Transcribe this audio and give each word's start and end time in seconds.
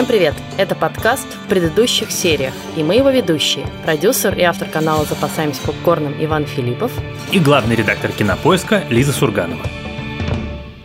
Всем 0.00 0.08
привет! 0.08 0.34
Это 0.56 0.74
подкаст 0.74 1.26
в 1.26 1.48
предыдущих 1.50 2.10
сериях, 2.10 2.54
и 2.74 2.82
мы 2.82 2.94
его 2.94 3.10
ведущие, 3.10 3.66
продюсер 3.84 4.34
и 4.34 4.40
автор 4.40 4.66
канала 4.66 5.04
«Запасаемся 5.04 5.60
попкорном» 5.60 6.14
Иван 6.24 6.46
Филиппов 6.46 6.90
и 7.32 7.38
главный 7.38 7.76
редактор 7.76 8.10
кинопоиска 8.10 8.82
Лиза 8.88 9.12
Сурганова. 9.12 9.60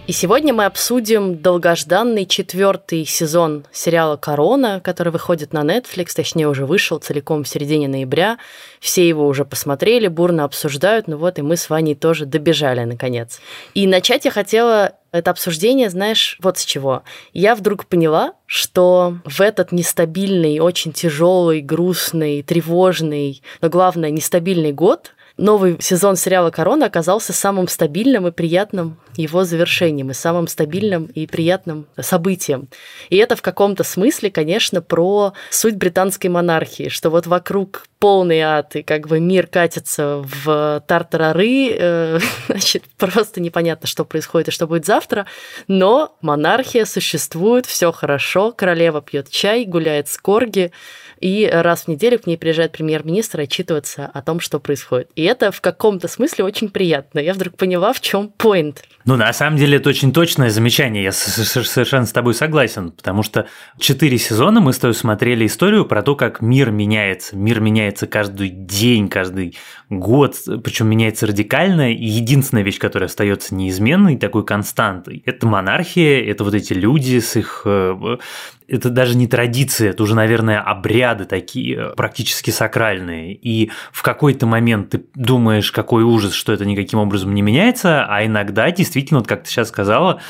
И 0.07 0.11
сегодня 0.11 0.53
мы 0.53 0.65
обсудим 0.65 1.41
долгожданный 1.41 2.25
четвертый 2.25 3.05
сезон 3.05 3.65
сериала 3.71 4.17
«Корона», 4.17 4.81
который 4.83 5.13
выходит 5.13 5.53
на 5.53 5.63
Netflix, 5.63 6.07
точнее 6.13 6.49
уже 6.49 6.65
вышел 6.65 6.99
целиком 6.99 7.45
в 7.45 7.47
середине 7.47 7.87
ноября. 7.87 8.37
Все 8.81 9.07
его 9.07 9.25
уже 9.27 9.45
посмотрели, 9.45 10.09
бурно 10.09 10.43
обсуждают, 10.43 11.07
ну 11.07 11.15
вот 11.15 11.39
и 11.39 11.41
мы 11.41 11.55
с 11.55 11.69
Ваней 11.69 11.95
тоже 11.95 12.25
добежали 12.25 12.83
наконец. 12.83 13.39
И 13.73 13.87
начать 13.87 14.25
я 14.25 14.31
хотела 14.31 14.91
это 15.15 15.31
обсуждение, 15.31 15.89
знаешь, 15.89 16.37
вот 16.41 16.57
с 16.57 16.65
чего. 16.65 17.03
Я 17.33 17.55
вдруг 17.55 17.85
поняла, 17.85 18.33
что 18.45 19.17
в 19.23 19.39
этот 19.39 19.71
нестабильный, 19.71 20.59
очень 20.59 20.91
тяжелый, 20.91 21.61
грустный, 21.61 22.43
тревожный, 22.43 23.41
но 23.61 23.69
главное, 23.69 24.09
нестабильный 24.09 24.73
год 24.73 25.14
новый 25.37 25.77
сезон 25.79 26.15
сериала 26.15 26.49
«Корона» 26.49 26.85
оказался 26.85 27.33
самым 27.33 27.67
стабильным 27.67 28.27
и 28.27 28.31
приятным 28.31 28.97
его 29.15 29.43
завершением, 29.43 30.11
и 30.11 30.13
самым 30.13 30.47
стабильным 30.47 31.05
и 31.05 31.27
приятным 31.27 31.87
событием. 31.99 32.67
И 33.09 33.17
это 33.17 33.35
в 33.35 33.41
каком-то 33.41 33.83
смысле, 33.83 34.31
конечно, 34.31 34.81
про 34.81 35.33
суть 35.49 35.75
британской 35.75 36.29
монархии, 36.29 36.89
что 36.89 37.09
вот 37.09 37.27
вокруг 37.27 37.85
полный 37.99 38.41
ад, 38.41 38.75
и 38.75 38.83
как 38.83 39.07
бы 39.07 39.19
мир 39.19 39.47
катится 39.47 40.23
в 40.23 40.83
тартарары, 40.87 41.69
э, 41.71 42.19
значит, 42.47 42.83
просто 42.97 43.41
непонятно, 43.41 43.87
что 43.87 44.05
происходит 44.05 44.49
и 44.49 44.51
что 44.51 44.67
будет 44.67 44.85
завтра, 44.85 45.25
но 45.67 46.15
монархия 46.21 46.85
существует, 46.85 47.65
все 47.65 47.91
хорошо, 47.91 48.51
королева 48.51 49.01
пьет 49.01 49.29
чай, 49.29 49.65
гуляет 49.65 50.07
с 50.09 50.17
корги, 50.17 50.71
и 51.19 51.49
раз 51.51 51.83
в 51.83 51.87
неделю 51.87 52.19
к 52.19 52.27
ней 52.27 52.37
приезжает 52.37 52.71
премьер-министр 52.71 53.41
отчитываться 53.41 54.05
о 54.05 54.21
том, 54.21 54.39
что 54.39 54.59
происходит. 54.59 55.09
И 55.15 55.23
это 55.23 55.51
в 55.51 55.61
каком-то 55.61 56.07
смысле 56.07 56.45
очень 56.45 56.69
приятно. 56.69 57.19
Я 57.19 57.33
вдруг 57.33 57.57
поняла, 57.57 57.93
в 57.93 58.01
чем 58.01 58.31
point. 58.37 58.77
Ну, 59.05 59.15
на 59.17 59.31
самом 59.33 59.57
деле, 59.57 59.77
это 59.77 59.89
очень 59.89 60.11
точное 60.11 60.49
замечание, 60.49 61.03
я 61.03 61.11
совершенно 61.11 62.07
с 62.07 62.11
тобой 62.11 62.33
согласен, 62.33 62.91
потому 62.91 63.21
что 63.21 63.47
четыре 63.79 64.17
сезона 64.17 64.61
мы 64.61 64.73
с 64.73 64.79
тобой 64.79 64.95
смотрели 64.95 65.45
историю 65.45 65.85
про 65.85 66.01
то, 66.01 66.15
как 66.15 66.41
мир 66.41 66.71
меняется. 66.71 67.35
Мир 67.35 67.59
меняется 67.59 68.07
каждый 68.07 68.49
день, 68.49 69.07
каждый 69.07 69.57
год, 69.89 70.35
причем 70.63 70.87
меняется 70.87 71.27
радикально, 71.27 71.93
и 71.93 72.03
единственная 72.03 72.63
вещь, 72.63 72.79
которая 72.79 73.07
остается 73.07 73.53
неизменной, 73.53 74.17
такой 74.17 74.43
константой, 74.43 75.21
это 75.25 75.45
монархия, 75.45 76.23
это 76.23 76.43
вот 76.43 76.55
эти 76.55 76.73
люди 76.73 77.19
с 77.19 77.35
их 77.35 77.61
э, 77.65 78.17
это 78.67 78.89
даже 78.89 79.17
не 79.17 79.27
традиция, 79.27 79.91
это 79.91 80.03
уже, 80.03 80.15
наверное, 80.15 80.59
обряды 80.59 81.25
такие, 81.25 81.77
э, 81.77 81.95
практически 81.95 82.51
сакральные. 82.51 83.33
И 83.35 83.71
в 83.91 84.01
какой-то 84.01 84.45
момент 84.45 84.91
ты 84.91 85.05
думаешь, 85.15 85.71
какой 85.71 86.03
ужас, 86.03 86.33
что 86.33 86.53
это 86.53 86.65
никаким 86.65 86.99
образом 86.99 87.33
не 87.33 87.41
меняется, 87.41 88.05
а 88.05 88.25
иногда 88.25 88.71
действительно, 88.71 89.19
вот 89.19 89.27
как 89.27 89.43
ты 89.43 89.49
сейчас 89.49 89.69
сказала, 89.69 90.21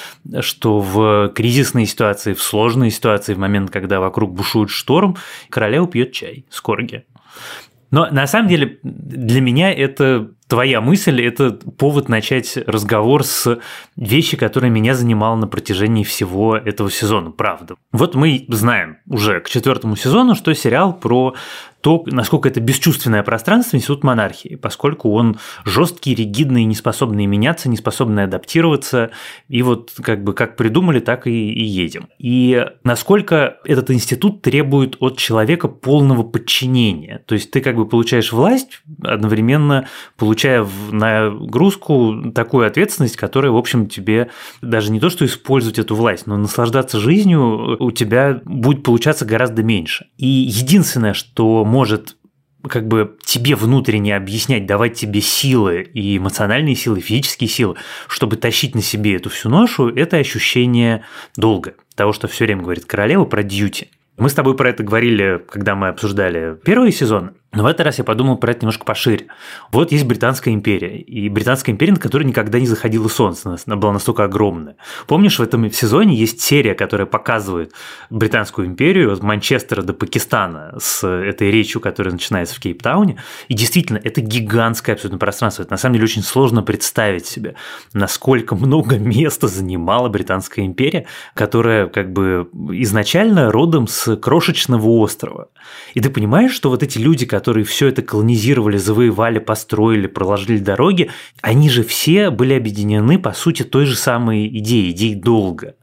что 0.41 0.79
в 0.79 1.29
кризисной 1.29 1.85
ситуации, 1.85 2.33
в 2.33 2.41
сложной 2.41 2.91
ситуации, 2.91 3.33
в 3.33 3.39
момент, 3.39 3.71
когда 3.71 3.99
вокруг 3.99 4.33
бушует 4.33 4.69
шторм, 4.69 5.17
королева 5.49 5.87
пьет 5.87 6.11
чай 6.11 6.45
с 6.49 6.61
корги. 6.61 7.05
Но 7.91 8.07
на 8.11 8.27
самом 8.27 8.49
деле 8.49 8.79
для 8.83 9.41
меня 9.41 9.71
это 9.71 10.31
твоя 10.47 10.81
мысль– 10.81 11.21
это 11.25 11.51
повод 11.51 12.09
начать 12.09 12.57
разговор 12.67 13.23
с 13.23 13.59
вещи, 13.95 14.37
которая 14.37 14.71
меня 14.71 14.95
занимала 14.95 15.35
на 15.35 15.47
протяжении 15.47 16.03
всего 16.03 16.55
этого 16.55 16.91
сезона, 16.91 17.31
правда. 17.31 17.75
Вот 17.91 18.15
мы 18.15 18.45
знаем 18.49 18.97
уже 19.07 19.39
к 19.41 19.49
четвертому 19.49 19.95
сезону, 19.95 20.35
что 20.35 20.53
сериал 20.53 20.93
про 20.93 21.35
то, 21.85 22.03
насколько 22.07 22.49
это 22.49 22.59
бесчувственное 22.61 23.21
пространство 23.21 23.77
несут 23.77 24.03
монархии, 24.03 24.55
поскольку 24.55 25.11
он 25.11 25.37
жесткий, 25.65 26.15
ригидный, 26.15 26.63
не 26.63 26.73
способный 26.73 27.27
меняться, 27.27 27.69
не 27.69 27.77
способный 27.77 28.23
адаптироваться, 28.23 29.11
и 29.49 29.61
вот 29.61 29.93
как 30.01 30.23
бы 30.23 30.33
как 30.33 30.55
придумали, 30.55 30.99
так 30.99 31.27
и, 31.27 31.53
и 31.53 31.63
едем. 31.63 32.07
И 32.17 32.65
насколько 32.83 33.57
этот 33.65 33.91
институт 33.91 34.41
требует 34.41 34.97
от 34.99 35.19
человека 35.19 35.67
полного 35.67 36.23
подчинения, 36.23 37.21
то 37.27 37.35
есть 37.35 37.51
ты 37.51 37.61
как 37.61 37.75
бы 37.75 37.87
получаешь 37.87 38.33
власть, 38.33 38.81
одновременно 39.03 39.87
получая 40.35 40.63
в 40.63 40.93
нагрузку 40.93 42.31
такую 42.35 42.67
ответственность, 42.67 43.15
которая, 43.15 43.53
в 43.53 43.57
общем, 43.57 43.87
тебе 43.87 44.31
даже 44.61 44.91
не 44.91 44.99
то, 44.99 45.09
что 45.09 45.25
использовать 45.25 45.79
эту 45.79 45.95
власть, 45.95 46.27
но 46.27 46.35
наслаждаться 46.35 46.99
жизнью 46.99 47.77
у 47.79 47.91
тебя 47.91 48.41
будет 48.43 48.83
получаться 48.83 49.23
гораздо 49.23 49.63
меньше. 49.63 50.07
И 50.17 50.27
единственное, 50.27 51.13
что 51.13 51.63
может 51.63 52.17
как 52.67 52.85
бы 52.85 53.15
тебе 53.23 53.55
внутренне 53.55 54.13
объяснять, 54.13 54.65
давать 54.65 54.95
тебе 54.95 55.21
силы 55.21 55.83
и 55.93 56.17
эмоциональные 56.17 56.75
силы, 56.75 56.97
и 56.97 57.01
физические 57.01 57.47
силы, 57.47 57.75
чтобы 58.09 58.35
тащить 58.35 58.75
на 58.75 58.81
себе 58.81 59.15
эту 59.15 59.29
всю 59.29 59.47
ношу, 59.47 59.87
это 59.87 60.17
ощущение 60.17 61.05
долга. 61.37 61.75
Того, 61.95 62.11
что 62.11 62.27
все 62.27 62.43
время 62.43 62.63
говорит 62.63 62.83
королева 62.83 63.23
про 63.23 63.41
дьюти. 63.41 63.87
Мы 64.17 64.29
с 64.29 64.33
тобой 64.33 64.55
про 64.55 64.69
это 64.69 64.83
говорили, 64.83 65.41
когда 65.49 65.75
мы 65.75 65.89
обсуждали 65.89 66.57
первый 66.63 66.91
сезон, 66.91 67.31
но 67.55 67.63
в 67.63 67.65
этот 67.65 67.85
раз 67.85 67.97
я 67.97 68.03
подумал 68.03 68.37
про 68.37 68.51
это 68.51 68.61
немножко 68.61 68.85
пошире. 68.85 69.27
Вот 69.71 69.91
есть 69.91 70.05
Британская 70.05 70.51
империя, 70.53 70.99
и 70.99 71.29
Британская 71.29 71.71
империя, 71.71 71.93
на 71.93 71.99
которой 71.99 72.23
никогда 72.23 72.59
не 72.59 72.67
заходило 72.67 73.07
солнце, 73.07 73.57
она 73.65 73.75
была 73.75 73.93
настолько 73.93 74.25
огромная. 74.25 74.75
Помнишь, 75.07 75.39
в 75.39 75.41
этом 75.41 75.71
сезоне 75.71 76.15
есть 76.15 76.41
серия, 76.41 76.75
которая 76.75 77.07
показывает 77.07 77.73
Британскую 78.09 78.67
империю 78.67 79.13
от 79.13 79.23
Манчестера 79.23 79.81
до 79.81 79.93
Пакистана 79.93 80.75
с 80.79 81.07
этой 81.07 81.51
речью, 81.51 81.81
которая 81.81 82.13
начинается 82.13 82.55
в 82.55 82.59
Кейптауне, 82.59 83.17
и 83.47 83.53
действительно, 83.53 83.99
это 84.03 84.21
гигантское 84.21 84.95
абсолютно 84.95 85.19
пространство. 85.19 85.63
Это 85.63 85.71
на 85.71 85.77
самом 85.77 85.93
деле 85.93 86.05
очень 86.05 86.23
сложно 86.23 86.61
представить 86.61 87.25
себе, 87.25 87.55
насколько 87.93 88.55
много 88.55 88.97
места 88.97 89.47
занимала 89.47 90.09
Британская 90.09 90.65
империя, 90.65 91.05
которая 91.33 91.87
как 91.87 92.11
бы 92.11 92.49
изначально 92.71 93.51
родом 93.51 93.87
с 93.87 94.15
крошечного 94.17 94.87
острова. 94.87 95.49
И 95.93 96.01
ты 96.01 96.09
понимаешь, 96.09 96.51
что 96.51 96.69
вот 96.69 96.83
эти 96.83 96.97
люди, 96.97 97.25
которые 97.25 97.44
которые 97.45 97.63
все 97.63 97.89
это 97.89 98.01
колонизировали, 98.01 98.77
завоевали, 98.77 99.37
построили, 99.37 100.07
проложили 100.07 100.57
дороги, 100.57 101.11
они 101.41 101.69
же 101.69 101.83
все 101.83 102.31
были 102.31 102.55
объединены, 102.55 103.19
по 103.19 103.33
сути, 103.33 103.61
той 103.61 103.85
же 103.85 103.95
самой 103.95 104.47
идеей, 104.47 104.89
идеей 104.89 105.13
долга. 105.13 105.75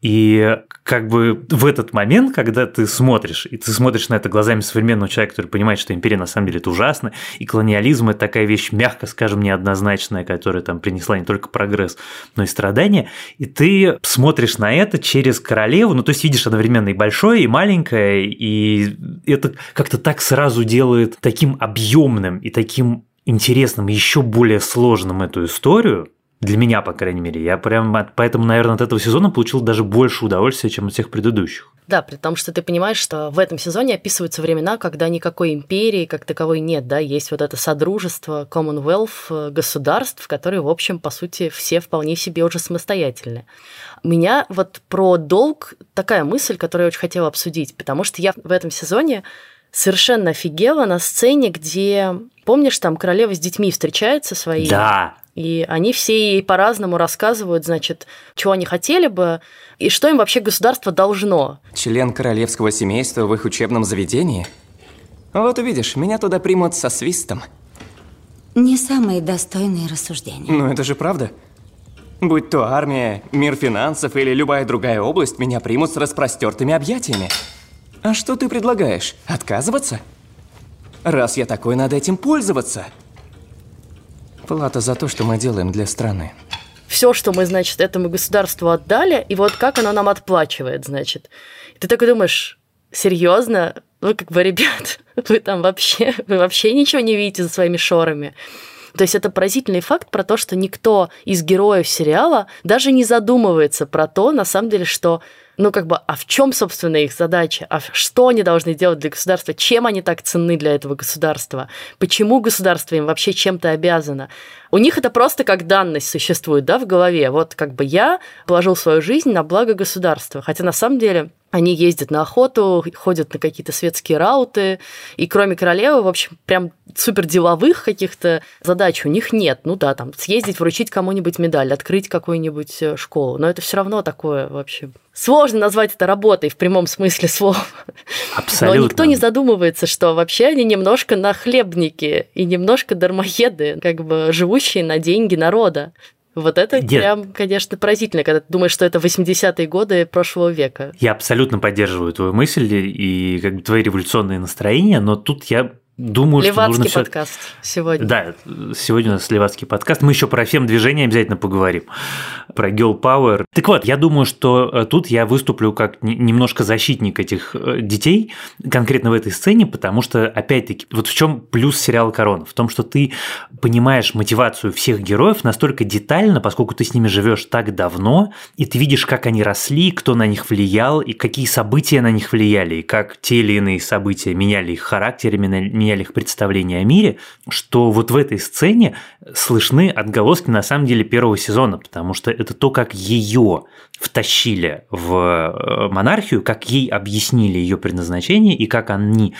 И 0.00 0.58
как 0.84 1.08
бы 1.08 1.44
в 1.48 1.66
этот 1.66 1.92
момент, 1.92 2.34
когда 2.34 2.66
ты 2.66 2.86
смотришь, 2.86 3.46
и 3.50 3.56
ты 3.56 3.72
смотришь 3.72 4.08
на 4.08 4.14
это 4.14 4.28
глазами 4.28 4.60
современного 4.60 5.08
человека, 5.08 5.34
который 5.34 5.48
понимает, 5.48 5.78
что 5.80 5.92
империя 5.92 6.16
на 6.16 6.26
самом 6.26 6.46
деле 6.46 6.60
это 6.60 6.70
ужасно, 6.70 7.12
и 7.38 7.44
колониализм– 7.44 8.08
это 8.10 8.20
такая 8.20 8.44
вещь, 8.44 8.70
мягко 8.72 9.06
скажем, 9.06 9.42
неоднозначная, 9.42 10.24
которая 10.24 10.62
там 10.62 10.80
принесла 10.80 11.18
не 11.18 11.24
только 11.24 11.48
прогресс, 11.48 11.98
но 12.36 12.44
и 12.44 12.46
страдания, 12.46 13.10
и 13.38 13.46
ты 13.46 13.98
смотришь 14.02 14.58
на 14.58 14.72
это 14.72 14.98
через 14.98 15.40
королеву, 15.40 15.94
ну 15.94 16.02
то 16.02 16.10
есть 16.10 16.22
видишь 16.22 16.46
одновременно 16.46 16.90
и 16.90 16.94
большое, 16.94 17.42
и 17.42 17.48
маленькое, 17.48 18.24
и 18.26 18.96
это 19.26 19.54
как-то 19.74 19.98
так 19.98 20.20
сразу 20.20 20.64
делает 20.64 21.18
таким 21.20 21.56
объемным 21.58 22.38
и 22.38 22.50
таким 22.50 23.04
интересным, 23.26 23.88
еще 23.88 24.22
более 24.22 24.60
сложным 24.60 25.22
эту 25.22 25.44
историю, 25.44 26.08
для 26.40 26.56
меня, 26.56 26.82
по 26.82 26.92
крайней 26.92 27.20
мере. 27.20 27.42
Я 27.42 27.58
прям 27.58 28.10
поэтому, 28.14 28.44
наверное, 28.44 28.76
от 28.76 28.80
этого 28.80 29.00
сезона 29.00 29.30
получил 29.30 29.60
даже 29.60 29.82
больше 29.82 30.24
удовольствия, 30.24 30.70
чем 30.70 30.86
от 30.86 30.92
всех 30.92 31.10
предыдущих. 31.10 31.72
Да, 31.88 32.02
при 32.02 32.16
том, 32.16 32.36
что 32.36 32.52
ты 32.52 32.60
понимаешь, 32.60 32.98
что 32.98 33.30
в 33.30 33.38
этом 33.38 33.56
сезоне 33.58 33.94
описываются 33.94 34.42
времена, 34.42 34.76
когда 34.76 35.08
никакой 35.08 35.54
империи 35.54 36.04
как 36.04 36.26
таковой 36.26 36.60
нет, 36.60 36.86
да, 36.86 36.98
есть 36.98 37.30
вот 37.30 37.40
это 37.40 37.56
содружество 37.56 38.46
Commonwealth 38.50 39.08
э, 39.30 39.50
государств, 39.50 40.28
которые, 40.28 40.60
в 40.60 40.68
общем, 40.68 40.98
по 40.98 41.08
сути, 41.08 41.48
все 41.48 41.80
вполне 41.80 42.14
себе 42.14 42.44
уже 42.44 42.58
самостоятельны. 42.58 43.46
У 44.04 44.08
меня 44.08 44.44
вот 44.50 44.82
про 44.88 45.16
долг 45.16 45.74
такая 45.94 46.24
мысль, 46.24 46.58
которую 46.58 46.84
я 46.84 46.88
очень 46.88 47.00
хотела 47.00 47.26
обсудить, 47.26 47.74
потому 47.74 48.04
что 48.04 48.20
я 48.20 48.34
в 48.36 48.52
этом 48.52 48.70
сезоне 48.70 49.22
совершенно 49.70 50.30
офигела 50.30 50.84
на 50.84 50.98
сцене, 50.98 51.48
где, 51.48 52.14
помнишь, 52.44 52.78
там 52.78 52.98
королева 52.98 53.34
с 53.34 53.38
детьми 53.38 53.70
встречается 53.70 54.34
свои. 54.34 54.68
Да, 54.68 55.14
и 55.38 55.64
они 55.68 55.92
все 55.92 56.32
ей 56.32 56.42
по-разному 56.42 56.98
рассказывают, 56.98 57.64
значит, 57.64 58.08
чего 58.34 58.54
они 58.54 58.64
хотели 58.64 59.06
бы 59.06 59.40
и 59.78 59.88
что 59.88 60.08
им 60.08 60.16
вообще 60.16 60.40
государство 60.40 60.90
должно. 60.90 61.60
Член 61.74 62.12
королевского 62.12 62.72
семейства 62.72 63.24
в 63.24 63.32
их 63.32 63.44
учебном 63.44 63.84
заведении? 63.84 64.48
Вот 65.32 65.56
увидишь, 65.60 65.94
меня 65.94 66.18
туда 66.18 66.40
примут 66.40 66.74
со 66.74 66.88
свистом. 66.88 67.44
Не 68.56 68.76
самые 68.76 69.20
достойные 69.20 69.86
рассуждения. 69.86 70.50
Ну 70.50 70.72
это 70.72 70.82
же 70.82 70.96
правда. 70.96 71.30
Будь 72.20 72.50
то 72.50 72.64
армия, 72.64 73.22
мир 73.30 73.54
финансов 73.54 74.16
или 74.16 74.34
любая 74.34 74.64
другая 74.64 75.00
область, 75.00 75.38
меня 75.38 75.60
примут 75.60 75.92
с 75.92 75.96
распростертыми 75.96 76.74
объятиями. 76.74 77.28
А 78.02 78.12
что 78.12 78.34
ты 78.34 78.48
предлагаешь? 78.48 79.14
Отказываться? 79.26 80.00
Раз 81.04 81.36
я 81.36 81.46
такой, 81.46 81.76
надо 81.76 81.94
этим 81.94 82.16
пользоваться. 82.16 82.86
Плата 84.48 84.80
за 84.80 84.94
то, 84.94 85.08
что 85.08 85.24
мы 85.24 85.36
делаем 85.36 85.70
для 85.72 85.84
страны. 85.84 86.32
все, 86.86 87.12
что 87.12 87.34
мы, 87.34 87.44
значит, 87.44 87.82
этому 87.82 88.08
государству 88.08 88.70
отдали, 88.70 89.26
и 89.28 89.34
вот 89.34 89.52
как 89.52 89.78
оно 89.78 89.92
нам 89.92 90.08
отплачивает, 90.08 90.86
значит. 90.86 91.28
Ты 91.78 91.86
такой 91.86 92.08
думаешь, 92.08 92.58
серьезно? 92.90 93.74
Вы 94.00 94.14
как 94.14 94.32
бы, 94.32 94.42
ребят, 94.42 95.00
вы 95.28 95.40
там 95.40 95.60
вообще, 95.60 96.14
вы 96.26 96.38
вообще 96.38 96.72
ничего 96.72 97.02
не 97.02 97.14
видите 97.14 97.42
за 97.42 97.50
своими 97.50 97.76
шорами. 97.76 98.34
То 98.96 99.02
есть 99.02 99.14
это 99.14 99.28
поразительный 99.30 99.82
факт 99.82 100.10
про 100.10 100.24
то, 100.24 100.38
что 100.38 100.56
никто 100.56 101.10
из 101.26 101.42
героев 101.42 101.86
сериала 101.86 102.46
даже 102.64 102.90
не 102.90 103.04
задумывается 103.04 103.84
про 103.84 104.06
то, 104.06 104.32
на 104.32 104.46
самом 104.46 104.70
деле, 104.70 104.86
что 104.86 105.20
ну, 105.58 105.72
как 105.72 105.88
бы, 105.88 105.96
а 106.06 106.14
в 106.14 106.24
чем, 106.24 106.52
собственно, 106.52 106.96
их 106.96 107.12
задача? 107.12 107.66
А 107.68 107.80
что 107.80 108.28
они 108.28 108.44
должны 108.44 108.74
делать 108.74 109.00
для 109.00 109.10
государства? 109.10 109.52
Чем 109.52 109.86
они 109.86 110.02
так 110.02 110.22
ценны 110.22 110.56
для 110.56 110.74
этого 110.74 110.94
государства? 110.94 111.68
Почему 111.98 112.40
государство 112.40 112.94
им 112.94 113.06
вообще 113.06 113.32
чем-то 113.32 113.70
обязано? 113.70 114.28
У 114.70 114.78
них 114.78 114.98
это 114.98 115.10
просто 115.10 115.44
как 115.44 115.66
данность 115.66 116.08
существует, 116.08 116.64
да, 116.64 116.78
в 116.78 116.86
голове. 116.86 117.30
Вот 117.30 117.54
как 117.54 117.74
бы 117.74 117.84
я 117.84 118.20
положил 118.46 118.76
свою 118.76 119.00
жизнь 119.02 119.30
на 119.30 119.42
благо 119.42 119.74
государства. 119.74 120.42
Хотя 120.42 120.64
на 120.64 120.72
самом 120.72 120.98
деле 120.98 121.30
они 121.50 121.74
ездят 121.74 122.10
на 122.10 122.22
охоту, 122.22 122.84
ходят 122.94 123.32
на 123.32 123.40
какие-то 123.40 123.72
светские 123.72 124.18
рауты, 124.18 124.80
и 125.16 125.26
кроме 125.26 125.56
королевы, 125.56 126.02
в 126.02 126.08
общем, 126.08 126.38
прям 126.44 126.72
супер 126.94 127.24
деловых 127.24 127.84
каких-то 127.84 128.42
задач 128.60 129.06
у 129.06 129.08
них 129.08 129.32
нет. 129.32 129.60
Ну 129.64 129.76
да, 129.76 129.94
там 129.94 130.12
съездить, 130.14 130.60
вручить 130.60 130.90
кому-нибудь 130.90 131.38
медаль, 131.38 131.72
открыть 131.72 132.08
какую-нибудь 132.08 132.82
э, 132.82 132.96
школу. 132.96 133.38
Но 133.38 133.48
это 133.48 133.62
все 133.62 133.78
равно 133.78 134.02
такое 134.02 134.48
вообще 134.48 134.90
Сложно 135.18 135.58
назвать 135.58 135.94
это 135.94 136.06
работой 136.06 136.48
в 136.48 136.56
прямом 136.56 136.86
смысле 136.86 137.28
слова. 137.28 137.58
Абсолютно. 138.36 138.78
Но 138.78 138.84
никто 138.84 139.04
не 139.04 139.16
задумывается, 139.16 139.88
что 139.88 140.14
вообще 140.14 140.46
они 140.46 140.62
немножко 140.62 141.16
нахлебники 141.16 142.28
и 142.34 142.44
немножко 142.44 142.94
дармоеды, 142.94 143.80
как 143.82 144.04
бы 144.04 144.28
живущие 144.58 144.84
на 144.84 144.98
деньги 144.98 145.36
народа. 145.36 145.92
Вот 146.34 146.58
это 146.58 146.80
Нет. 146.80 146.88
прям, 146.88 147.32
конечно, 147.32 147.76
поразительно, 147.76 148.22
когда 148.22 148.40
ты 148.40 148.46
думаешь, 148.48 148.70
что 148.70 148.84
это 148.84 148.98
80-е 148.98 149.66
годы 149.66 150.06
прошлого 150.06 150.50
века. 150.50 150.92
Я 151.00 151.12
абсолютно 151.12 151.58
поддерживаю 151.58 152.12
твою 152.12 152.32
мысль 152.32 152.68
и 152.72 153.40
как 153.40 153.56
бы 153.56 153.62
твои 153.62 153.82
революционные 153.82 154.38
настроения, 154.38 155.00
но 155.00 155.16
тут 155.16 155.44
я 155.44 155.72
Думаю, 155.98 156.44
Левацкий 156.44 156.74
что 156.74 156.84
нужно 156.84 157.02
подкаст 157.02 157.40
сегодня. 157.60 158.06
Да, 158.06 158.34
сегодня 158.76 159.10
у 159.10 159.14
нас 159.14 159.28
Левацкий 159.32 159.66
подкаст. 159.66 160.00
Мы 160.00 160.12
еще 160.12 160.28
про 160.28 160.44
фем-движение 160.44 161.06
обязательно 161.06 161.36
поговорим, 161.36 161.82
про 162.54 162.70
girl 162.70 163.00
power. 163.00 163.44
Так 163.52 163.66
вот, 163.66 163.84
я 163.84 163.96
думаю, 163.96 164.24
что 164.24 164.70
э, 164.72 164.84
тут 164.84 165.08
я 165.08 165.26
выступлю 165.26 165.72
как 165.72 166.00
немножко 166.00 166.62
защитник 166.62 167.18
этих 167.18 167.56
э, 167.56 167.80
детей, 167.80 168.32
конкретно 168.70 169.10
в 169.10 169.14
этой 169.14 169.32
сцене, 169.32 169.66
потому 169.66 170.00
что, 170.00 170.28
опять-таки, 170.28 170.86
вот 170.92 171.08
в 171.08 171.14
чем 171.14 171.40
плюс 171.40 171.80
сериала 171.80 172.12
«Корона»? 172.12 172.44
В 172.44 172.52
том, 172.52 172.68
что 172.68 172.84
ты 172.84 173.12
понимаешь 173.60 174.14
мотивацию 174.14 174.72
всех 174.72 175.00
героев 175.00 175.42
настолько 175.42 175.82
детально, 175.82 176.40
поскольку 176.40 176.76
ты 176.76 176.84
с 176.84 176.94
ними 176.94 177.08
живешь 177.08 177.46
так 177.46 177.74
давно, 177.74 178.32
и 178.56 178.66
ты 178.66 178.78
видишь, 178.78 179.04
как 179.04 179.26
они 179.26 179.42
росли, 179.42 179.90
кто 179.90 180.14
на 180.14 180.28
них 180.28 180.48
влиял, 180.48 181.00
и 181.00 181.12
какие 181.12 181.46
события 181.46 182.00
на 182.02 182.12
них 182.12 182.30
влияли, 182.30 182.76
и 182.76 182.82
как 182.82 183.20
те 183.20 183.40
или 183.40 183.54
иные 183.54 183.80
события 183.80 184.32
меняли 184.32 184.74
их 184.74 184.82
характер, 184.82 185.36
меняли 185.36 185.87
меняли 185.88 186.02
их 186.02 186.12
представление 186.12 186.80
о 186.80 186.84
мире, 186.84 187.16
что 187.48 187.90
вот 187.90 188.10
в 188.10 188.16
этой 188.16 188.38
сцене 188.38 188.96
слышны 189.34 189.90
отголоски 189.90 190.50
на 190.50 190.62
самом 190.62 190.86
деле 190.86 191.02
первого 191.02 191.38
сезона, 191.38 191.78
потому 191.78 192.14
что 192.14 192.30
это 192.30 192.52
то, 192.54 192.70
как 192.70 192.94
ее 192.94 193.64
втащили 193.98 194.84
в 194.90 195.14
э, 195.14 195.88
монархию, 195.88 196.42
как 196.42 196.68
ей 196.70 196.88
объяснили 196.88 197.58
ее 197.58 197.78
предназначение 197.78 198.54
и 198.54 198.66
как 198.66 198.90
они 198.90 199.34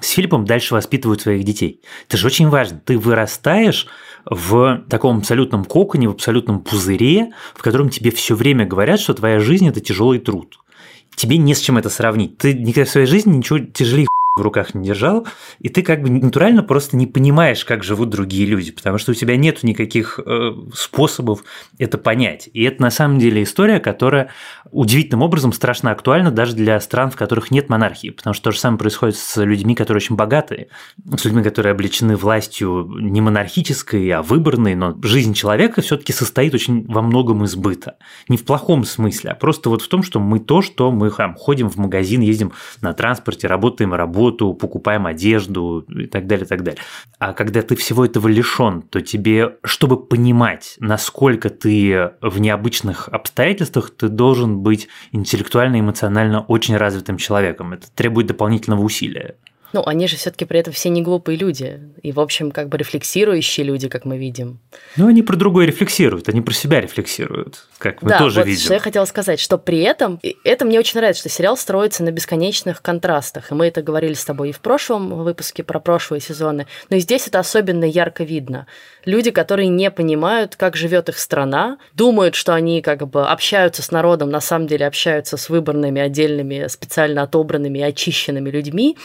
с 0.00 0.10
Филиппом 0.10 0.46
дальше 0.46 0.72
воспитывают 0.74 1.20
своих 1.20 1.44
детей. 1.44 1.80
Это 2.08 2.16
же 2.16 2.26
очень 2.26 2.48
важно. 2.48 2.80
Ты 2.82 2.98
вырастаешь 2.98 3.86
в 4.24 4.82
таком 4.88 5.18
абсолютном 5.18 5.64
коконе, 5.64 6.08
в 6.08 6.12
абсолютном 6.12 6.60
пузыре, 6.60 7.32
в 7.54 7.62
котором 7.62 7.90
тебе 7.90 8.10
все 8.10 8.34
время 8.34 8.64
говорят, 8.64 9.00
что 9.00 9.12
твоя 9.12 9.40
жизнь– 9.40 9.68
это 9.68 9.80
тяжелый 9.80 10.18
труд. 10.18 10.58
Тебе 11.14 11.36
не 11.36 11.54
с 11.54 11.60
чем 11.60 11.76
это 11.76 11.90
сравнить. 11.90 12.38
Ты 12.38 12.54
никогда 12.54 12.86
в 12.86 12.90
своей 12.90 13.06
жизни 13.06 13.36
ничего 13.36 13.58
тяжелее 13.58 14.06
в 14.40 14.42
руках 14.42 14.74
не 14.74 14.88
держал, 14.88 15.26
и 15.58 15.68
ты 15.68 15.82
как 15.82 16.02
бы 16.02 16.10
натурально 16.10 16.62
просто 16.62 16.96
не 16.96 17.06
понимаешь, 17.06 17.64
как 17.64 17.84
живут 17.84 18.10
другие 18.10 18.46
люди, 18.46 18.72
потому 18.72 18.98
что 18.98 19.12
у 19.12 19.14
тебя 19.14 19.36
нет 19.36 19.62
никаких 19.62 20.18
э, 20.24 20.52
способов 20.74 21.44
это 21.78 21.98
понять. 21.98 22.48
И 22.52 22.62
это 22.64 22.82
на 22.82 22.90
самом 22.90 23.18
деле 23.18 23.42
история, 23.42 23.78
которая 23.78 24.30
удивительным 24.70 25.22
образом 25.22 25.52
страшно 25.52 25.90
актуальна 25.90 26.30
даже 26.30 26.54
для 26.54 26.80
стран, 26.80 27.10
в 27.10 27.16
которых 27.16 27.50
нет 27.50 27.68
монархии, 27.68 28.10
потому 28.10 28.34
что 28.34 28.44
то 28.44 28.52
же 28.52 28.58
самое 28.58 28.78
происходит 28.78 29.16
с 29.16 29.42
людьми, 29.42 29.74
которые 29.74 29.98
очень 29.98 30.16
богатые, 30.16 30.68
с 31.16 31.24
людьми, 31.24 31.42
которые 31.42 31.72
облечены 31.72 32.16
властью 32.16 32.88
не 33.00 33.20
монархической, 33.20 34.08
а 34.10 34.22
выборной, 34.22 34.74
но 34.74 34.96
жизнь 35.02 35.34
человека 35.34 35.82
все-таки 35.82 36.12
состоит 36.12 36.54
очень 36.54 36.86
во 36.86 37.02
многом 37.02 37.44
из 37.44 37.54
быта. 37.56 37.96
Не 38.28 38.36
в 38.36 38.44
плохом 38.44 38.84
смысле, 38.84 39.30
а 39.30 39.34
просто 39.34 39.68
вот 39.68 39.82
в 39.82 39.88
том, 39.88 40.02
что 40.02 40.18
мы 40.18 40.40
то, 40.40 40.62
что 40.62 40.90
мы 40.90 41.10
ходим 41.10 41.68
в 41.68 41.76
магазин, 41.76 42.20
ездим 42.20 42.52
на 42.80 42.94
транспорте, 42.94 43.46
работаем 43.46 43.94
и 43.94 43.96
работаем, 43.96 44.29
работу, 44.30 44.54
покупаем 44.54 45.06
одежду 45.06 45.80
и 45.88 46.06
так 46.06 46.26
далее, 46.26 46.44
и 46.44 46.48
так 46.48 46.62
далее. 46.62 46.80
А 47.18 47.32
когда 47.32 47.62
ты 47.62 47.76
всего 47.76 48.04
этого 48.04 48.28
лишен, 48.28 48.82
то 48.82 49.00
тебе, 49.00 49.56
чтобы 49.64 49.96
понимать, 50.06 50.76
насколько 50.78 51.50
ты 51.50 52.12
в 52.20 52.40
необычных 52.40 53.08
обстоятельствах, 53.08 53.90
ты 53.90 54.08
должен 54.08 54.60
быть 54.60 54.88
интеллектуально 55.12 55.80
эмоционально 55.80 56.40
очень 56.40 56.76
развитым 56.76 57.16
человеком. 57.16 57.72
Это 57.72 57.90
требует 57.90 58.26
дополнительного 58.26 58.82
усилия. 58.82 59.36
Ну, 59.72 59.82
они 59.86 60.08
же 60.08 60.16
все-таки 60.16 60.44
при 60.44 60.60
этом 60.60 60.72
все 60.72 60.88
не 60.88 61.02
глупые 61.02 61.36
люди. 61.36 61.80
И, 62.02 62.12
в 62.12 62.20
общем, 62.20 62.50
как 62.50 62.68
бы 62.68 62.78
рефлексирующие 62.78 63.64
люди, 63.64 63.88
как 63.88 64.04
мы 64.04 64.18
видим. 64.18 64.60
Ну, 64.96 65.06
они 65.06 65.22
про 65.22 65.36
другое 65.36 65.66
рефлексируют, 65.66 66.28
они 66.28 66.40
про 66.40 66.52
себя 66.52 66.80
рефлексируют, 66.80 67.66
как 67.78 68.02
мы 68.02 68.10
да, 68.10 68.18
тоже 68.18 68.40
вот 68.40 68.46
видим. 68.46 68.64
Что 68.64 68.74
я 68.74 68.80
хотела 68.80 69.04
сказать, 69.04 69.40
что 69.40 69.58
при 69.58 69.80
этом, 69.80 70.20
это 70.44 70.64
мне 70.64 70.78
очень 70.78 70.98
нравится, 70.98 71.20
что 71.20 71.28
сериал 71.28 71.56
строится 71.56 72.02
на 72.02 72.10
бесконечных 72.10 72.82
контрастах. 72.82 73.50
И 73.50 73.54
мы 73.54 73.66
это 73.66 73.82
говорили 73.82 74.14
с 74.14 74.24
тобой 74.24 74.50
и 74.50 74.52
в 74.52 74.60
прошлом 74.60 75.22
выпуске 75.22 75.62
про 75.62 75.78
прошлые 75.80 76.20
сезоны. 76.20 76.66
Но 76.88 76.96
и 76.96 77.00
здесь 77.00 77.28
это 77.28 77.38
особенно 77.38 77.84
ярко 77.84 78.24
видно. 78.24 78.66
Люди, 79.04 79.30
которые 79.30 79.68
не 79.68 79.90
понимают, 79.90 80.56
как 80.56 80.76
живет 80.76 81.08
их 81.08 81.18
страна, 81.18 81.78
думают, 81.94 82.34
что 82.34 82.54
они 82.54 82.82
как 82.82 83.08
бы 83.08 83.26
общаются 83.26 83.82
с 83.82 83.90
народом, 83.90 84.30
на 84.30 84.40
самом 84.40 84.66
деле 84.66 84.86
общаются 84.86 85.36
с 85.36 85.48
выборными, 85.48 86.00
отдельными, 86.00 86.66
специально 86.68 87.22
отобранными 87.22 87.78
и 87.78 87.82
очищенными 87.82 88.50
людьми, 88.50 88.96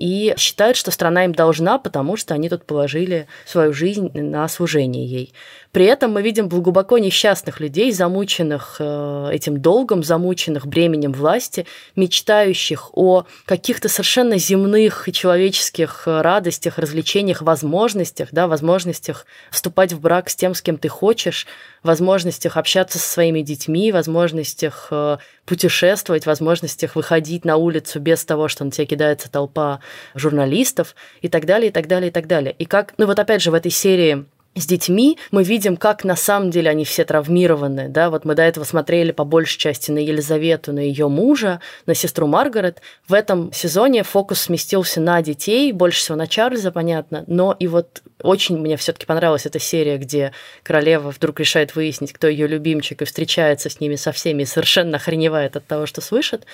и 0.00 0.34
считают, 0.38 0.78
что 0.78 0.90
страна 0.90 1.26
им 1.26 1.34
должна, 1.34 1.78
потому 1.78 2.16
что 2.16 2.34
они 2.34 2.48
тут 2.48 2.64
положили 2.64 3.28
свою 3.44 3.74
жизнь 3.74 4.10
на 4.14 4.48
служение 4.48 5.06
ей. 5.06 5.32
При 5.72 5.84
этом 5.84 6.12
мы 6.12 6.22
видим 6.22 6.48
глубоко 6.48 6.98
несчастных 6.98 7.60
людей, 7.60 7.92
замученных 7.92 8.76
э, 8.80 9.28
этим 9.32 9.60
долгом, 9.60 10.02
замученных 10.02 10.66
бременем 10.66 11.12
власти, 11.12 11.64
мечтающих 11.94 12.90
о 12.96 13.24
каких-то 13.44 13.88
совершенно 13.88 14.36
земных 14.36 15.08
и 15.08 15.12
человеческих 15.12 16.04
э, 16.06 16.22
радостях, 16.22 16.78
развлечениях, 16.78 17.42
возможностях, 17.42 18.30
да, 18.32 18.48
возможностях 18.48 19.26
вступать 19.52 19.92
в 19.92 20.00
брак 20.00 20.30
с 20.30 20.34
тем, 20.34 20.54
с 20.54 20.62
кем 20.62 20.76
ты 20.76 20.88
хочешь, 20.88 21.46
возможностях 21.84 22.56
общаться 22.56 22.98
со 22.98 23.08
своими 23.08 23.42
детьми, 23.42 23.92
возможностях 23.92 24.88
э, 24.90 25.18
путешествовать, 25.44 26.26
возможностях 26.26 26.96
выходить 26.96 27.44
на 27.44 27.56
улицу 27.56 28.00
без 28.00 28.24
того, 28.24 28.48
что 28.48 28.64
на 28.64 28.70
тебя 28.70 28.86
кидается 28.86 29.30
толпа 29.30 29.80
журналистов 30.14 30.94
и 31.22 31.28
так 31.28 31.46
далее, 31.46 31.68
и 31.68 31.72
так 31.72 31.86
далее, 31.86 32.08
и 32.08 32.12
так 32.12 32.26
далее. 32.26 32.54
И 32.58 32.64
как, 32.64 32.94
ну 32.98 33.06
вот 33.06 33.18
опять 33.18 33.42
же 33.42 33.50
в 33.50 33.54
этой 33.54 33.70
серии 33.70 34.24
с 34.56 34.66
детьми 34.66 35.16
мы 35.30 35.44
видим, 35.44 35.76
как 35.76 36.02
на 36.04 36.16
самом 36.16 36.50
деле 36.50 36.70
они 36.70 36.84
все 36.84 37.04
травмированы. 37.04 37.88
Да? 37.88 38.10
Вот 38.10 38.24
мы 38.24 38.34
до 38.34 38.42
этого 38.42 38.64
смотрели 38.64 39.12
по 39.12 39.24
большей 39.24 39.58
части 39.58 39.90
на 39.92 39.98
Елизавету, 39.98 40.72
на 40.72 40.80
ее 40.80 41.08
мужа, 41.08 41.60
на 41.86 41.94
сестру 41.94 42.26
Маргарет. 42.26 42.80
В 43.06 43.14
этом 43.14 43.52
сезоне 43.52 44.02
фокус 44.02 44.40
сместился 44.40 45.00
на 45.00 45.22
детей, 45.22 45.70
больше 45.72 46.00
всего 46.00 46.16
на 46.16 46.26
Чарльза, 46.26 46.72
понятно. 46.72 47.24
Но 47.28 47.54
и 47.58 47.68
вот 47.68 48.02
очень 48.22 48.58
мне 48.58 48.76
все-таки 48.76 49.06
понравилась 49.06 49.46
эта 49.46 49.60
серия, 49.60 49.98
где 49.98 50.32
королева 50.64 51.10
вдруг 51.10 51.38
решает 51.38 51.76
выяснить, 51.76 52.12
кто 52.12 52.26
ее 52.26 52.48
любимчик, 52.48 53.02
и 53.02 53.04
встречается 53.04 53.70
с 53.70 53.78
ними 53.78 53.94
со 53.94 54.10
всеми, 54.10 54.42
и 54.42 54.46
совершенно 54.46 54.96
охреневает 54.96 55.56
от 55.56 55.66
того, 55.66 55.86
что 55.86 56.00
слышит 56.00 56.44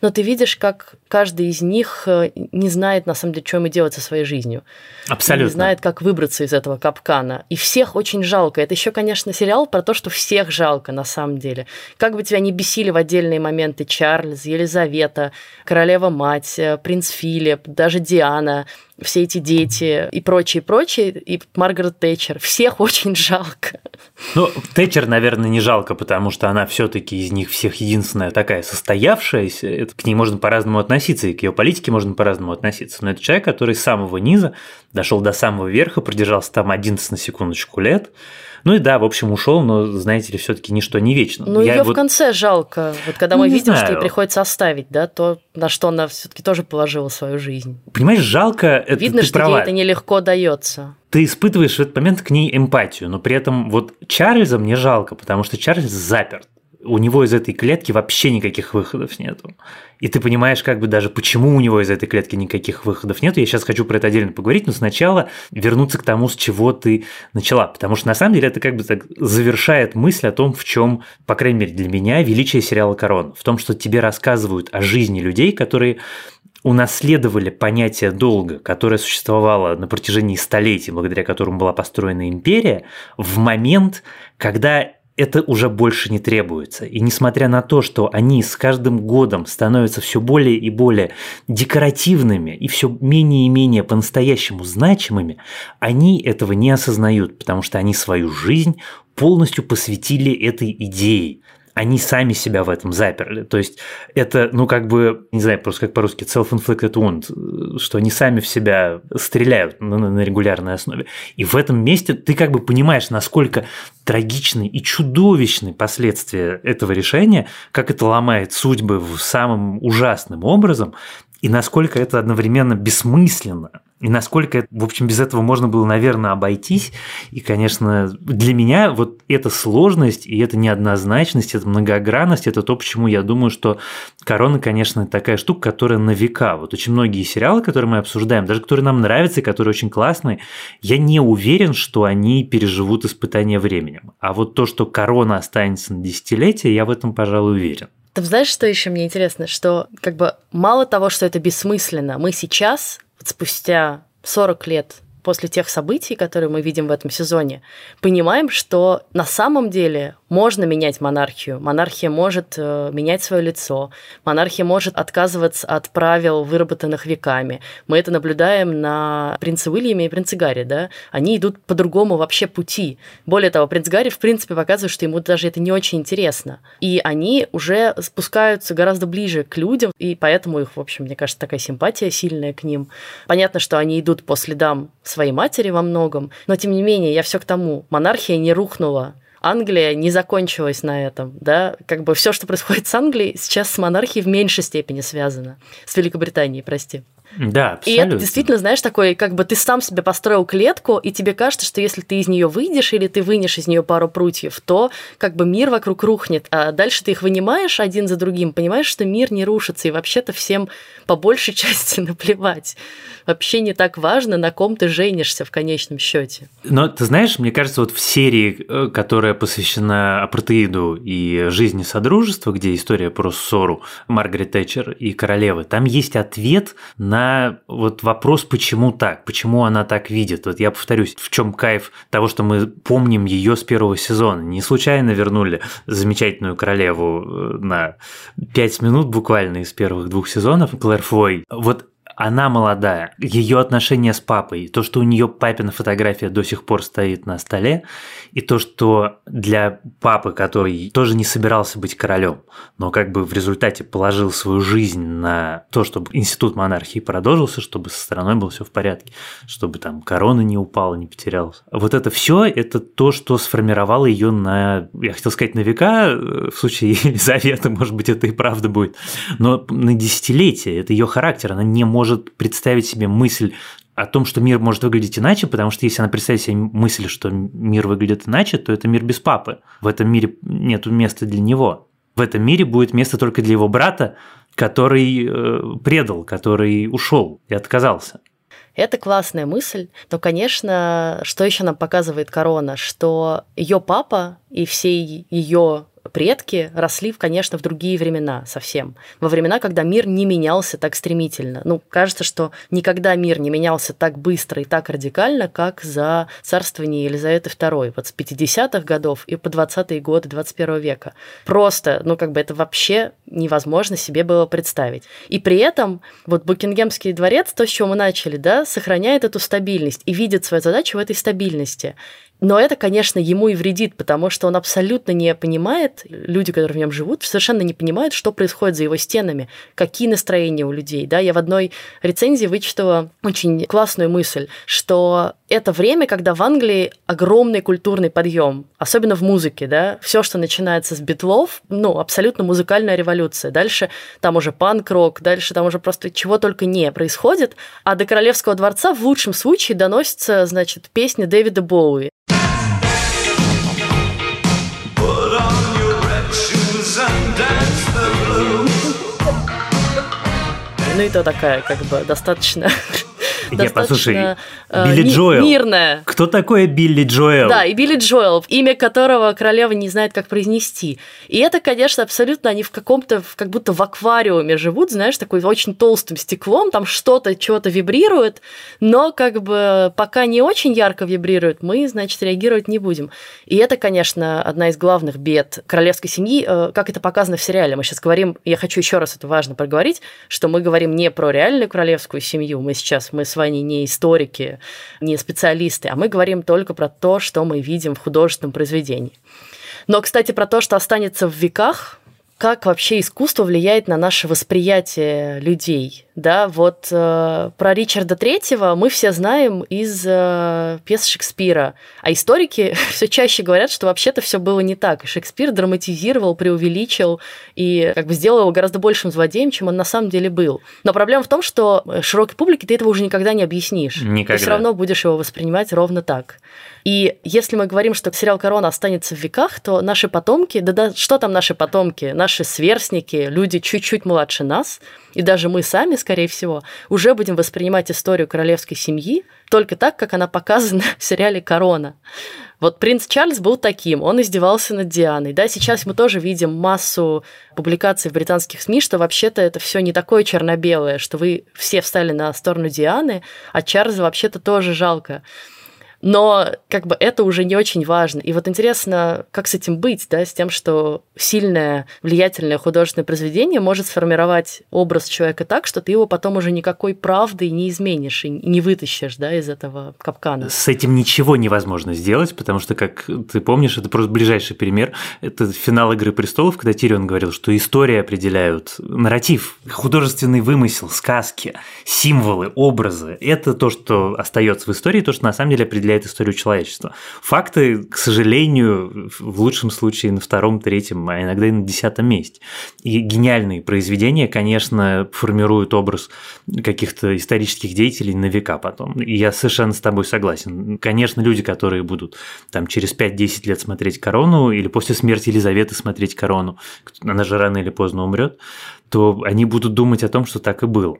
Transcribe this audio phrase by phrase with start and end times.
[0.00, 3.68] но ты видишь, как каждый из них э, не знает, на самом деле, что ему
[3.68, 4.64] делать со своей жизнью.
[5.08, 5.44] Абсолютно.
[5.44, 7.44] Не знает, как выбраться из этого капкана.
[7.48, 8.60] И всех очень жалко.
[8.60, 11.66] Это еще, конечно, сериал про то, что всех жалко на самом деле.
[11.96, 15.32] Как бы тебя не бесили в отдельные моменты Чарльз, Елизавета,
[15.64, 18.66] королева-мать, э, принц Филипп, даже Диана–
[19.00, 22.38] все эти дети и прочее, прочее, и Маргарет Тэтчер.
[22.38, 23.80] Всех очень жалко.
[24.34, 28.62] Ну, Тэтчер, наверное, не жалко, потому что она все таки из них всех единственная такая
[28.62, 29.68] состоявшаяся.
[29.68, 33.04] Это, к ней можно по-разному относиться, и к ее политике можно по-разному относиться.
[33.04, 34.54] Но это человек, который с самого низа
[34.92, 38.10] дошел до самого верха, продержался там 11 на секундочку лет,
[38.64, 41.46] Ну и да, в общем, ушел, но, знаете ли, все-таки ничто не вечно.
[41.46, 41.92] Ну, ее вот...
[41.92, 42.94] в конце жалко.
[43.06, 43.84] Вот когда Ну, мы видим, знаю.
[43.86, 47.80] что ей приходится оставить, да, то на что она все-таки тоже положила свою жизнь.
[47.92, 49.56] Понимаешь, жалко, это Видно, ты что права.
[49.56, 50.94] ей это нелегко дается.
[51.10, 55.14] Ты испытываешь в этот момент к ней эмпатию, но при этом вот Чарльза мне жалко,
[55.14, 56.48] потому что Чарльз заперт.
[56.84, 59.54] У него из этой клетки вообще никаких выходов нету.
[60.00, 63.40] И ты понимаешь, как бы даже почему у него из этой клетки никаких выходов нету.
[63.40, 67.04] Я сейчас хочу про это отдельно поговорить, но сначала вернуться к тому, с чего ты
[67.32, 67.66] начала.
[67.66, 71.02] Потому что на самом деле это как бы так завершает мысль о том, в чем,
[71.26, 73.34] по крайней мере, для меня величие сериала Корона.
[73.34, 75.98] В том, что тебе рассказывают о жизни людей, которые
[76.62, 82.84] унаследовали понятие долга, которое существовало на протяжении столетий, благодаря которому была построена империя,
[83.16, 84.02] в момент,
[84.36, 86.86] когда это уже больше не требуется.
[86.86, 91.10] И несмотря на то, что они с каждым годом становятся все более и более
[91.48, 95.38] декоративными и все менее и менее по-настоящему значимыми,
[95.80, 98.80] они этого не осознают, потому что они свою жизнь
[99.16, 101.40] полностью посвятили этой идее
[101.78, 103.44] они сами себя в этом заперли.
[103.44, 103.78] То есть
[104.16, 108.48] это, ну, как бы, не знаю, просто как по-русски, self-inflicted wound, что они сами в
[108.48, 111.06] себя стреляют на, на регулярной основе.
[111.36, 113.64] И в этом месте ты как бы понимаешь, насколько
[114.02, 120.94] трагичны и чудовищны последствия этого решения, как это ломает судьбы в самым ужасным образом,
[121.42, 123.70] и насколько это одновременно бессмысленно,
[124.00, 126.92] и насколько, в общем, без этого можно было, наверное, обойтись.
[127.32, 133.08] И, конечно, для меня вот эта сложность и эта неоднозначность, эта многогранность– это то, почему
[133.08, 133.78] я думаю, что
[134.22, 136.56] «Корона», конечно, такая штука, которая на века.
[136.56, 140.38] Вот очень многие сериалы, которые мы обсуждаем, даже которые нам нравятся и которые очень классные,
[140.80, 144.12] я не уверен, что они переживут испытания временем.
[144.20, 147.88] А вот то, что «Корона» останется на десятилетие, я в этом, пожалуй, уверен.
[148.12, 149.46] Ты знаешь, что еще мне интересно?
[149.46, 155.48] Что как бы мало того, что это бессмысленно, мы сейчас, вот спустя 40 лет после
[155.48, 157.62] тех событий, которые мы видим в этом сезоне,
[158.00, 161.58] понимаем, что на самом деле можно менять монархию.
[161.60, 163.90] Монархия может э, менять свое лицо.
[164.24, 167.60] Монархия может отказываться от правил, выработанных веками.
[167.86, 170.90] Мы это наблюдаем на принце Уильяме и принце Гарри, да?
[171.10, 172.98] Они идут по другому вообще пути.
[173.24, 176.60] Более того, принц Гарри, в принципе, показывает, что ему даже это не очень интересно.
[176.80, 181.40] И они уже спускаются гораздо ближе к людям, и поэтому их, в общем, мне кажется,
[181.40, 182.88] такая симпатия сильная к ним.
[183.26, 187.22] Понятно, что они идут по следам своей матери во многом, но тем не менее, я
[187.22, 187.86] все к тому.
[187.90, 189.14] Монархия не рухнула.
[189.40, 193.78] Англия не закончилась на этом, да, как бы все, что происходит с Англией, сейчас с
[193.78, 197.04] монархией в меньшей степени связано, с Великобританией, прости.
[197.36, 198.02] Да, И абсолютно.
[198.02, 201.80] это действительно, знаешь, такой, как бы ты сам себе построил клетку, и тебе кажется, что
[201.80, 205.46] если ты из нее выйдешь или ты вынешь из нее пару прутьев, то как бы
[205.46, 206.46] мир вокруг рухнет.
[206.50, 210.32] А дальше ты их вынимаешь один за другим, понимаешь, что мир не рушится, и вообще-то
[210.32, 210.68] всем
[211.06, 212.76] по большей части наплевать.
[213.26, 216.48] Вообще не так важно, на ком ты женишься в конечном счете.
[216.64, 222.52] Но ты знаешь, мне кажется, вот в серии, э, которая посвящена апартеиду и жизни Содружества,
[222.52, 227.17] где история про ссору Маргарет Тэтчер и королевы, там есть ответ на
[227.66, 230.46] вот вопрос, почему так, почему она так видит.
[230.46, 234.40] Вот я повторюсь, в чем кайф того, что мы помним ее с первого сезона.
[234.40, 237.96] Не случайно вернули замечательную королеву э, на
[238.54, 241.44] пять минут буквально из первых двух сезонов, Клэр Фой.
[241.50, 241.86] Вот
[242.18, 246.82] она молодая, ее отношения с папой, то, что у нее папина фотография до сих пор
[246.82, 247.84] стоит на столе,
[248.32, 252.42] и то, что для папы, который тоже не собирался быть королем,
[252.76, 257.88] но как бы в результате положил свою жизнь на то, чтобы институт монархии продолжился, чтобы
[257.88, 259.12] со страной было все в порядке,
[259.46, 261.62] чтобы там корона не упала, не потерялась.
[261.70, 266.58] Вот это все, это то, что сформировало ее на, я хотел сказать, на века, в
[266.58, 268.96] случае Елизаветы, может быть, это и правда будет,
[269.38, 273.52] но на десятилетия, это ее характер, она не может представить себе мысль
[273.94, 277.30] о том, что мир может выглядеть иначе, потому что если она представит себе мысль, что
[277.30, 279.58] мир выглядит иначе, то это мир без папы.
[279.80, 281.88] В этом мире нет места для него.
[282.14, 284.16] В этом мире будет место только для его брата,
[284.54, 288.20] который э, предал, который ушел и отказался.
[288.74, 294.96] Это классная мысль, но, конечно, что еще нам показывает корона, что ее папа и все
[295.04, 298.96] ее предки росли, конечно, в другие времена совсем.
[299.20, 301.62] Во времена, когда мир не менялся так стремительно.
[301.64, 307.04] Ну, кажется, что никогда мир не менялся так быстро и так радикально, как за царствование
[307.04, 311.14] Елизаветы II, вот с 50-х годов и по 20-е годы 21 века.
[311.44, 315.04] Просто, ну, как бы это вообще невозможно себе было представить.
[315.28, 320.02] И при этом вот Букингемский дворец, то, с чего мы начали, да, сохраняет эту стабильность
[320.06, 321.94] и видит свою задачу в этой стабильности.
[322.40, 326.78] Но это, конечно, ему и вредит, потому что он абсолютно не понимает, люди, которые в
[326.78, 331.06] нем живут, совершенно не понимают, что происходит за его стенами, какие настроения у людей.
[331.06, 331.18] Да?
[331.18, 337.60] Я в одной рецензии вычитала очень классную мысль, что это время, когда в Англии огромный
[337.60, 343.50] культурный подъем, особенно в музыке, да, все, что начинается с битлов, ну, абсолютно музыкальная революция.
[343.50, 343.90] Дальше
[344.20, 348.94] там уже панк-рок, дальше там уже просто чего только не происходит, а до Королевского дворца
[348.94, 352.10] в лучшем случае доносится, значит, песня Дэвида Боуи.
[360.98, 362.68] Ну и то такая, как бы, достаточно
[363.50, 364.36] не, послушай,
[364.68, 365.42] э, Билли ми- Джоэл.
[365.42, 366.02] Мирная.
[366.04, 367.48] Кто такое Билли Джоэл?
[367.48, 370.98] Да, и Билли Джоэл, имя которого королева не знает, как произнести.
[371.28, 375.74] И это, конечно, абсолютно они в каком-то, как будто в аквариуме живут, знаешь, такой очень
[375.74, 378.42] толстым стеклом, там что-то, чего-то вибрирует,
[378.80, 383.10] но как бы пока не очень ярко вибрирует, мы, значит, реагировать не будем.
[383.46, 387.76] И это, конечно, одна из главных бед королевской семьи, э, как это показано в сериале.
[387.76, 391.30] Мы сейчас говорим, я хочу еще раз это важно проговорить, что мы говорим не про
[391.30, 394.58] реальную королевскую семью, мы сейчас, мы с вами не историки,
[395.00, 399.18] не специалисты, а мы говорим только про то, что мы видим в художественном произведении.
[399.86, 401.98] Но, кстати, про то, что останется в веках,
[402.38, 406.06] как вообще искусство влияет на наше восприятие людей.
[406.14, 412.74] Да, вот э, про Ричарда Третьего мы все знаем из э, пьес Шекспира, а историки
[412.90, 415.04] все чаще говорят, что вообще-то все было не так.
[415.04, 417.20] Шекспир драматизировал, преувеличил
[417.56, 420.60] и как бы сделал его гораздо большим злодеем, чем он на самом деле был.
[420.84, 424.00] Но проблема в том, что широкой публике ты этого уже никогда не объяснишь.
[424.02, 424.34] Никогда.
[424.34, 426.38] Ты все равно будешь его воспринимать ровно так.
[426.88, 430.94] И если мы говорим, что сериал «Корона» останется в веках, то наши потомки, да, да
[430.94, 434.80] что там наши потомки, наши сверстники, люди чуть-чуть младше нас,
[435.12, 440.14] и даже мы сами, скорее всего, уже будем воспринимать историю королевской семьи только так, как
[440.14, 441.94] она показана в сериале «Корона».
[442.58, 445.34] Вот принц Чарльз был таким, он издевался над Дианой.
[445.34, 447.22] Да, сейчас мы тоже видим массу
[447.54, 452.12] публикаций в британских СМИ, что вообще-то это все не такое черно-белое, что вы все встали
[452.12, 455.22] на сторону Дианы, а Чарльза вообще-то тоже жалко
[456.00, 458.20] но как бы это уже не очень важно.
[458.20, 463.60] И вот интересно, как с этим быть, да, с тем, что сильное, влиятельное художественное произведение
[463.60, 468.30] может сформировать образ человека так, что ты его потом уже никакой правдой не изменишь и
[468.30, 470.50] не вытащишь, да, из этого капкана.
[470.50, 474.92] С этим ничего невозможно сделать, потому что, как ты помнишь, это просто ближайший пример.
[475.20, 482.52] Это финал «Игры престолов», когда Тирион говорил, что истории определяют нарратив, художественный вымысел, сказки, символы,
[482.54, 483.16] образы.
[483.20, 486.94] Это то, что остается в истории, то, что на самом деле определяет определяет историю человечества.
[487.22, 492.40] Факты, к сожалению, в лучшем случае на втором, третьем, а иногда и на десятом месте.
[492.82, 496.10] И гениальные произведения, конечно, формируют образ
[496.62, 498.92] каких-то исторических деятелей на века потом.
[499.00, 500.78] И я совершенно с тобой согласен.
[500.78, 502.16] Конечно, люди, которые будут
[502.50, 506.58] там через 5-10 лет смотреть «Корону» или после смерти Елизаветы смотреть «Корону»,
[507.02, 508.38] она же рано или поздно умрет,
[508.90, 510.96] то они будут думать о том, что так и было.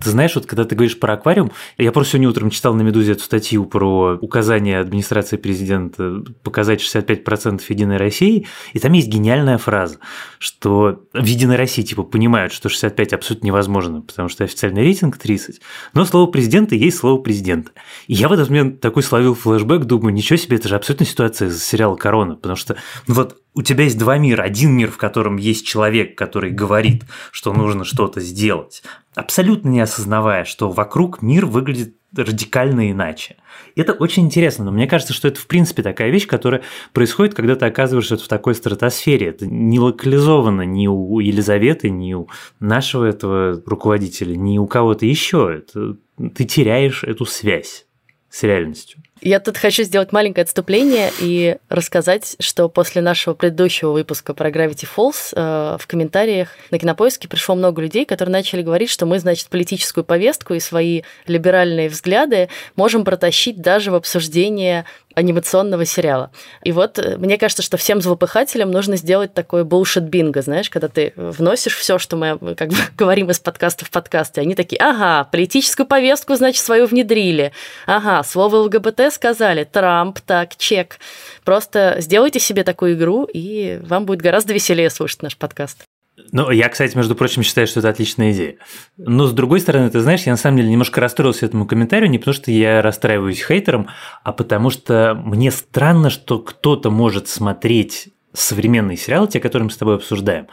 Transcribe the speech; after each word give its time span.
Ты 0.00 0.10
знаешь, 0.10 0.34
вот 0.34 0.46
когда 0.46 0.64
ты 0.64 0.74
говоришь 0.74 0.98
про 0.98 1.14
аквариум, 1.14 1.52
я 1.76 1.92
просто 1.92 2.12
сегодня 2.12 2.28
утром 2.30 2.50
читал 2.50 2.74
на 2.74 2.82
«Медузе» 2.82 3.12
эту 3.12 3.22
статью 3.22 3.66
про 3.66 4.18
указание 4.20 4.80
администрации 4.80 5.36
президента 5.36 6.22
показать 6.42 6.80
65% 6.80 7.62
Единой 7.68 7.98
России, 7.98 8.46
и 8.72 8.78
там 8.78 8.92
есть 8.92 9.08
гениальная 9.08 9.58
фраза, 9.58 9.98
что 10.38 11.02
в 11.12 11.24
Единой 11.24 11.56
России 11.56 11.82
типа 11.82 12.02
понимают, 12.02 12.52
что 12.52 12.70
65 12.70 13.12
абсолютно 13.12 13.46
невозможно, 13.46 14.00
потому 14.00 14.28
что 14.30 14.44
официальный 14.44 14.82
рейтинг 14.82 15.18
30, 15.18 15.60
но 15.92 16.06
слово 16.06 16.30
президента 16.30 16.74
есть 16.74 16.96
слово 16.96 17.20
президента. 17.20 17.72
И 18.06 18.14
я 18.14 18.28
в 18.28 18.32
этот 18.32 18.48
момент 18.48 18.80
такой 18.80 19.02
словил 19.02 19.34
флешбэк, 19.34 19.84
думаю, 19.84 20.14
ничего 20.14 20.38
себе, 20.38 20.56
это 20.56 20.68
же 20.68 20.76
абсолютно 20.76 21.04
ситуация 21.04 21.48
из 21.48 21.62
сериала 21.62 21.96
«Корона», 21.96 22.36
потому 22.36 22.56
что 22.56 22.76
ну 23.06 23.14
вот 23.14 23.36
у 23.54 23.62
тебя 23.62 23.84
есть 23.84 23.98
два 23.98 24.18
мира. 24.18 24.42
Один 24.42 24.72
мир, 24.72 24.90
в 24.90 24.96
котором 24.96 25.36
есть 25.36 25.66
человек, 25.66 26.16
который 26.16 26.50
говорит, 26.50 27.04
что 27.32 27.52
нужно 27.52 27.84
что-то 27.84 28.20
сделать, 28.20 28.82
абсолютно 29.14 29.68
не 29.68 29.80
осознавая, 29.80 30.44
что 30.44 30.70
вокруг 30.70 31.22
мир 31.22 31.46
выглядит 31.46 31.96
радикально 32.16 32.90
иначе. 32.90 33.36
Это 33.76 33.92
очень 33.92 34.24
интересно, 34.24 34.64
но 34.64 34.72
мне 34.72 34.86
кажется, 34.86 35.12
что 35.12 35.28
это 35.28 35.38
в 35.38 35.46
принципе 35.46 35.82
такая 35.82 36.10
вещь, 36.10 36.26
которая 36.26 36.62
происходит, 36.92 37.34
когда 37.34 37.54
ты 37.54 37.66
оказываешься 37.66 38.16
в 38.16 38.26
такой 38.26 38.54
стратосфере. 38.54 39.28
Это 39.28 39.46
не 39.46 39.78
локализовано 39.78 40.62
ни 40.62 40.88
у 40.88 41.20
Елизаветы, 41.20 41.88
ни 41.90 42.14
у 42.14 42.28
нашего 42.58 43.04
этого 43.04 43.62
руководителя, 43.64 44.34
ни 44.34 44.58
у 44.58 44.66
кого-то 44.66 45.06
еще. 45.06 45.62
Это, 45.62 45.96
ты 46.34 46.44
теряешь 46.44 47.04
эту 47.04 47.26
связь 47.26 47.86
с 48.30 48.42
реальностью. 48.44 49.00
Я 49.22 49.38
тут 49.38 49.58
хочу 49.58 49.82
сделать 49.82 50.12
маленькое 50.12 50.44
отступление 50.44 51.10
и 51.20 51.58
рассказать, 51.68 52.36
что 52.40 52.70
после 52.70 53.02
нашего 53.02 53.34
предыдущего 53.34 53.90
выпуска 53.90 54.32
про 54.32 54.50
Gravity 54.50 54.88
Falls 54.96 55.34
э, 55.34 55.76
в 55.78 55.86
комментариях 55.86 56.48
на 56.70 56.78
Кинопоиске 56.78 57.28
пришло 57.28 57.54
много 57.54 57.82
людей, 57.82 58.06
которые 58.06 58.32
начали 58.32 58.62
говорить, 58.62 58.88
что 58.88 59.04
мы, 59.04 59.18
значит, 59.18 59.48
политическую 59.48 60.04
повестку 60.04 60.54
и 60.54 60.60
свои 60.60 61.02
либеральные 61.26 61.90
взгляды 61.90 62.48
можем 62.76 63.04
протащить 63.04 63.60
даже 63.60 63.90
в 63.90 63.94
обсуждение 63.94 64.86
анимационного 65.20 65.84
сериала. 65.84 66.30
И 66.62 66.72
вот 66.72 66.98
э, 66.98 67.16
мне 67.16 67.38
кажется, 67.38 67.62
что 67.62 67.76
всем 67.76 68.00
злопыхателям 68.00 68.70
нужно 68.70 68.96
сделать 68.96 69.34
такое 69.34 69.64
bullshit 69.64 70.00
бинго, 70.00 70.42
знаешь, 70.42 70.68
когда 70.70 70.88
ты 70.88 71.12
вносишь 71.16 71.76
все, 71.76 71.98
что 71.98 72.16
мы 72.16 72.38
как 72.56 72.70
бы 72.70 72.76
говорим 72.96 73.30
из 73.30 73.38
подкаста 73.38 73.84
в 73.84 73.90
подкасты, 73.90 74.40
они 74.40 74.54
такие, 74.54 74.80
ага, 74.80 75.28
политическую 75.30 75.86
повестку, 75.86 76.34
значит, 76.34 76.64
свою 76.64 76.86
внедрили, 76.86 77.52
ага, 77.86 78.22
слово 78.24 78.56
ЛГБТ 78.56 79.12
сказали, 79.12 79.64
Трамп, 79.64 80.20
так, 80.20 80.56
чек. 80.56 80.98
Просто 81.44 81.96
сделайте 81.98 82.40
себе 82.40 82.64
такую 82.64 82.94
игру, 82.94 83.24
и 83.24 83.80
вам 83.82 84.06
будет 84.06 84.22
гораздо 84.22 84.52
веселее 84.52 84.90
слушать 84.90 85.22
наш 85.22 85.36
подкаст. 85.36 85.84
Ну, 86.32 86.50
я, 86.50 86.68
кстати, 86.68 86.96
между 86.96 87.14
прочим, 87.14 87.42
считаю, 87.42 87.66
что 87.66 87.80
это 87.80 87.88
отличная 87.88 88.32
идея. 88.32 88.56
Но, 88.96 89.26
с 89.26 89.32
другой 89.32 89.60
стороны, 89.60 89.90
ты 89.90 90.00
знаешь, 90.00 90.22
я 90.22 90.32
на 90.32 90.36
самом 90.36 90.58
деле 90.58 90.70
немножко 90.70 91.00
расстроился 91.00 91.46
этому 91.46 91.66
комментарию, 91.66 92.10
не 92.10 92.18
потому 92.18 92.34
что 92.34 92.50
я 92.50 92.82
расстраиваюсь 92.82 93.42
хейтером, 93.42 93.88
а 94.22 94.32
потому 94.32 94.70
что 94.70 95.14
мне 95.14 95.50
странно, 95.50 96.10
что 96.10 96.38
кто-то 96.38 96.90
может 96.90 97.28
смотреть 97.28 98.08
современные 98.32 98.96
сериалы, 98.96 99.28
те, 99.28 99.40
которые 99.40 99.64
мы 99.64 99.70
с 99.70 99.76
тобой 99.76 99.96
обсуждаем, 99.96 100.46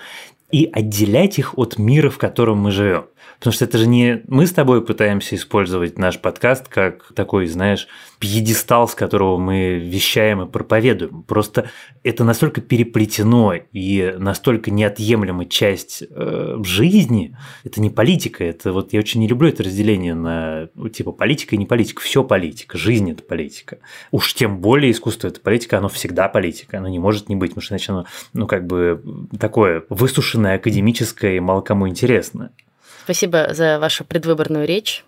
и 0.52 0.70
отделять 0.72 1.40
их 1.40 1.58
от 1.58 1.78
мира, 1.78 2.10
в 2.10 2.18
котором 2.18 2.60
мы 2.60 2.72
живем. 2.72 3.06
Потому 3.40 3.54
что 3.54 3.66
это 3.66 3.78
же 3.78 3.88
не 3.88 4.24
мы 4.28 4.48
с 4.48 4.52
тобой 4.52 4.84
пытаемся 4.84 5.36
использовать 5.36 5.98
наш 5.98 6.20
подкаст 6.20 6.68
как 6.68 7.14
такой, 7.14 7.48
знаешь, 7.48 7.88
пьедестал, 8.20 8.88
с 8.88 8.96
которого 8.96 9.38
мы 9.38 9.78
вещаем 9.78 10.42
и 10.42 10.50
проповедуем. 10.50 11.24
Просто 11.24 11.70
это 12.04 12.24
настолько 12.24 12.62
переплетено 12.62 13.54
и 13.72 14.16
настолько 14.18 14.72
неотъемлемая 14.72 15.46
часть 15.46 16.04
э, 16.10 16.58
жизни. 16.64 17.38
Это 17.64 17.80
не 17.80 17.90
политика, 17.90 18.44
это 18.44 18.74
вот 18.74 18.94
я 18.94 19.00
очень 19.00 19.22
не 19.22 19.28
люблю 19.28 19.50
это 19.50 19.64
разделение 19.64 20.16
на 20.16 20.70
типа 20.92 21.12
политика 21.12 21.56
и 21.56 21.60
не 21.60 21.66
политика. 21.66 22.02
Все 22.02 22.24
политика, 22.24 22.78
жизнь 22.78 23.12
это 23.12 23.24
политика. 23.24 23.78
Уж 24.12 24.34
тем 24.34 24.60
более 24.60 24.92
искусство 24.92 25.28
это 25.28 25.40
политика, 25.40 25.78
оно 25.78 25.90
всегда 25.90 26.28
политика, 26.28 26.80
оно 26.80 26.88
не 26.88 27.00
может 27.00 27.30
не 27.30 27.36
быть, 27.36 27.52
потому 27.52 27.62
что 27.62 27.76
иначе 27.76 27.92
оно, 27.92 28.06
ну 28.34 28.48
как 28.48 28.66
бы 28.66 29.04
такое 29.40 29.84
высушенное, 29.90 30.56
академическое 30.56 31.36
и 31.36 31.40
мало 31.40 31.62
кому 31.62 31.88
интересно. 31.88 32.52
Спасибо 33.08 33.54
за 33.54 33.80
вашу 33.80 34.04
предвыборную 34.04 34.68
речь. 34.68 35.06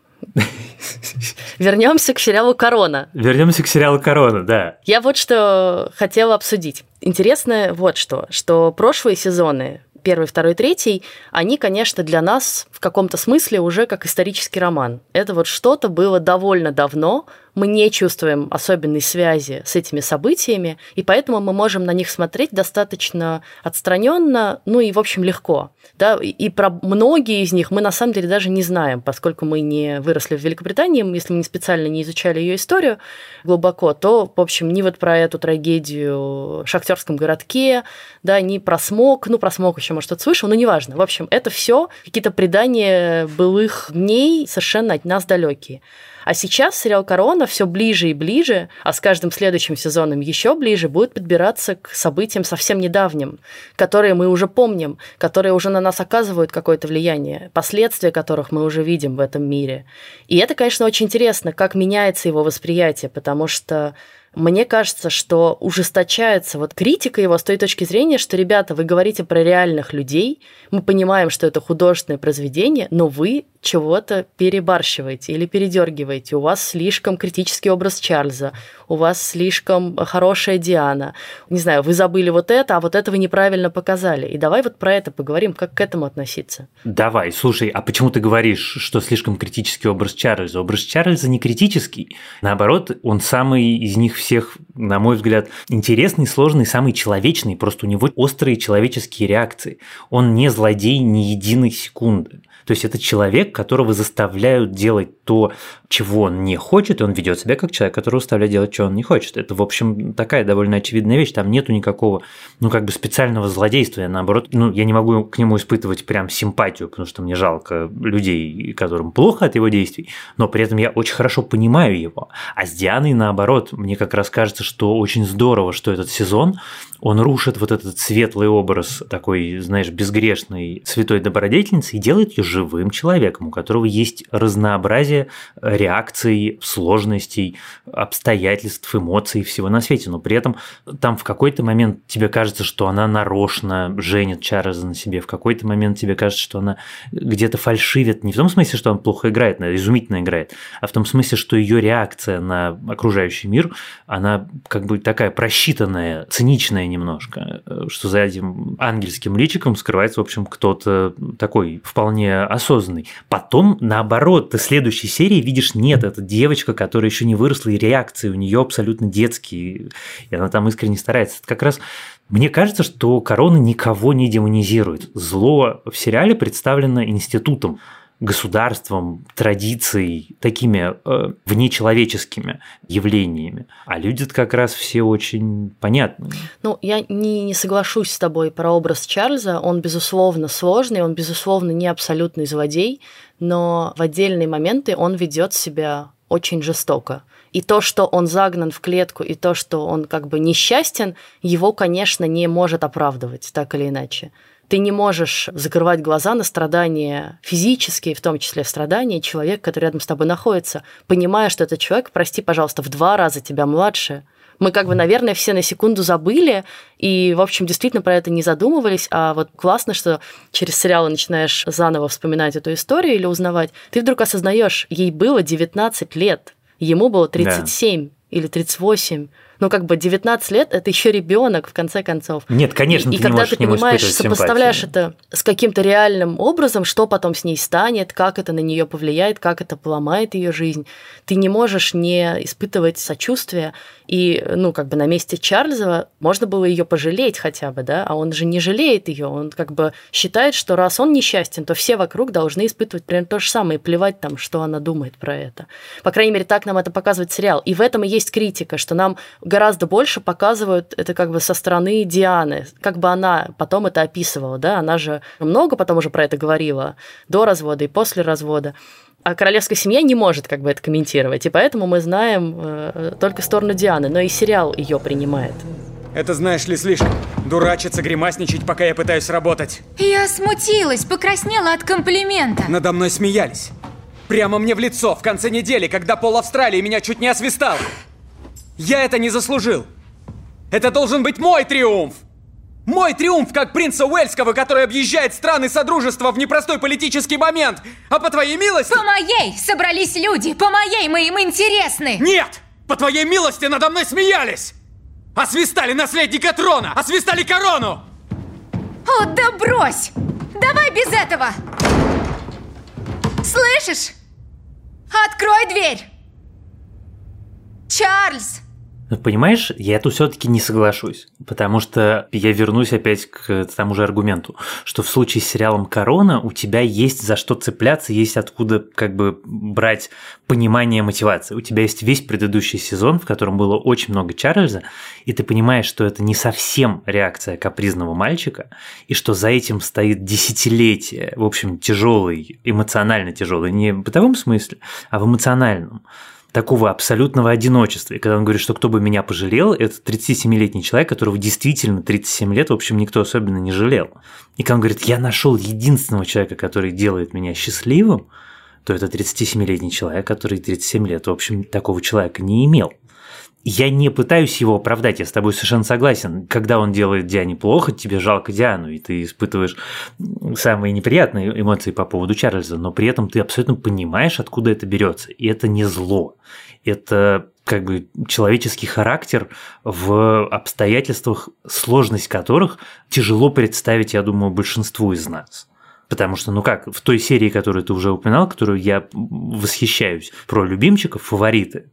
Вернемся 1.57 2.13
к 2.13 2.19
сериалу 2.19 2.55
Корона. 2.55 3.09
Вернемся 3.11 3.61
к 3.61 3.67
сериалу 3.67 3.99
Корона, 3.99 4.45
да. 4.45 4.77
Я 4.85 5.01
вот 5.01 5.17
что 5.17 5.91
хотела 5.97 6.35
обсудить. 6.35 6.85
Интересно 7.01 7.71
вот 7.73 7.97
что, 7.97 8.25
что 8.29 8.71
прошлые 8.71 9.17
сезоны 9.17 9.81
первый, 10.01 10.27
второй, 10.27 10.53
третий, 10.53 11.03
они, 11.29 11.57
конечно, 11.57 12.01
для 12.03 12.21
нас 12.21 12.67
в 12.71 12.79
каком-то 12.79 13.17
смысле 13.17 13.59
уже 13.59 13.85
как 13.85 14.05
исторический 14.05 14.61
роман. 14.61 15.01
Это 15.11 15.33
вот 15.33 15.45
что-то 15.45 15.89
было 15.89 16.21
довольно 16.21 16.71
давно, 16.71 17.25
мы 17.59 17.67
не 17.67 17.91
чувствуем 17.91 18.47
особенной 18.51 19.01
связи 19.01 19.61
с 19.65 19.75
этими 19.75 19.99
событиями, 19.99 20.77
и 20.95 21.03
поэтому 21.03 21.41
мы 21.41 21.53
можем 21.53 21.83
на 21.83 21.91
них 21.91 22.09
смотреть 22.09 22.51
достаточно 22.51 23.43
отстраненно, 23.63 24.61
ну 24.65 24.79
и, 24.79 24.91
в 24.91 24.99
общем, 24.99 25.23
легко. 25.23 25.71
Да? 25.97 26.17
И 26.21 26.49
про 26.49 26.69
многие 26.81 27.43
из 27.43 27.51
них 27.51 27.71
мы 27.71 27.81
на 27.81 27.91
самом 27.91 28.13
деле 28.13 28.29
даже 28.29 28.49
не 28.49 28.63
знаем, 28.63 29.01
поскольку 29.01 29.45
мы 29.45 29.59
не 29.59 29.99
выросли 29.99 30.37
в 30.37 30.41
Великобритании, 30.41 31.03
если 31.13 31.33
мы 31.33 31.39
не 31.39 31.43
специально 31.43 31.87
не 31.87 32.03
изучали 32.03 32.39
ее 32.39 32.55
историю 32.55 32.97
глубоко, 33.43 33.93
то, 33.93 34.31
в 34.33 34.39
общем, 34.39 34.71
ни 34.71 34.81
вот 34.81 34.97
про 34.97 35.17
эту 35.17 35.37
трагедию 35.37 36.63
в 36.63 36.65
шахтерском 36.65 37.17
городке, 37.17 37.83
да, 38.23 38.39
ни 38.39 38.57
про 38.57 38.79
смог, 38.79 39.27
ну, 39.27 39.37
про 39.37 39.51
смог 39.51 39.77
еще, 39.77 39.93
может, 39.93 40.07
что-то 40.07 40.23
слышал, 40.23 40.47
но 40.47 40.55
неважно. 40.55 40.95
В 40.95 41.01
общем, 41.01 41.27
это 41.29 41.49
все 41.49 41.89
какие-то 42.05 42.31
предания 42.31 43.27
былых 43.27 43.89
дней, 43.93 44.47
совершенно 44.47 44.93
от 44.93 45.03
нас 45.03 45.25
далекие. 45.25 45.81
А 46.29 46.35
сейчас 46.35 46.79
сериал 46.79 47.03
«Корона» 47.03 47.47
все 47.47 47.65
ближе 47.65 48.09
и 48.09 48.13
ближе, 48.13 48.69
а 48.83 48.93
с 48.93 49.01
каждым 49.01 49.31
следующим 49.31 49.75
сезоном 49.75 50.19
еще 50.19 50.53
ближе 50.53 50.87
будет 50.87 51.15
подбираться 51.15 51.73
к 51.73 51.89
событиям 51.89 52.43
совсем 52.43 52.79
недавним, 52.79 53.39
которые 53.75 54.13
мы 54.13 54.27
уже 54.27 54.47
помним, 54.47 54.99
которые 55.17 55.53
уже 55.53 55.71
на 55.71 55.81
нас 55.81 55.99
оказывают 55.99 56.51
какое-то 56.51 56.87
влияние, 56.87 57.49
последствия 57.55 58.11
которых 58.11 58.51
мы 58.51 58.63
уже 58.63 58.83
видим 58.83 59.15
в 59.15 59.21
этом 59.21 59.49
мире. 59.49 59.85
И 60.27 60.37
это, 60.37 60.53
конечно, 60.53 60.85
очень 60.85 61.07
интересно, 61.07 61.51
как 61.51 61.73
меняется 61.73 62.27
его 62.27 62.43
восприятие, 62.43 63.09
потому 63.09 63.47
что 63.47 63.95
мне 64.35 64.65
кажется, 64.65 65.09
что 65.09 65.57
ужесточается 65.59 66.59
вот 66.59 66.73
критика 66.73 67.21
его 67.21 67.37
с 67.37 67.43
той 67.43 67.57
точки 67.57 67.83
зрения, 67.83 68.17
что, 68.17 68.37
ребята, 68.37 68.75
вы 68.75 68.83
говорите 68.83 69.23
про 69.23 69.43
реальных 69.43 69.93
людей, 69.93 70.41
мы 70.71 70.81
понимаем, 70.81 71.29
что 71.29 71.47
это 71.47 71.61
художественное 71.61 72.17
произведение, 72.19 72.87
но 72.91 73.07
вы 73.07 73.45
чего-то 73.61 74.25
перебарщиваете 74.37 75.33
или 75.33 75.45
передергиваете. 75.45 76.35
У 76.37 76.39
вас 76.39 76.65
слишком 76.65 77.17
критический 77.17 77.69
образ 77.69 77.99
Чарльза, 77.99 78.53
у 78.87 78.95
вас 78.95 79.21
слишком 79.21 79.97
хорошая 79.97 80.57
Диана. 80.57 81.13
Не 81.49 81.59
знаю, 81.59 81.83
вы 81.83 81.93
забыли 81.93 82.29
вот 82.29 82.51
это, 82.51 82.77
а 82.77 82.79
вот 82.79 82.95
это 82.95 83.11
вы 83.11 83.17
неправильно 83.17 83.69
показали. 83.69 84.27
И 84.27 84.37
давай 84.37 84.61
вот 84.61 84.77
про 84.77 84.93
это 84.93 85.11
поговорим, 85.11 85.53
как 85.53 85.73
к 85.73 85.81
этому 85.81 86.05
относиться. 86.05 86.67
Давай, 86.83 87.31
слушай, 87.31 87.67
а 87.69 87.81
почему 87.81 88.09
ты 88.09 88.19
говоришь, 88.19 88.77
что 88.79 89.01
слишком 89.01 89.35
критический 89.35 89.89
образ 89.89 90.13
Чарльза? 90.13 90.61
Образ 90.61 90.81
Чарльза 90.81 91.29
не 91.29 91.39
критический. 91.39 92.15
Наоборот, 92.41 92.91
он 93.03 93.19
самый 93.19 93.77
из 93.77 93.97
них 93.97 94.17
всех, 94.19 94.57
на 94.75 94.99
мой 94.99 95.15
взгляд, 95.15 95.49
интересный, 95.67 96.27
сложный, 96.27 96.65
самый 96.65 96.93
человечный. 96.93 97.55
Просто 97.55 97.85
у 97.85 97.89
него 97.89 98.09
острые 98.15 98.57
человеческие 98.57 99.27
реакции. 99.27 99.79
Он 100.09 100.35
не 100.35 100.49
злодей 100.49 100.99
ни 100.99 101.19
единой 101.19 101.71
секунды. 101.71 102.41
То 102.65 102.71
есть 102.71 102.85
это 102.85 102.99
человек, 102.99 103.55
которого 103.55 103.93
заставляют 103.93 104.73
делать 104.73 105.23
то, 105.23 105.53
чего 105.89 106.21
он 106.21 106.43
не 106.43 106.55
хочет, 106.55 107.01
и 107.01 107.03
он 107.03 107.13
ведет 107.13 107.39
себя 107.39 107.55
как 107.55 107.71
человек, 107.71 107.95
который 107.95 108.19
заставляет 108.19 108.51
делать, 108.51 108.71
что 108.71 108.85
он 108.85 108.93
не 108.93 109.01
хочет. 109.01 109.37
Это, 109.37 109.55
в 109.55 109.61
общем, 109.61 110.13
такая 110.13 110.43
довольно 110.45 110.77
очевидная 110.77 111.17
вещь. 111.17 111.31
Там 111.31 111.49
нету 111.49 111.73
никакого, 111.73 112.21
ну, 112.59 112.69
как 112.69 112.85
бы 112.85 112.91
специального 112.91 113.49
злодейства. 113.49 114.01
Я, 114.01 114.09
наоборот, 114.09 114.49
ну, 114.51 114.71
я 114.71 114.85
не 114.85 114.93
могу 114.93 115.23
к 115.25 115.39
нему 115.39 115.57
испытывать 115.57 116.05
прям 116.05 116.29
симпатию, 116.29 116.89
потому 116.89 117.07
что 117.07 117.23
мне 117.23 117.33
жалко 117.33 117.89
людей, 118.01 118.71
которым 118.73 119.11
плохо 119.11 119.45
от 119.45 119.55
его 119.55 119.67
действий, 119.69 120.09
но 120.37 120.47
при 120.47 120.63
этом 120.63 120.77
я 120.77 120.91
очень 120.91 121.15
хорошо 121.15 121.41
понимаю 121.41 121.99
его. 121.99 122.29
А 122.55 122.67
с 122.67 122.71
Дианой, 122.71 123.13
наоборот, 123.13 123.71
мне 123.71 123.95
как 123.95 124.13
раз 124.13 124.29
кажется, 124.29 124.63
что 124.63 124.95
очень 124.95 125.25
здорово, 125.25 125.73
что 125.73 125.91
этот 125.91 126.11
сезон, 126.11 126.59
он 127.01 127.19
рушит 127.19 127.59
вот 127.59 127.71
этот 127.71 127.97
светлый 127.97 128.47
образ 128.47 129.01
такой, 129.09 129.57
знаешь, 129.57 129.89
безгрешной 129.89 130.83
святой 130.85 131.19
добродетельницы 131.19 131.95
и 131.95 131.99
делает 131.99 132.37
ее 132.37 132.43
живым 132.43 132.91
человеком, 132.91 133.47
у 133.47 133.51
которого 133.51 133.85
есть 133.85 134.25
разнообразие 134.31 135.29
реакций, 135.79 136.59
сложностей, 136.61 137.57
обстоятельств, 137.91 138.93
эмоций, 138.93 139.43
всего 139.43 139.69
на 139.69 139.81
свете. 139.81 140.09
Но 140.09 140.19
при 140.19 140.35
этом 140.35 140.55
там 140.99 141.17
в 141.17 141.23
какой-то 141.23 141.63
момент 141.63 142.05
тебе 142.07 142.29
кажется, 142.29 142.63
что 142.63 142.87
она 142.87 143.07
нарочно 143.07 143.95
женит 143.97 144.41
Чарльза 144.41 144.85
на 144.85 144.93
себе, 144.93 145.21
в 145.21 145.27
какой-то 145.27 145.65
момент 145.65 145.97
тебе 145.97 146.15
кажется, 146.15 146.43
что 146.43 146.59
она 146.59 146.77
где-то 147.11 147.57
фальшивит. 147.57 148.23
Не 148.23 148.33
в 148.33 148.35
том 148.35 148.49
смысле, 148.49 148.77
что 148.77 148.91
он 148.91 148.99
плохо 148.99 149.29
играет, 149.29 149.59
она 149.59 149.73
изумительно 149.75 150.21
играет, 150.21 150.53
а 150.81 150.87
в 150.87 150.91
том 150.91 151.05
смысле, 151.05 151.37
что 151.37 151.55
ее 151.55 151.81
реакция 151.81 152.39
на 152.39 152.79
окружающий 152.87 153.47
мир, 153.47 153.73
она 154.05 154.47
как 154.67 154.85
бы 154.85 154.99
такая 154.99 155.31
просчитанная, 155.31 156.25
циничная 156.29 156.87
немножко, 156.87 157.63
что 157.87 158.09
за 158.09 158.19
этим 158.19 158.75
ангельским 158.79 159.37
личиком 159.37 159.75
скрывается, 159.75 160.19
в 160.19 160.23
общем, 160.23 160.45
кто-то 160.45 161.13
такой 161.37 161.81
вполне 161.83 162.41
осознанный. 162.41 163.07
Потом, 163.29 163.77
наоборот, 163.79 164.51
ты 164.51 164.57
в 164.57 164.61
следующей 164.61 165.07
серии 165.07 165.41
видишь, 165.41 165.68
нет, 165.75 166.03
это 166.03 166.21
девочка, 166.21 166.73
которая 166.73 167.09
еще 167.09 167.25
не 167.25 167.35
выросла, 167.35 167.69
и 167.69 167.77
реакции 167.77 168.29
у 168.29 168.35
нее 168.35 168.61
абсолютно 168.61 169.07
детские, 169.07 169.89
и 170.29 170.35
она 170.35 170.49
там 170.49 170.67
искренне 170.67 170.97
старается. 170.97 171.37
Это 171.39 171.47
как 171.47 171.63
раз 171.63 171.79
мне 172.29 172.49
кажется, 172.49 172.83
что 172.83 173.19
корона 173.21 173.57
никого 173.57 174.13
не 174.13 174.29
демонизирует. 174.29 175.09
Зло 175.15 175.81
в 175.85 175.97
сериале 175.97 176.35
представлено 176.35 177.03
институтом 177.03 177.79
государством, 178.19 179.25
традицией, 179.33 180.35
такими 180.41 180.93
э, 181.05 181.33
внечеловеческими 181.45 182.59
явлениями. 182.87 183.65
А 183.85 183.97
люди 183.97 184.25
как 184.25 184.53
раз 184.53 184.73
все 184.73 185.03
очень 185.03 185.71
понятны. 185.79 186.29
Ну, 186.61 186.77
я 186.81 187.05
не, 187.07 187.43
не 187.43 187.53
соглашусь 187.53 188.11
с 188.11 188.19
тобой 188.19 188.51
про 188.51 188.71
образ 188.71 189.05
Чарльза. 189.05 189.59
Он, 189.59 189.79
безусловно, 189.79 190.49
сложный, 190.49 191.01
он, 191.01 191.13
безусловно, 191.13 191.71
не 191.71 191.87
абсолютный 191.87 192.45
злодей, 192.45 192.99
но 193.39 193.93
в 193.97 194.01
отдельные 194.01 194.47
моменты 194.47 194.97
он 194.97 195.15
ведет 195.15 195.53
себя 195.53 196.09
очень 196.27 196.61
жестоко. 196.61 197.23
И 197.51 197.61
то, 197.61 197.81
что 197.81 198.05
он 198.05 198.27
загнан 198.27 198.69
в 198.69 198.79
клетку, 198.79 199.23
и 199.23 199.33
то, 199.33 199.53
что 199.53 199.87
он 199.87 200.05
как 200.05 200.27
бы 200.27 200.39
несчастен, 200.39 201.15
его, 201.41 201.73
конечно, 201.73 202.25
не 202.25 202.47
может 202.47 202.83
оправдывать 202.83 203.49
так 203.53 203.73
или 203.75 203.89
иначе. 203.89 204.31
Ты 204.69 204.77
не 204.77 204.91
можешь 204.91 205.49
закрывать 205.51 205.99
глаза 206.01 206.35
на 206.35 206.43
страдания 206.43 207.39
физические, 207.41 208.13
в 208.13 208.21
том 208.21 208.37
числе 208.37 208.63
страдания 208.63 209.19
человека, 209.19 209.63
который 209.63 209.85
рядом 209.85 209.99
с 209.99 210.05
тобой 210.05 210.27
находится, 210.27 210.83
понимая, 211.07 211.49
что 211.49 211.63
этот 211.63 211.79
человек, 211.79 212.11
прости, 212.11 212.43
пожалуйста, 212.43 212.83
в 212.83 212.89
два 212.89 213.17
раза 213.17 213.41
тебя 213.41 213.65
младше. 213.65 214.23
Мы 214.59 214.71
как 214.71 214.85
бы, 214.85 214.93
наверное, 214.93 215.33
все 215.33 215.53
на 215.53 215.63
секунду 215.63 216.03
забыли 216.03 216.65
и, 216.99 217.33
в 217.35 217.41
общем, 217.41 217.65
действительно 217.65 218.03
про 218.03 218.15
это 218.15 218.29
не 218.29 218.43
задумывались. 218.43 219.07
А 219.09 219.33
вот 219.33 219.49
классно, 219.55 219.95
что 219.95 220.19
через 220.51 220.75
сериалы 220.75 221.09
начинаешь 221.09 221.63
заново 221.65 222.07
вспоминать 222.07 222.55
эту 222.55 222.73
историю 222.73 223.15
или 223.15 223.25
узнавать. 223.25 223.71
Ты 223.89 224.01
вдруг 224.01 224.21
осознаешь, 224.21 224.85
ей 224.91 225.09
было 225.09 225.41
19 225.41 226.15
лет, 226.15 226.53
ему 226.77 227.09
было 227.09 227.27
37 227.27 228.05
да. 228.05 228.11
или 228.29 228.47
38 228.47 229.29
ну, 229.59 229.69
как 229.69 229.85
бы 229.85 229.97
19 229.97 230.51
лет 230.51 230.69
это 230.71 230.89
еще 230.89 231.11
ребенок, 231.11 231.67
в 231.67 231.73
конце 231.73 232.03
концов. 232.03 232.43
Нет, 232.49 232.73
конечно, 232.73 233.09
и, 233.09 233.17
ты 233.17 233.19
и 233.19 233.21
когда 233.21 233.45
ты 233.45 233.57
понимаешь, 233.57 234.03
сопоставляешь 234.03 234.83
это 234.83 235.15
с 235.31 235.43
каким-то 235.43 235.81
реальным 235.81 236.39
образом, 236.39 236.85
что 236.85 237.07
потом 237.07 237.35
с 237.35 237.43
ней 237.43 237.57
станет, 237.57 238.13
как 238.13 238.39
это 238.39 238.53
на 238.53 238.59
нее 238.59 238.85
повлияет, 238.85 239.39
как 239.39 239.61
это 239.61 239.77
поломает 239.77 240.33
ее 240.35 240.51
жизнь, 240.51 240.85
ты 241.25 241.35
не 241.35 241.49
можешь 241.49 241.93
не 241.93 242.43
испытывать 242.43 242.97
сочувствия. 242.97 243.73
И, 244.07 244.43
ну, 244.55 244.73
как 244.73 244.87
бы 244.87 244.97
на 244.97 245.05
месте 245.05 245.37
Чарльза 245.37 246.09
можно 246.19 246.47
было 246.47 246.65
ее 246.65 246.83
пожалеть 246.83 247.37
хотя 247.37 247.71
бы, 247.71 247.83
да, 247.83 248.03
а 248.07 248.15
он 248.15 248.31
же 248.31 248.45
не 248.45 248.59
жалеет 248.59 249.07
ее, 249.07 249.27
он 249.27 249.51
как 249.51 249.71
бы 249.71 249.93
считает, 250.11 250.55
что 250.55 250.75
раз 250.75 250.99
он 250.99 251.13
несчастен, 251.13 251.63
то 251.63 251.75
все 251.75 251.95
вокруг 251.95 252.31
должны 252.31 252.65
испытывать 252.65 253.05
примерно 253.05 253.27
то 253.27 253.39
же 253.39 253.51
самое, 253.51 253.77
и 253.77 253.81
плевать 253.81 254.19
там, 254.19 254.37
что 254.37 254.63
она 254.63 254.79
думает 254.79 255.15
про 255.17 255.35
это. 255.35 255.67
По 256.01 256.11
крайней 256.11 256.31
мере, 256.31 256.45
так 256.45 256.65
нам 256.65 256.77
это 256.77 256.89
показывает 256.89 257.31
сериал. 257.31 257.61
И 257.65 257.75
в 257.75 257.81
этом 257.81 258.03
и 258.03 258.07
есть 258.07 258.31
критика, 258.31 258.79
что 258.79 258.95
нам 258.95 259.17
гораздо 259.49 259.87
больше 259.87 260.21
показывают 260.21 260.93
это 260.95 261.13
как 261.13 261.31
бы 261.31 261.41
со 261.41 261.53
стороны 261.53 262.05
Дианы, 262.05 262.67
как 262.79 262.97
бы 262.99 263.09
она 263.09 263.49
потом 263.57 263.87
это 263.87 264.01
описывала, 264.01 264.57
да, 264.57 264.79
она 264.79 264.97
же 264.97 265.21
много 265.39 265.75
потом 265.75 265.97
уже 265.97 266.09
про 266.09 266.23
это 266.23 266.37
говорила, 266.37 266.95
до 267.27 267.43
развода 267.43 267.83
и 267.83 267.87
после 267.87 268.23
развода. 268.23 268.75
А 269.23 269.35
королевская 269.35 269.75
семья 269.75 270.01
не 270.01 270.15
может 270.15 270.47
как 270.47 270.61
бы 270.61 270.71
это 270.71 270.81
комментировать, 270.81 271.45
и 271.45 271.49
поэтому 271.49 271.87
мы 271.87 271.99
знаем 271.99 272.55
э, 272.57 273.13
только 273.19 273.41
сторону 273.41 273.73
Дианы, 273.73 274.07
но 274.07 274.21
и 274.21 274.29
сериал 274.29 274.73
ее 274.77 274.97
принимает. 274.97 275.53
Это 276.15 276.33
знаешь 276.33 276.67
ли 276.67 276.77
слишком. 276.77 277.09
Дурачиться, 277.45 278.01
гримасничать, 278.01 278.65
пока 278.65 278.85
я 278.85 278.95
пытаюсь 278.95 279.29
работать. 279.29 279.81
Я 279.97 280.27
смутилась, 280.27 281.05
покраснела 281.05 281.73
от 281.73 281.83
комплимента. 281.83 282.63
Надо 282.69 282.93
мной 282.93 283.09
смеялись. 283.09 283.71
Прямо 284.27 284.57
мне 284.59 284.73
в 284.73 284.79
лицо 284.79 285.15
в 285.15 285.21
конце 285.21 285.49
недели, 285.49 285.87
когда 285.87 286.15
пол 286.15 286.37
Австралии 286.37 286.81
меня 286.81 287.01
чуть 287.01 287.19
не 287.19 287.27
освистал. 287.27 287.77
Я 288.79 289.03
это 289.03 289.19
не 289.19 289.29
заслужил. 289.29 289.85
Это 290.71 290.89
должен 290.89 291.21
быть 291.21 291.37
мой 291.37 291.65
триумф. 291.65 292.15
Мой 292.85 293.13
триумф, 293.13 293.51
как 293.53 293.73
принца 293.73 294.05
Уэльского, 294.05 294.53
который 294.53 294.85
объезжает 294.85 295.33
страны 295.33 295.67
Содружества 295.67 296.31
в 296.31 296.37
непростой 296.37 296.79
политический 296.79 297.35
момент. 297.35 297.83
А 298.09 298.19
по 298.19 298.29
твоей 298.29 298.55
милости... 298.55 298.93
По 298.93 299.03
моей 299.03 299.57
собрались 299.57 300.15
люди, 300.15 300.53
по 300.53 300.69
моей 300.69 301.09
мы 301.09 301.27
им 301.27 301.37
интересны. 301.41 302.19
Нет! 302.21 302.61
По 302.87 302.95
твоей 302.95 303.25
милости 303.25 303.65
надо 303.65 303.89
мной 303.89 304.05
смеялись! 304.05 304.73
Освистали 305.35 305.91
наследника 305.91 306.53
трона! 306.53 306.93
Освистали 306.93 307.43
корону! 307.43 308.01
О, 309.05 309.25
да 309.25 309.51
брось! 309.51 310.11
Давай 310.59 310.89
без 310.91 311.11
этого! 311.11 311.49
Слышишь? 313.43 314.13
Открой 315.27 315.65
дверь! 315.65 316.05
Чарльз! 317.89 318.61
Понимаешь, 319.17 319.71
я 319.77 319.99
тут 319.99 320.13
все-таки 320.13 320.47
не 320.47 320.59
соглашусь, 320.59 321.29
потому 321.47 321.79
что 321.79 322.27
я 322.31 322.51
вернусь 322.51 322.93
опять 322.93 323.25
к 323.25 323.65
тому 323.75 323.95
же 323.95 324.03
аргументу, 324.03 324.55
что 324.83 325.01
в 325.01 325.09
случае 325.09 325.41
с 325.41 325.47
сериалом 325.47 325.87
Корона 325.87 326.39
у 326.39 326.51
тебя 326.51 326.81
есть 326.81 327.23
за 327.23 327.35
что 327.35 327.55
цепляться, 327.55 328.13
есть 328.13 328.37
откуда 328.37 328.79
как 328.79 329.15
бы 329.15 329.39
брать 329.43 330.11
понимание 330.45 331.01
мотивации. 331.01 331.55
У 331.55 331.61
тебя 331.61 331.81
есть 331.81 332.03
весь 332.03 332.21
предыдущий 332.21 332.77
сезон, 332.77 333.19
в 333.19 333.25
котором 333.25 333.57
было 333.57 333.77
очень 333.77 334.13
много 334.13 334.35
Чарльза, 334.35 334.83
и 335.25 335.33
ты 335.33 335.43
понимаешь, 335.43 335.87
что 335.87 336.05
это 336.05 336.21
не 336.21 336.35
совсем 336.35 337.01
реакция 337.07 337.57
капризного 337.57 338.13
мальчика, 338.13 338.69
и 339.07 339.15
что 339.15 339.33
за 339.33 339.49
этим 339.49 339.81
стоит 339.81 340.23
десятилетие, 340.23 341.33
в 341.35 341.43
общем, 341.43 341.79
тяжелый, 341.79 342.59
эмоционально 342.63 343.31
тяжелый, 343.31 343.71
не 343.71 343.91
в 343.91 344.03
бытовом 344.03 344.35
смысле, 344.35 344.77
а 345.09 345.17
в 345.17 345.25
эмоциональном 345.25 346.03
такого 346.51 346.89
абсолютного 346.89 347.51
одиночества. 347.51 348.15
И 348.15 348.19
когда 348.19 348.37
он 348.37 348.43
говорит, 348.43 348.61
что 348.61 348.73
кто 348.73 348.89
бы 348.89 348.99
меня 348.99 349.21
пожалел, 349.23 349.73
это 349.73 349.95
37-летний 350.03 350.83
человек, 350.83 351.09
которого 351.09 351.37
действительно 351.37 352.01
37 352.01 352.53
лет, 352.53 352.69
в 352.69 352.73
общем, 352.73 352.97
никто 352.97 353.21
особенно 353.21 353.57
не 353.57 353.71
жалел. 353.71 354.09
И 354.57 354.63
когда 354.63 354.75
он 354.75 354.79
говорит, 354.81 355.03
я 355.03 355.19
нашел 355.19 355.55
единственного 355.55 356.25
человека, 356.25 356.55
который 356.55 356.91
делает 356.91 357.33
меня 357.33 357.53
счастливым, 357.53 358.27
то 358.83 358.93
это 358.93 359.05
37-летний 359.05 359.91
человек, 359.91 360.25
который 360.25 360.57
37 360.57 361.07
лет, 361.07 361.27
в 361.27 361.31
общем, 361.31 361.63
такого 361.63 362.01
человека 362.01 362.41
не 362.41 362.65
имел. 362.65 362.93
Я 363.63 363.89
не 363.89 364.09
пытаюсь 364.09 364.61
его 364.61 364.75
оправдать, 364.75 365.19
я 365.19 365.25
с 365.25 365.33
тобой 365.33 365.51
совершенно 365.51 365.83
согласен. 365.83 366.47
Когда 366.47 366.79
он 366.79 366.93
делает 366.93 367.27
Диане 367.27 367.57
плохо, 367.57 367.91
тебе 367.91 368.19
жалко 368.19 368.53
Диану, 368.53 368.89
и 368.89 368.99
ты 368.99 369.23
испытываешь 369.23 369.75
самые 370.55 370.93
неприятные 370.93 371.59
эмоции 371.59 371.91
по 371.91 372.05
поводу 372.05 372.35
Чарльза, 372.35 372.77
но 372.77 372.93
при 372.93 373.07
этом 373.07 373.29
ты 373.29 373.41
абсолютно 373.41 373.75
понимаешь, 373.75 374.39
откуда 374.39 374.71
это 374.71 374.85
берется. 374.85 375.31
И 375.31 375.45
это 375.47 375.67
не 375.67 375.83
зло. 375.83 376.37
Это 376.85 377.49
как 377.65 377.83
бы 377.83 378.07
человеческий 378.29 378.87
характер 378.87 379.49
в 379.83 380.47
обстоятельствах, 380.47 381.49
сложность 381.67 382.29
которых 382.29 382.79
тяжело 383.09 383.49
представить, 383.49 384.13
я 384.13 384.23
думаю, 384.23 384.51
большинству 384.51 385.11
из 385.11 385.27
нас. 385.27 385.67
Потому 386.07 386.37
что, 386.37 386.53
ну 386.53 386.63
как, 386.63 386.87
в 386.91 387.01
той 387.01 387.19
серии, 387.19 387.49
которую 387.49 387.83
ты 387.83 387.91
уже 387.91 388.11
упоминал, 388.11 388.47
которую 388.47 388.79
я 388.79 389.07
восхищаюсь, 389.11 390.31
про 390.47 390.63
любимчиков, 390.63 391.21
фавориты, 391.21 391.91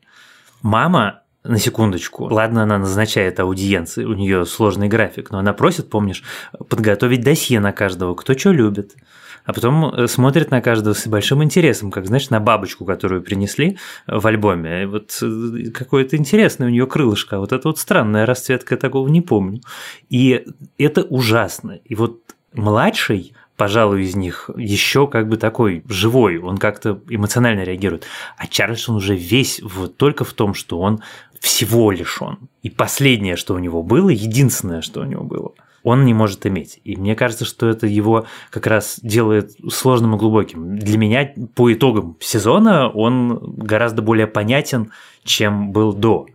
мама 0.62 1.22
на 1.48 1.58
секундочку. 1.58 2.24
Ладно, 2.24 2.62
она 2.62 2.78
назначает 2.78 3.40
аудиенции, 3.40 4.04
у 4.04 4.14
нее 4.14 4.44
сложный 4.46 4.88
график, 4.88 5.30
но 5.30 5.38
она 5.38 5.52
просит, 5.52 5.90
помнишь, 5.90 6.22
подготовить 6.68 7.22
досье 7.22 7.60
на 7.60 7.72
каждого, 7.72 8.14
кто 8.14 8.36
что 8.36 8.52
любит. 8.52 8.94
А 9.44 9.52
потом 9.52 9.94
э, 9.94 10.08
смотрит 10.08 10.50
на 10.50 10.60
каждого 10.60 10.92
с 10.92 11.06
большим 11.06 11.42
интересом, 11.42 11.92
как, 11.92 12.06
знаешь, 12.06 12.30
на 12.30 12.40
бабочку, 12.40 12.84
которую 12.84 13.22
принесли 13.22 13.78
в 14.06 14.26
альбоме. 14.26 14.88
Вот 14.88 15.16
э, 15.22 15.70
какое-то 15.72 16.16
интересное 16.16 16.66
у 16.66 16.70
нее 16.70 16.86
крылышко. 16.86 17.38
Вот 17.38 17.52
это 17.52 17.68
вот 17.68 17.78
странная 17.78 18.26
расцветка, 18.26 18.74
я 18.74 18.78
такого 18.78 19.08
не 19.08 19.20
помню. 19.20 19.60
И 20.10 20.44
это 20.78 21.02
ужасно. 21.04 21.78
И 21.84 21.94
вот 21.94 22.20
младший 22.52 23.34
пожалуй, 23.56 24.02
из 24.02 24.14
них 24.14 24.50
еще 24.56 25.06
как 25.06 25.28
бы 25.28 25.36
такой 25.36 25.82
живой, 25.88 26.38
он 26.38 26.58
как-то 26.58 27.00
эмоционально 27.08 27.62
реагирует. 27.62 28.04
А 28.36 28.46
Чарльз, 28.46 28.88
он 28.88 28.96
уже 28.96 29.16
весь 29.16 29.60
вот 29.62 29.96
только 29.96 30.24
в 30.24 30.32
том, 30.34 30.54
что 30.54 30.78
он 30.78 31.00
всего 31.40 31.90
лишен. 31.90 32.48
И 32.62 32.70
последнее, 32.70 33.36
что 33.36 33.54
у 33.54 33.58
него 33.58 33.82
было, 33.82 34.08
единственное, 34.08 34.82
что 34.82 35.00
у 35.00 35.04
него 35.04 35.24
было, 35.24 35.52
он 35.82 36.04
не 36.04 36.14
может 36.14 36.44
иметь. 36.46 36.80
И 36.82 36.96
мне 36.96 37.14
кажется, 37.14 37.44
что 37.44 37.68
это 37.68 37.86
его 37.86 38.26
как 38.50 38.66
раз 38.66 38.98
делает 39.00 39.52
сложным 39.70 40.16
и 40.16 40.18
глубоким. 40.18 40.78
Для 40.78 40.98
меня 40.98 41.32
по 41.54 41.72
итогам 41.72 42.16
сезона 42.20 42.88
он 42.88 43.54
гораздо 43.56 44.02
более 44.02 44.26
понятен, 44.26 44.90
чем 45.22 45.70
был 45.70 45.92
до. 45.92 46.26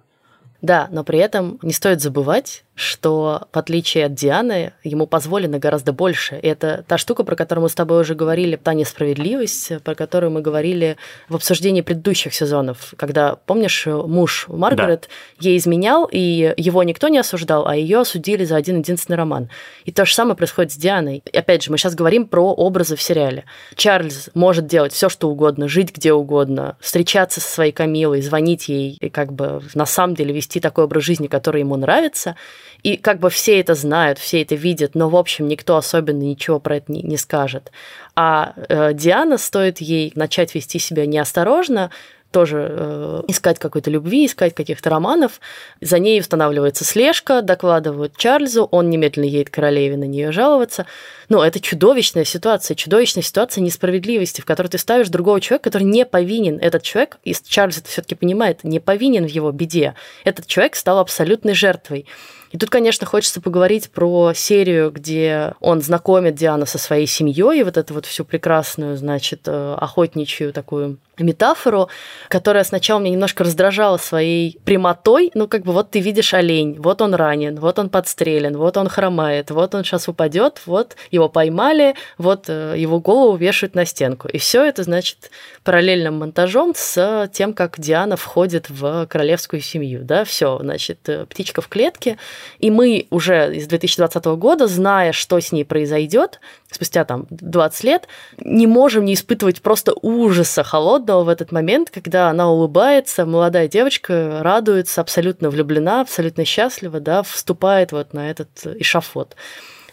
Да, 0.61 0.87
но 0.91 1.03
при 1.03 1.19
этом 1.19 1.59
не 1.63 1.73
стоит 1.73 2.01
забывать, 2.01 2.63
что, 2.73 3.47
в 3.51 3.57
отличие 3.57 4.05
от 4.05 4.13
Дианы, 4.13 4.73
ему 4.83 5.05
позволено 5.05 5.59
гораздо 5.59 5.91
больше. 5.91 6.39
И 6.41 6.47
это 6.47 6.83
та 6.87 6.97
штука, 6.97 7.23
про 7.23 7.35
которую 7.35 7.63
мы 7.63 7.69
с 7.69 7.75
тобой 7.75 8.01
уже 8.01 8.15
говорили, 8.15 8.55
та 8.55 8.73
несправедливость, 8.73 9.83
про 9.83 9.93
которую 9.93 10.31
мы 10.31 10.41
говорили 10.41 10.95
в 11.27 11.35
обсуждении 11.35 11.81
предыдущих 11.81 12.33
сезонов, 12.33 12.93
когда, 12.95 13.35
помнишь, 13.35 13.85
муж 13.85 14.45
Маргарет 14.47 15.09
да. 15.39 15.49
ей 15.49 15.57
изменял, 15.57 16.07
и 16.09 16.53
его 16.55 16.81
никто 16.83 17.09
не 17.09 17.17
осуждал, 17.17 17.67
а 17.67 17.75
ее 17.75 17.99
осудили 17.99 18.45
за 18.45 18.55
один 18.55 18.79
единственный 18.79 19.17
роман. 19.17 19.49
И 19.83 19.91
то 19.91 20.05
же 20.05 20.13
самое 20.13 20.37
происходит 20.37 20.71
с 20.71 20.77
Дианой. 20.77 21.23
И 21.31 21.37
опять 21.37 21.63
же, 21.63 21.71
мы 21.71 21.77
сейчас 21.77 21.93
говорим 21.93 22.25
про 22.25 22.53
образы 22.53 22.95
в 22.95 23.01
сериале. 23.01 23.43
Чарльз 23.75 24.29
может 24.33 24.65
делать 24.65 24.93
все, 24.93 25.09
что 25.09 25.29
угодно, 25.29 25.67
жить 25.67 25.93
где 25.93 26.13
угодно, 26.13 26.77
встречаться 26.79 27.41
со 27.41 27.49
своей 27.49 27.73
Камилой, 27.73 28.21
звонить 28.21 28.69
ей 28.69 28.97
и 28.99 29.09
как 29.09 29.33
бы 29.33 29.61
на 29.73 29.85
самом 29.85 30.15
деле 30.15 30.33
вести 30.33 30.59
такой 30.59 30.85
образ 30.85 31.03
жизни, 31.03 31.27
который 31.27 31.59
ему 31.59 31.75
нравится– 31.75 32.37
и 32.83 32.97
как 32.97 33.19
бы 33.19 33.29
все 33.29 33.59
это 33.59 33.75
знают, 33.75 34.17
все 34.17 34.41
это 34.41 34.55
видят, 34.55 34.95
но, 34.95 35.09
в 35.09 35.15
общем, 35.15 35.47
никто 35.47 35.77
особенно 35.77 36.21
ничего 36.21 36.59
про 36.59 36.77
это 36.77 36.91
не, 36.91 37.01
не 37.01 37.17
скажет. 37.17 37.71
А 38.15 38.53
э, 38.69 38.93
Диана, 38.93 39.37
стоит 39.37 39.79
ей 39.79 40.11
начать 40.15 40.55
вести 40.55 40.79
себя 40.79 41.05
неосторожно, 41.05 41.91
тоже 42.31 42.67
э, 42.69 43.21
искать 43.27 43.59
какой-то 43.59 43.91
любви, 43.91 44.25
искать 44.25 44.55
каких-то 44.55 44.89
романов. 44.89 45.39
За 45.81 45.99
ней 45.99 46.19
устанавливается 46.19 46.85
слежка, 46.85 47.41
докладывают 47.41 48.17
Чарльзу, 48.17 48.63
он 48.71 48.89
немедленно 48.89 49.25
едет 49.25 49.49
к 49.49 49.53
королеве 49.53 49.97
на 49.97 50.05
нее 50.05 50.31
жаловаться. 50.31 50.85
Но 51.29 51.45
это 51.45 51.59
чудовищная 51.59 52.23
ситуация, 52.23 52.75
чудовищная 52.75 53.23
ситуация 53.23 53.61
несправедливости, 53.61 54.41
в 54.41 54.45
которой 54.45 54.67
ты 54.67 54.77
ставишь 54.77 55.09
другого 55.09 55.41
человека, 55.41 55.65
который 55.65 55.83
не 55.83 56.05
повинен. 56.05 56.57
Этот 56.57 56.83
человек, 56.83 57.17
и 57.23 57.33
Чарльз 57.33 57.79
это 57.79 57.89
все-таки 57.89 58.15
понимает, 58.15 58.63
не 58.63 58.79
повинен 58.79 59.25
в 59.25 59.29
его 59.29 59.51
беде. 59.51 59.95
Этот 60.23 60.47
человек 60.47 60.75
стал 60.75 60.99
абсолютной 60.99 61.53
жертвой. 61.53 62.07
И 62.51 62.57
тут, 62.57 62.69
конечно, 62.69 63.07
хочется 63.07 63.41
поговорить 63.41 63.89
про 63.91 64.33
серию, 64.33 64.91
где 64.91 65.53
он 65.59 65.81
знакомит 65.81 66.35
Диану 66.35 66.65
со 66.65 66.77
своей 66.77 67.07
семьей, 67.07 67.59
и 67.59 67.63
вот 67.63 67.77
эту 67.77 67.93
вот 67.93 68.05
всю 68.05 68.25
прекрасную, 68.25 68.97
значит, 68.97 69.41
э, 69.45 69.75
охотничью 69.79 70.53
такую 70.53 70.97
метафору, 71.17 71.89
которая 72.27 72.63
сначала 72.63 72.99
меня 72.99 73.13
немножко 73.13 73.43
раздражала 73.43 73.97
своей 73.97 74.59
прямотой. 74.65 75.31
Ну, 75.33 75.47
как 75.47 75.63
бы 75.63 75.71
вот 75.71 75.91
ты 75.91 75.99
видишь 75.99 76.33
олень, 76.33 76.77
вот 76.79 77.01
он 77.01 77.13
ранен, 77.13 77.59
вот 77.59 77.79
он 77.79 77.89
подстрелен, 77.89 78.57
вот 78.57 78.77
он 78.77 78.89
хромает, 78.89 79.51
вот 79.51 79.75
он 79.75 79.83
сейчас 79.83 80.07
упадет, 80.07 80.61
вот 80.65 80.95
его 81.11 81.29
поймали, 81.29 81.95
вот 82.17 82.45
э, 82.47 82.75
его 82.77 82.99
голову 82.99 83.35
вешают 83.37 83.75
на 83.75 83.85
стенку. 83.85 84.27
И 84.27 84.37
все 84.37 84.63
это, 84.63 84.83
значит, 84.83 85.31
параллельным 85.63 86.19
монтажом 86.19 86.73
с 86.75 87.29
тем, 87.33 87.53
как 87.53 87.79
Диана 87.79 88.17
входит 88.17 88.69
в 88.69 89.05
королевскую 89.07 89.61
семью. 89.61 90.01
Да, 90.03 90.23
все, 90.23 90.59
значит, 90.59 91.07
э, 91.07 91.25
птичка 91.25 91.61
в 91.61 91.67
клетке. 91.67 92.17
И 92.59 92.71
мы 92.71 93.07
уже 93.09 93.55
из 93.55 93.67
2020 93.67 94.25
года, 94.25 94.67
зная, 94.67 95.11
что 95.11 95.39
с 95.39 95.51
ней 95.51 95.65
произойдет, 95.65 96.39
спустя 96.69 97.05
там 97.05 97.27
20 97.29 97.83
лет, 97.83 98.07
не 98.37 98.67
можем 98.67 99.05
не 99.05 99.13
испытывать 99.13 99.61
просто 99.61 99.93
ужаса 100.01 100.63
холодного 100.63 101.23
в 101.23 101.29
этот 101.29 101.51
момент, 101.51 101.89
когда 101.89 102.29
она 102.29 102.49
улыбается, 102.51 103.25
молодая 103.25 103.67
девочка 103.67 104.39
радуется, 104.41 105.01
абсолютно 105.01 105.49
влюблена, 105.49 106.01
абсолютно 106.01 106.45
счастлива, 106.45 106.99
да, 106.99 107.23
вступает 107.23 107.91
вот 107.91 108.13
на 108.13 108.29
этот 108.29 108.49
эшафот. 108.65 109.35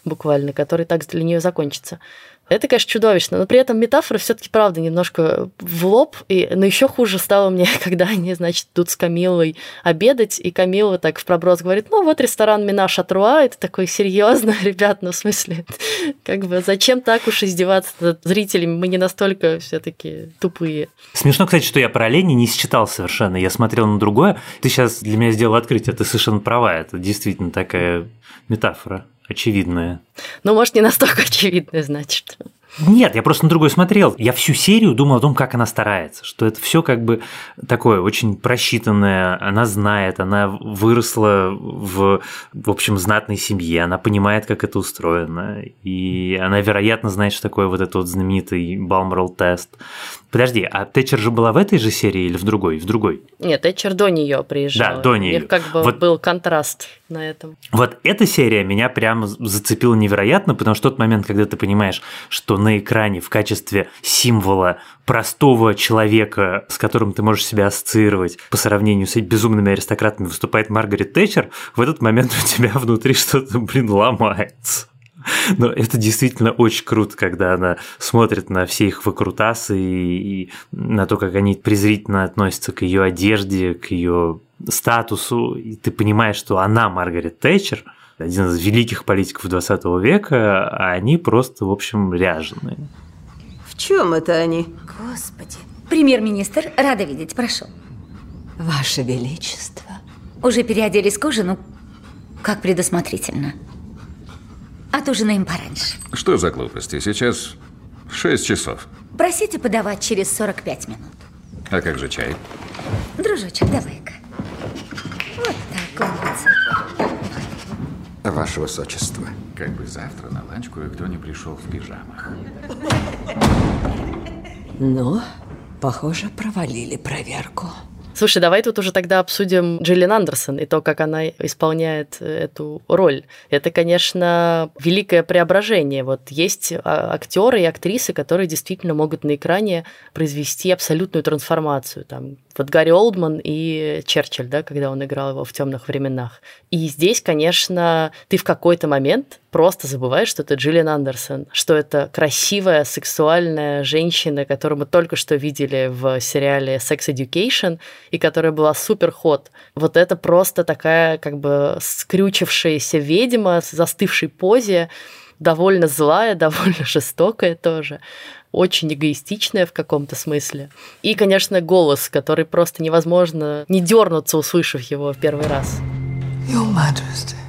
буквально, 0.05 0.53
который 0.53 0.85
так 0.85 1.05
для 1.07 1.23
нее 1.23 1.39
закончится. 1.39 1.99
Это, 2.49 2.67
конечно, 2.67 2.89
чудовищно, 2.89 3.37
но 3.37 3.45
при 3.45 3.59
этом 3.59 3.77
метафора 3.77 4.17
все-таки, 4.17 4.49
правда, 4.49 4.81
немножко 4.81 5.49
в 5.59 5.85
лоб. 5.85 6.15
И, 6.27 6.49
но 6.53 6.65
еще 6.65 6.87
хуже 6.87 7.19
стало 7.19 7.49
мне, 7.49 7.67
когда 7.83 8.05
они, 8.05 8.33
значит, 8.33 8.67
идут 8.73 8.89
с 8.89 8.95
Камилой 8.95 9.55
обедать, 9.83 10.39
и 10.39 10.51
Камила 10.51 10.97
так 10.97 11.19
в 11.19 11.25
проброс 11.25 11.61
говорит, 11.61 11.87
ну 11.91 12.03
вот 12.03 12.19
ресторан 12.19 12.65
Минаш 12.65 12.99
Атруа, 12.99 13.43
это 13.43 13.57
такой 13.57 13.87
серьезно, 13.87 14.55
ребят, 14.63 14.99
ну 15.01 15.11
в 15.11 15.15
смысле, 15.15 15.65
как 16.23 16.45
бы 16.45 16.61
зачем 16.65 17.01
так 17.01 17.27
уж 17.27 17.43
издеваться 17.43 17.93
над 17.99 18.23
зрителями, 18.23 18.75
мы 18.75 18.87
не 18.87 18.97
настолько 18.97 19.59
все-таки 19.59 20.31
тупые. 20.39 20.89
Смешно, 21.13 21.45
кстати, 21.45 21.65
что 21.65 21.79
я 21.79 21.89
про 21.89 22.05
оленей 22.05 22.35
не 22.35 22.47
считал 22.47 22.87
совершенно, 22.87 23.37
я 23.37 23.49
смотрел 23.49 23.85
на 23.87 23.99
другое. 23.99 24.41
Ты 24.61 24.69
сейчас 24.69 24.99
для 25.01 25.17
меня 25.17 25.31
сделал 25.31 25.55
открытие, 25.55 25.95
ты 25.95 26.03
совершенно 26.03 26.39
права, 26.39 26.75
это 26.75 26.97
действительно 26.97 27.51
такая 27.51 28.07
метафора 28.47 29.05
очевидная. 29.29 30.01
Ну, 30.43 30.53
может, 30.53 30.75
не 30.75 30.81
настолько 30.81 31.21
очевидная, 31.21 31.83
значит. 31.83 32.37
Нет, 32.77 33.15
я 33.15 33.23
просто 33.23 33.45
на 33.45 33.49
другой 33.49 33.69
смотрел. 33.69 34.15
Я 34.17 34.31
всю 34.31 34.53
серию 34.53 34.93
думал 34.93 35.17
о 35.17 35.19
том, 35.19 35.33
как 35.33 35.55
она 35.55 35.65
старается, 35.65 36.23
что 36.23 36.45
это 36.45 36.61
все 36.61 36.81
как 36.83 37.03
бы 37.03 37.21
такое 37.67 37.99
очень 37.99 38.35
просчитанное, 38.35 39.37
она 39.41 39.65
знает, 39.65 40.19
она 40.19 40.47
выросла 40.47 41.49
в, 41.49 42.21
в 42.53 42.69
общем, 42.69 42.97
знатной 42.97 43.37
семье, 43.37 43.83
она 43.83 43.97
понимает, 43.97 44.45
как 44.45 44.63
это 44.63 44.79
устроено, 44.79 45.61
и 45.83 46.39
она, 46.41 46.61
вероятно, 46.61 47.09
знает, 47.09 47.33
что 47.33 47.41
такое 47.41 47.67
вот 47.67 47.81
этот 47.81 47.95
вот 47.95 48.07
знаменитый 48.07 48.77
Балморал 48.77 49.29
тест. 49.29 49.69
Подожди, 50.31 50.63
а 50.63 50.85
Тэтчер 50.85 51.17
же 51.17 51.31
была 51.31 51.51
в 51.51 51.57
этой 51.57 51.79
же 51.79 51.89
серии 51.89 52.27
или 52.27 52.37
в 52.37 52.43
другой? 52.43 52.77
В 52.77 52.85
другой? 52.85 53.23
Нет, 53.39 53.61
Тэтчер 53.61 53.95
до 53.95 54.09
нее 54.09 54.43
приезжала. 54.43 54.97
Да, 54.97 55.01
до 55.01 55.17
нее. 55.17 55.39
И 55.39 55.41
как 55.41 55.63
бы 55.73 55.81
вот, 55.81 55.97
был 55.97 56.19
контраст 56.19 56.87
на 57.09 57.29
этом. 57.29 57.57
Вот 57.71 57.97
эта 58.03 58.25
серия 58.25 58.63
меня 58.63 58.89
прям 58.89 59.27
зацепила 59.27 59.95
невероятно, 59.95 60.55
потому 60.55 60.75
что 60.75 60.89
тот 60.89 60.99
момент, 60.99 61.25
когда 61.25 61.45
ты 61.45 61.57
понимаешь, 61.57 62.01
что 62.29 62.57
на 62.57 62.77
экране 62.77 63.19
в 63.21 63.29
качестве 63.29 63.89
символа 64.01 64.79
простого 65.05 65.73
человека, 65.73 66.65
с 66.69 66.77
которым 66.77 67.13
ты 67.13 67.23
можешь 67.23 67.45
себя 67.45 67.67
ассоциировать 67.67 68.37
по 68.49 68.57
сравнению 68.57 69.07
с 69.07 69.15
безумными 69.15 69.71
аристократами, 69.71 70.27
выступает 70.27 70.69
Маргарет 70.69 71.13
Тэтчер, 71.13 71.49
в 71.75 71.81
этот 71.81 72.01
момент 72.01 72.31
у 72.43 72.45
тебя 72.45 72.71
внутри 72.73 73.13
что-то, 73.13 73.59
блин, 73.59 73.89
ломается. 73.89 74.87
Но 75.57 75.67
это 75.67 75.97
действительно 75.97 76.51
очень 76.51 76.85
круто, 76.85 77.17
когда 77.17 77.53
она 77.53 77.77
смотрит 77.97 78.49
на 78.49 78.65
все 78.65 78.87
их 78.87 79.05
выкрутасы 79.05 79.77
и, 79.77 80.43
и 80.43 80.51
на 80.71 81.05
то, 81.05 81.17
как 81.17 81.35
они 81.35 81.55
презрительно 81.55 82.23
относятся 82.23 82.71
к 82.71 82.81
ее 82.83 83.03
одежде, 83.03 83.73
к 83.73 83.91
ее 83.91 84.39
статусу, 84.67 85.55
и 85.55 85.75
ты 85.75 85.91
понимаешь, 85.91 86.35
что 86.35 86.59
она 86.59 86.89
Маргарет 86.89 87.39
Тэтчер, 87.39 87.83
один 88.17 88.47
из 88.47 88.59
великих 88.59 89.05
политиков 89.05 89.47
20 89.47 89.85
века, 90.01 90.67
а 90.67 90.91
они 90.91 91.17
просто, 91.17 91.65
в 91.65 91.71
общем, 91.71 92.13
ряженые. 92.13 92.77
В 93.65 93.77
чем 93.77 94.13
это 94.13 94.33
они? 94.33 94.67
Господи. 94.99 95.57
Премьер-министр, 95.89 96.71
рада 96.77 97.05
видеть, 97.05 97.33
прошу. 97.33 97.65
Ваше 98.57 99.03
Величество. 99.03 99.85
Уже 100.43 100.63
переоделись 100.63 101.17
к 101.17 101.25
ужину? 101.25 101.57
Как 102.41 102.61
предусмотрительно. 102.61 103.53
Отужинаем 104.91 105.45
пораньше. 105.45 105.95
Что 106.13 106.37
за 106.37 106.51
глупости? 106.51 106.99
Сейчас 106.99 107.55
6 108.11 108.45
часов. 108.45 108.87
Просите 109.17 109.59
подавать 109.59 110.01
через 110.01 110.35
45 110.35 110.87
минут. 110.89 111.01
А 111.71 111.81
как 111.81 111.97
же 111.97 112.09
чай? 112.09 112.35
Дружочек, 113.17 113.69
давай-ка. 113.69 114.13
Вот 115.37 115.55
так, 115.97 116.09
умница. 116.09 116.49
Ваше 118.23 118.59
Высочество. 118.61 119.27
Как 119.55 119.71
бы 119.71 119.85
завтра 119.85 120.29
на 120.29 120.43
ланч 120.45 120.69
кое-кто 120.69 121.07
не 121.07 121.17
пришел 121.17 121.55
в 121.55 121.63
пижамах. 121.69 122.29
Ну, 124.79 125.21
похоже, 125.81 126.29
провалили 126.29 126.95
проверку. 126.95 127.67
Слушай, 128.19 128.39
давай 128.39 128.61
тут 128.61 128.77
уже 128.77 128.91
тогда 128.91 129.19
обсудим 129.19 129.77
Джиллин 129.81 130.11
Андерсон 130.11 130.57
и 130.57 130.65
то, 130.65 130.81
как 130.81 130.99
она 130.99 131.29
исполняет 131.29 132.17
э, 132.19 132.43
эту 132.43 132.81
роль. 132.89 133.23
Это, 133.49 133.71
конечно, 133.71 134.71
великое 134.77 135.23
преображение. 135.23 136.03
Вот 136.03 136.27
есть 136.27 136.73
а, 136.73 137.13
актеры 137.13 137.61
и 137.61 137.63
актрисы, 137.63 138.11
которые 138.11 138.45
действительно 138.45 138.93
могут 138.93 139.23
на 139.23 139.35
экране 139.35 139.85
произвести 140.13 140.69
абсолютную 140.69 141.23
трансформацию. 141.23 142.03
Там 142.03 142.35
вот 142.57 142.69
Гарри 142.69 142.89
Олдман 142.89 143.39
и 143.41 144.01
Черчилль, 144.05 144.47
да, 144.47 144.63
когда 144.63 144.91
он 144.91 145.01
играл 145.01 145.29
его 145.29 145.45
в 145.45 145.53
темных 145.53 145.87
временах. 145.87 146.41
И 146.71 146.89
здесь, 146.89 147.21
конечно, 147.21 148.11
ты 148.27 148.35
в 148.35 148.43
какой-то 148.43 148.85
момент 148.89 149.39
просто 149.49 149.87
забываешь, 149.87 150.27
что 150.27 150.43
это 150.43 150.55
Джиллиан 150.55 150.89
Андерсон, 150.89 151.47
что 151.53 151.73
это 151.73 152.09
красивая, 152.11 152.83
сексуальная 152.83 153.85
женщина, 153.85 154.43
которую 154.43 154.79
мы 154.79 154.85
только 154.85 155.15
что 155.15 155.35
видели 155.35 155.87
в 155.89 156.19
сериале 156.19 156.75
Sex 156.75 157.07
Education, 157.07 157.79
и 158.11 158.17
которая 158.17 158.51
была 158.51 158.73
супер 158.73 159.11
ход. 159.11 159.51
Вот 159.75 159.97
это 159.97 160.15
просто 160.15 160.63
такая 160.63 161.17
как 161.17 161.37
бы 161.37 161.77
скрючившаяся 161.81 162.97
ведьма 162.97 163.61
с 163.61 163.71
застывшей 163.71 164.29
позе, 164.29 164.89
довольно 165.39 165.87
злая, 165.87 166.35
довольно 166.35 166.85
жестокая 166.85 167.55
тоже 167.55 167.99
очень 168.51 168.91
эгоистичная 168.93 169.65
в 169.65 169.73
каком-то 169.73 170.15
смысле. 170.15 170.69
И, 171.03 171.13
конечно, 171.13 171.61
голос, 171.61 172.09
который 172.09 172.45
просто 172.45 172.81
невозможно 172.81 173.65
не 173.67 173.79
дернуться, 173.79 174.37
услышав 174.37 174.81
его 174.81 175.13
в 175.13 175.19
первый 175.19 175.47
раз. 175.47 175.79
Your 176.47 176.73
Majesty. 176.73 177.48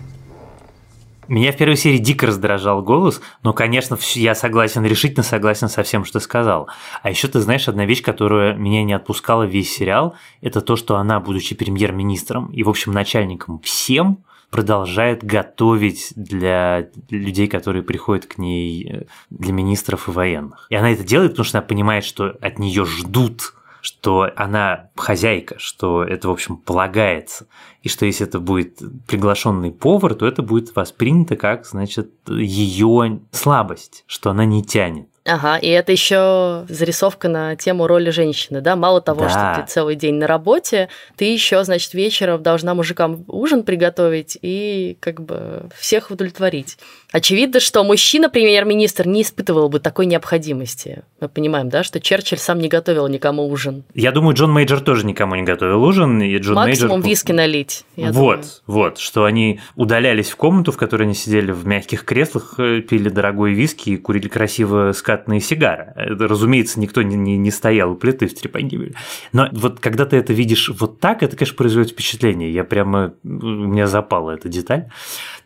Меня 1.31 1.53
в 1.53 1.57
первой 1.57 1.77
серии 1.77 1.99
дико 1.99 2.27
раздражал 2.27 2.83
голос, 2.83 3.21
но, 3.45 3.53
конечно, 3.53 3.97
я 4.15 4.35
согласен, 4.35 4.85
решительно 4.85 5.23
согласен 5.23 5.69
со 5.69 5.85
всем, 5.85 6.05
что 6.05 6.19
ты 6.19 6.25
сказал. 6.25 6.69
А 7.05 7.11
еще 7.11 7.29
ты 7.29 7.39
знаешь, 7.39 7.69
одна 7.69 7.87
вещь, 7.87 8.03
которая 8.03 8.57
меня 8.57 8.83
не 8.83 8.95
отпускала 8.95 9.45
весь 9.45 9.73
сериал, 9.73 10.17
это 10.41 10.61
то, 10.61 10.75
что 10.75 10.97
она, 10.97 11.21
будучи 11.21 11.55
премьер-министром 11.55 12.51
и, 12.51 12.65
в 12.65 12.69
общем, 12.69 12.91
начальником 12.91 13.61
всем, 13.61 14.25
продолжает 14.51 15.23
готовить 15.23 16.13
для 16.17 16.89
людей, 17.11 17.47
которые 17.47 17.85
приходят 17.85 18.27
к 18.27 18.37
ней, 18.37 18.91
э, 18.93 19.05
для 19.31 19.53
министров 19.53 20.09
и 20.09 20.11
военных. 20.11 20.67
И 20.69 20.75
она 20.75 20.91
это 20.91 21.05
делает, 21.05 21.31
потому 21.31 21.45
что 21.45 21.59
она 21.59 21.65
понимает, 21.65 22.03
что 22.03 22.37
от 22.41 22.59
нее 22.59 22.85
ждут 22.85 23.55
что 23.81 24.31
она 24.37 24.91
хозяйка, 24.97 25.57
что 25.59 26.05
это, 26.05 26.29
в 26.29 26.33
общем, 26.33 26.57
полагается, 26.57 27.47
и 27.83 27.89
что 27.89 28.07
если 28.07 28.27
это 28.27 28.41
будет 28.41 28.79
приглашенный 29.07 29.73
повар, 29.73 30.15
то 30.15 30.27
это 30.27 30.43
будет 30.43 30.75
воспринято 30.77 31.37
как, 31.37 31.67
значит, 31.67 32.11
ее 32.29 33.21
слабость, 33.33 34.05
что 34.07 34.31
она 34.31 34.45
не 34.45 34.63
тянет. 34.63 35.07
Ага, 35.27 35.59
и 35.59 35.69
это 35.69 35.93
еще 35.93 36.65
зарисовка 36.69 37.29
на 37.29 37.55
тему 37.55 37.87
роли 37.87 38.09
женщины, 38.09 38.63
да? 38.63 38.75
Мало 38.75 39.03
того, 39.03 39.23
да. 39.23 39.29
что 39.29 39.63
ты 39.63 39.71
целый 39.71 39.95
день 39.95 40.15
на 40.15 40.27
работе, 40.27 40.89
ты 41.17 41.27
еще, 41.27 41.63
значит, 41.63 41.93
вечером 41.93 42.43
должна 42.43 42.75
мужикам 42.75 43.25
ужин 43.29 43.63
приготовить 43.63 44.39
и 44.41 44.97
как 44.99 45.21
бы 45.21 45.69
всех 45.79 46.11
удовлетворить. 46.11 46.79
Очевидно, 47.13 47.61
что 47.61 47.83
мужчина, 47.83 48.31
премьер-министр, 48.31 49.07
не 49.07 49.23
испытывал 49.23 49.69
бы 49.69 49.81
такой 49.81 50.07
необходимости. 50.07 51.03
Мы 51.21 51.29
понимаем, 51.29 51.69
да, 51.69 51.83
что 51.83 52.01
Черчилль 52.01 52.39
сам 52.39 52.59
не 52.59 52.69
готовил 52.69 53.09
никому 53.09 53.49
ужин. 53.49 53.85
Я 53.95 54.13
думаю, 54.13 54.35
Джон 54.35 54.53
Мейджор 54.53 54.81
тоже 54.81 55.05
никому 55.05 55.35
не 55.35 55.43
готовил 55.43 55.83
ужин, 55.83 56.23
и 56.23 56.37
Джон 56.39 56.55
Максимум 56.55 57.01
Мейджор... 57.01 57.11
виски 57.11 57.33
налить. 57.33 57.85
Вот, 57.97 58.15
думаю. 58.15 58.45
вот, 58.67 58.99
что 58.99 59.25
они 59.25 59.61
удалялись 59.75 60.31
в 60.31 60.37
комнату, 60.37 60.73
в 60.73 60.77
которой 60.77 61.03
они 61.03 61.15
сидели 61.15 61.51
в 61.51 61.67
мягких 61.67 62.05
креслах, 62.05 62.55
э, 62.59 62.81
пили 62.81 63.09
дорогой 63.09 63.55
виски 63.55 63.91
и 63.91 63.97
курили 63.97 64.29
красиво 64.29 64.93
скатные 64.93 65.41
сигары. 65.41 65.93
Это, 65.97 66.29
разумеется, 66.29 66.79
никто 66.79 67.03
не, 67.03 67.17
не, 67.17 67.37
не 67.37 67.51
стоял 67.51 67.93
у 67.93 67.95
плиты 67.97 68.29
в 68.29 68.35
трепании. 68.35 68.95
Но 69.33 69.49
вот 69.53 69.81
когда 69.81 70.07
ты 70.07 70.17
это 70.17 70.33
видишь 70.33 70.69
вот 70.69 71.01
так, 71.01 71.23
это, 71.23 71.37
конечно, 71.37 71.57
производит 71.57 71.91
впечатление. 71.91 72.53
Я 72.53 72.65
прямо... 72.65 73.15
У 73.25 73.27
меня 73.27 73.87
запала 73.87 74.33
эта 74.33 74.49
деталь. 74.49 74.87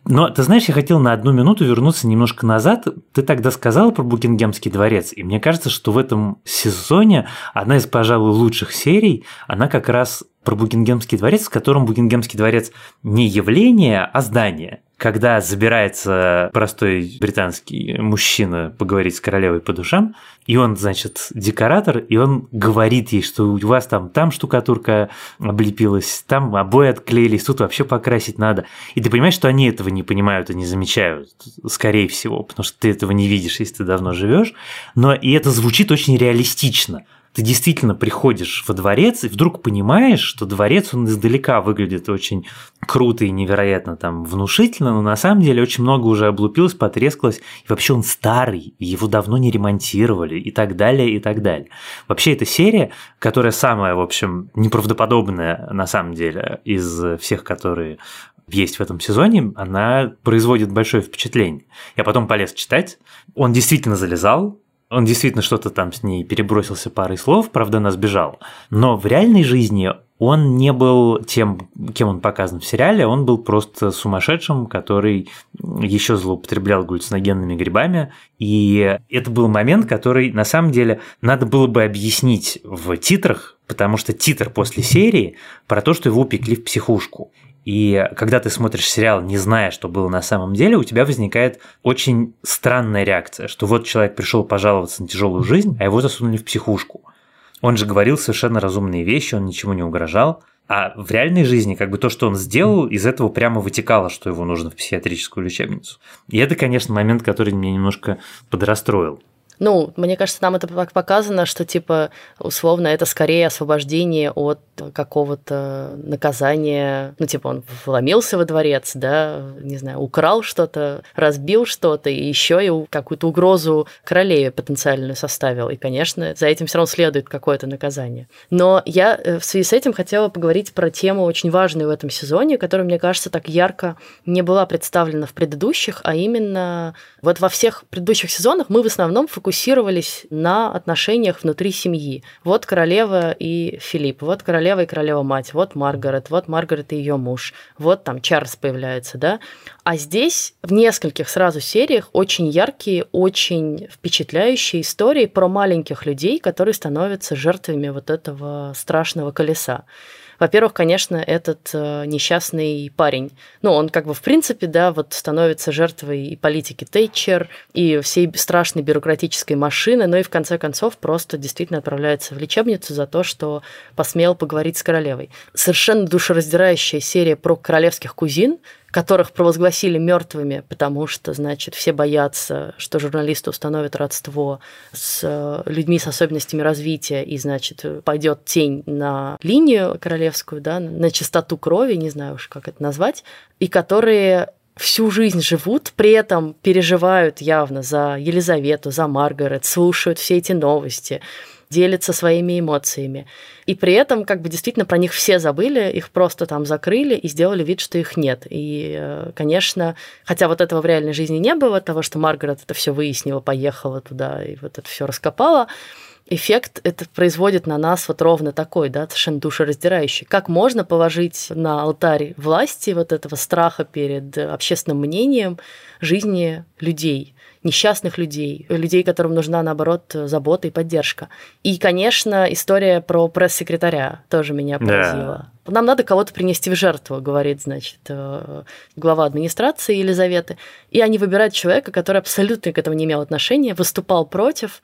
Но, 0.05 0.29
ты 0.29 0.43
знаешь, 0.43 0.65
я 0.65 0.73
хотел 0.73 0.99
на 0.99 1.13
одну 1.13 1.31
минуту 1.31 1.54
вернуться 1.63 2.07
немножко 2.07 2.45
назад. 2.45 2.87
Ты 3.13 3.21
тогда 3.21 3.51
сказала 3.51 3.91
про 3.91 4.03
Букингемский 4.03 4.69
дворец, 4.71 5.13
и 5.15 5.23
мне 5.23 5.39
кажется, 5.39 5.69
что 5.69 5.91
в 5.91 5.97
этом 5.97 6.39
сезоне 6.43 7.27
одна 7.53 7.77
из, 7.77 7.85
пожалуй, 7.85 8.31
лучших 8.31 8.73
серий, 8.73 9.25
она 9.47 9.67
как 9.67 9.89
раз 9.89 10.23
про 10.43 10.55
Букингемский 10.55 11.17
дворец, 11.17 11.45
в 11.45 11.49
котором 11.49 11.85
Букингемский 11.85 12.37
дворец 12.37 12.71
не 13.03 13.27
явление, 13.27 14.03
а 14.03 14.21
здание 14.21 14.81
когда 15.05 15.39
забирается 15.39 16.49
простой 16.51 17.17
британский 17.21 17.95
мужчина 17.99 18.73
поговорить 18.75 19.15
с 19.15 19.21
королевой 19.21 19.59
по 19.59 19.71
душам, 19.71 20.15
и 20.47 20.57
он, 20.57 20.75
значит, 20.75 21.27
декоратор, 21.29 21.99
и 21.99 22.17
он 22.17 22.47
говорит 22.51 23.09
ей, 23.09 23.21
что 23.21 23.43
у 23.43 23.57
вас 23.59 23.85
там, 23.85 24.09
там 24.09 24.31
штукатурка 24.31 25.11
облепилась, 25.37 26.25
там 26.25 26.55
обои 26.55 26.87
отклеились, 26.87 27.43
тут 27.43 27.59
вообще 27.59 27.83
покрасить 27.83 28.39
надо. 28.39 28.65
И 28.95 29.01
ты 29.01 29.11
понимаешь, 29.11 29.35
что 29.35 29.47
они 29.47 29.69
этого 29.69 29.89
не 29.89 30.01
понимают 30.01 30.49
и 30.49 30.55
не 30.55 30.65
замечают, 30.65 31.29
скорее 31.67 32.07
всего, 32.07 32.41
потому 32.41 32.63
что 32.63 32.79
ты 32.79 32.89
этого 32.89 33.11
не 33.11 33.27
видишь, 33.27 33.59
если 33.59 33.75
ты 33.75 33.83
давно 33.83 34.13
живешь. 34.13 34.55
Но 34.95 35.13
и 35.13 35.33
это 35.33 35.51
звучит 35.51 35.91
очень 35.91 36.17
реалистично 36.17 37.03
ты 37.35 37.41
действительно 37.41 37.93
приходишь 37.95 38.63
во 38.65 38.73
дворец 38.73 39.25
и 39.25 39.27
вдруг 39.27 39.61
понимаешь, 39.61 40.21
что 40.21 40.45
дворец, 40.45 40.93
он 40.93 41.05
издалека 41.05 41.59
выглядит 41.59 42.07
очень 42.07 42.47
круто 42.79 43.25
и 43.25 43.29
невероятно 43.29 43.97
там 43.97 44.23
внушительно, 44.23 44.93
но 44.93 45.01
на 45.01 45.17
самом 45.17 45.41
деле 45.41 45.61
очень 45.61 45.83
много 45.83 46.05
уже 46.05 46.27
облупилось, 46.27 46.75
потрескалось, 46.75 47.39
и 47.39 47.67
вообще 47.67 47.93
он 47.93 48.03
старый, 48.03 48.73
его 48.79 49.07
давно 49.07 49.37
не 49.37 49.51
ремонтировали 49.51 50.39
и 50.39 50.49
так 50.49 50.77
далее, 50.77 51.13
и 51.13 51.19
так 51.19 51.41
далее. 51.41 51.67
Вообще 52.07 52.31
эта 52.31 52.45
серия, 52.45 52.91
которая 53.19 53.51
самая, 53.51 53.95
в 53.95 53.99
общем, 53.99 54.49
неправдоподобная 54.55 55.67
на 55.73 55.87
самом 55.87 56.13
деле 56.13 56.61
из 56.63 57.19
всех, 57.19 57.43
которые 57.43 57.97
есть 58.47 58.77
в 58.77 58.81
этом 58.81 59.01
сезоне, 59.01 59.51
она 59.57 60.13
производит 60.23 60.71
большое 60.71 61.03
впечатление. 61.03 61.65
Я 61.97 62.05
потом 62.05 62.27
полез 62.27 62.53
читать, 62.53 62.97
он 63.33 63.51
действительно 63.51 63.97
залезал, 63.97 64.61
он 64.89 65.05
действительно 65.05 65.41
что-то 65.41 65.69
там 65.69 65.91
с 65.91 66.03
ней 66.03 66.23
перебросился 66.23 66.89
парой 66.89 67.17
слов, 67.17 67.51
правда, 67.51 67.79
она 67.79 67.91
сбежала. 67.91 68.39
Но 68.69 68.97
в 68.97 69.05
реальной 69.05 69.43
жизни 69.43 69.91
он 70.17 70.55
не 70.55 70.71
был 70.71 71.21
тем, 71.23 71.69
кем 71.93 72.07
он 72.07 72.21
показан 72.21 72.59
в 72.61 72.65
сериале, 72.65 73.05
он 73.05 73.25
был 73.25 73.37
просто 73.37 73.91
сумасшедшим, 73.91 74.67
который 74.67 75.29
еще 75.81 76.15
злоупотреблял 76.15 76.85
галлюциногенными 76.85 77.55
грибами. 77.55 78.13
И 78.39 78.97
это 79.09 79.31
был 79.31 79.47
момент, 79.49 79.87
который 79.87 80.31
на 80.31 80.45
самом 80.45 80.71
деле 80.71 81.01
надо 81.21 81.45
было 81.45 81.67
бы 81.67 81.83
объяснить 81.83 82.59
в 82.63 82.95
титрах, 82.97 83.57
потому 83.67 83.97
что 83.97 84.13
титр 84.13 84.49
после 84.49 84.83
серии 84.83 85.35
про 85.67 85.81
то, 85.81 85.93
что 85.93 86.09
его 86.09 86.21
упекли 86.21 86.55
в 86.55 86.63
психушку. 86.63 87.31
И 87.65 88.07
когда 88.15 88.39
ты 88.39 88.51
смотришь 88.51 88.87
сериал, 88.87 89.21
не 89.21 89.37
зная, 89.37 89.71
что 89.71 89.89
было 89.89 90.07
на 90.07 90.21
самом 90.21 90.53
деле, 90.53 90.77
у 90.77 90.83
тебя 90.83 91.03
возникает 91.03 91.59
очень 91.81 92.35
странная 92.43 93.03
реакция, 93.03 93.47
что 93.47 93.65
вот 93.65 93.85
человек 93.85 94.15
пришел 94.15 94.43
пожаловаться 94.43 95.01
на 95.01 95.07
тяжелую 95.07 95.43
жизнь, 95.43 95.75
а 95.79 95.83
его 95.83 95.99
засунули 95.99 96.37
в 96.37 96.45
психушку. 96.45 97.01
Он 97.61 97.75
же 97.75 97.87
говорил 97.87 98.19
совершенно 98.19 98.59
разумные 98.59 99.03
вещи, 99.03 99.33
он 99.33 99.45
ничего 99.45 99.73
не 99.73 99.81
угрожал. 99.81 100.43
А 100.67 100.93
в 100.95 101.09
реальной 101.11 101.43
жизни 101.43 101.75
как 101.75 101.89
бы 101.89 101.97
то, 101.97 102.09
что 102.09 102.27
он 102.27 102.35
сделал, 102.35 102.87
из 102.87 103.05
этого 103.05 103.29
прямо 103.29 103.61
вытекало, 103.61 104.09
что 104.09 104.29
его 104.29 104.45
нужно 104.45 104.69
в 104.69 104.75
психиатрическую 104.75 105.43
лечебницу. 105.43 105.99
И 106.29 106.37
это, 106.37 106.55
конечно, 106.55 106.93
момент, 106.93 107.23
который 107.23 107.53
меня 107.53 107.73
немножко 107.73 108.19
подрастроил. 108.49 109.21
Ну, 109.59 109.93
мне 109.95 110.17
кажется, 110.17 110.41
нам 110.41 110.55
это 110.55 110.67
показано, 110.67 111.45
что, 111.45 111.65
типа, 111.65 112.09
условно, 112.39 112.87
это 112.87 113.05
скорее 113.05 113.47
освобождение 113.47 114.31
от 114.31 114.59
какого-то 114.93 115.93
наказания. 115.97 117.15
Ну, 117.19 117.25
типа, 117.25 117.47
он 117.47 117.63
вломился 117.85 118.37
во 118.37 118.45
дворец, 118.45 118.91
да, 118.95 119.41
не 119.61 119.77
знаю, 119.77 119.99
украл 119.99 120.41
что-то, 120.41 121.03
разбил 121.15 121.65
что-то, 121.65 122.09
и 122.09 122.23
еще 122.23 122.65
и 122.65 122.85
какую-то 122.89 123.27
угрозу 123.27 123.87
королеве 124.03 124.51
потенциальную 124.51 125.15
составил. 125.15 125.69
И, 125.69 125.75
конечно, 125.77 126.33
за 126.35 126.47
этим 126.47 126.65
все 126.67 126.77
равно 126.77 126.87
следует 126.87 127.29
какое-то 127.29 127.67
наказание. 127.67 128.27
Но 128.49 128.81
я 128.85 129.19
э, 129.21 129.39
в 129.39 129.45
связи 129.45 129.63
с 129.63 129.73
этим 129.73 129.93
хотела 129.93 130.29
поговорить 130.29 130.73
про 130.73 130.89
тему 130.89 131.23
очень 131.23 131.51
важную 131.51 131.87
в 131.87 131.91
этом 131.91 132.09
сезоне, 132.09 132.57
которая, 132.57 132.85
мне 132.85 132.99
кажется, 132.99 133.29
так 133.29 133.47
ярко 133.47 133.97
не 134.25 134.41
была 134.41 134.65
представлена 134.65 135.25
в 135.25 135.33
предыдущих, 135.33 136.01
а 136.03 136.15
именно 136.15 136.95
вот 137.21 137.39
во 137.39 137.49
всех 137.49 137.83
предыдущих 137.89 138.31
сезонах 138.31 138.67
мы 138.69 138.83
в 138.83 138.85
основном 138.85 139.27
фокусировались 139.45 140.25
на 140.31 140.73
отношениях 140.73 141.43
внутри 141.43 141.71
семьи. 141.71 142.23
Вот 142.43 142.65
королева 142.65 143.29
и 143.29 143.77
Филипп, 143.79 144.23
вот 144.23 144.41
королева 144.41 144.81
и 144.81 144.85
королева 144.87 145.21
мать, 145.21 145.53
вот 145.53 145.75
Маргарет, 145.75 146.31
вот 146.31 146.47
Маргарет 146.47 146.91
и 146.93 146.95
ее 146.95 147.17
муж, 147.17 147.53
вот 147.77 148.03
там 148.03 148.21
Чарльз 148.21 148.55
появляется, 148.55 149.19
да. 149.19 149.39
А 149.83 149.97
здесь 149.97 150.55
в 150.63 150.73
нескольких 150.73 151.29
сразу 151.29 151.59
сериях 151.59 152.09
очень 152.11 152.47
яркие, 152.47 153.05
очень 153.11 153.87
впечатляющие 153.91 154.81
истории 154.81 155.27
про 155.27 155.47
маленьких 155.47 156.07
людей, 156.07 156.39
которые 156.39 156.73
становятся 156.73 157.35
жертвами 157.35 157.89
вот 157.89 158.09
этого 158.09 158.73
страшного 158.75 159.31
колеса. 159.31 159.83
Во-первых, 160.39 160.73
конечно, 160.73 161.17
этот 161.17 161.69
э, 161.73 162.05
несчастный 162.05 162.91
парень, 162.95 163.31
ну, 163.61 163.71
он 163.71 163.89
как 163.89 164.05
бы 164.05 164.13
в 164.13 164.21
принципе, 164.21 164.67
да, 164.67 164.91
вот 164.91 165.13
становится 165.13 165.71
жертвой 165.71 166.27
и 166.27 166.35
политики 166.35 166.85
Тейчер, 166.89 167.49
и 167.73 167.99
всей 167.99 168.31
страшной 168.35 168.83
бюрократической 168.83 169.53
машины, 169.53 170.07
но 170.07 170.17
и 170.17 170.23
в 170.23 170.29
конце 170.29 170.57
концов 170.57 170.97
просто 170.97 171.37
действительно 171.37 171.79
отправляется 171.79 172.35
в 172.35 172.37
лечебницу 172.37 172.93
за 172.93 173.07
то, 173.07 173.23
что 173.23 173.63
посмел 173.95 174.35
поговорить 174.35 174.77
с 174.77 174.83
королевой. 174.83 175.29
Совершенно 175.53 176.05
душераздирающая 176.05 176.99
серия 176.99 177.35
про 177.35 177.55
королевских 177.55 178.15
кузин, 178.15 178.59
которых 178.95 179.33
провозгласили 179.33 179.97
мертвыми, 179.97 180.63
потому 180.69 181.05
что, 181.05 181.33
значит, 181.33 181.75
все 181.75 181.91
боятся, 181.91 182.73
что 182.77 182.97
журналисты 182.97 183.49
установят 183.49 183.97
родство 183.97 184.61
с 184.93 185.19
э, 185.21 185.63
людьми 185.65 185.99
с 185.99 186.07
особенностями 186.07 186.61
развития, 186.61 187.21
и, 187.21 187.37
значит, 187.37 187.83
пойдет 188.05 188.45
тень 188.45 188.83
на 188.85 189.35
линию 189.43 189.97
королевскую, 189.99 190.61
да, 190.61 190.79
на 190.79 191.11
чистоту 191.11 191.57
крови, 191.57 191.95
не 191.95 192.09
знаю 192.09 192.35
уж, 192.35 192.47
как 192.47 192.69
это 192.69 192.81
назвать, 192.81 193.25
и 193.59 193.67
которые 193.67 194.51
всю 194.77 195.11
жизнь 195.11 195.41
живут, 195.41 195.91
при 195.97 196.11
этом 196.11 196.53
переживают 196.53 197.41
явно 197.41 197.81
за 197.81 198.15
Елизавету, 198.17 198.91
за 198.91 199.09
Маргарет, 199.09 199.65
слушают 199.65 200.19
все 200.19 200.37
эти 200.37 200.53
новости, 200.53 201.19
делятся 201.69 202.13
своими 202.13 202.59
эмоциями. 202.59 203.25
И 203.65 203.75
при 203.75 203.93
этом 203.93 204.25
как 204.25 204.41
бы 204.41 204.49
действительно 204.49 204.85
про 204.85 204.97
них 204.97 205.13
все 205.13 205.39
забыли, 205.39 205.91
их 205.91 206.09
просто 206.09 206.45
там 206.45 206.65
закрыли 206.65 207.15
и 207.15 207.27
сделали 207.27 207.63
вид, 207.63 207.79
что 207.79 207.97
их 207.97 208.17
нет. 208.17 208.45
И, 208.49 208.95
э, 208.97 209.31
конечно, 209.35 209.95
хотя 210.23 210.47
вот 210.47 210.61
этого 210.61 210.81
в 210.81 210.85
реальной 210.85 211.13
жизни 211.13 211.37
не 211.37 211.55
было, 211.55 211.81
того, 211.81 212.01
что 212.01 212.19
Маргарет 212.19 212.59
это 212.63 212.73
все 212.73 212.93
выяснила, 212.93 213.39
поехала 213.39 214.01
туда 214.01 214.43
и 214.43 214.55
вот 214.61 214.77
это 214.77 214.87
все 214.87 215.05
раскопала, 215.05 215.67
эффект 216.27 216.79
это 216.83 217.05
производит 217.13 217.67
на 217.67 217.77
нас 217.77 218.07
вот 218.07 218.21
ровно 218.21 218.51
такой, 218.51 218.89
да, 218.89 219.07
совершенно 219.07 219.39
душераздирающий. 219.39 220.25
Как 220.25 220.47
можно 220.47 220.83
положить 220.83 221.47
на 221.49 221.83
алтарь 221.83 222.33
власти 222.37 222.91
вот 222.91 223.11
этого 223.11 223.35
страха 223.35 223.83
перед 223.85 224.37
общественным 224.37 224.99
мнением 224.99 225.59
жизни 226.01 226.63
людей? 226.79 227.34
Несчастных 227.65 228.17
людей, 228.17 228.65
людей, 228.69 229.03
которым 229.03 229.33
нужна, 229.33 229.61
наоборот, 229.63 230.03
забота 230.13 230.67
и 230.67 230.71
поддержка. 230.71 231.29
И, 231.63 231.77
конечно, 231.77 232.45
история 232.49 233.01
про 233.01 233.27
пресс-секретаря 233.27 234.21
тоже 234.29 234.53
меня 234.53 234.79
поразила. 234.79 235.49
Да. 235.65 235.71
Нам 235.71 235.85
надо 235.85 236.03
кого-то 236.03 236.31
принести 236.31 236.69
в 236.69 236.75
жертву, 236.75 237.19
говорит, 237.19 237.63
значит, 237.63 237.99
э, 238.07 238.63
глава 238.95 239.25
администрации 239.25 239.97
Елизаветы. 239.97 240.57
И 240.91 241.01
они 241.01 241.17
выбирают 241.17 241.53
человека, 241.53 241.91
который 241.91 242.19
абсолютно 242.19 242.71
к 242.71 242.77
этому 242.77 242.95
не 242.95 243.05
имел 243.05 243.21
отношения, 243.21 243.73
выступал 243.73 244.27
против, 244.27 244.83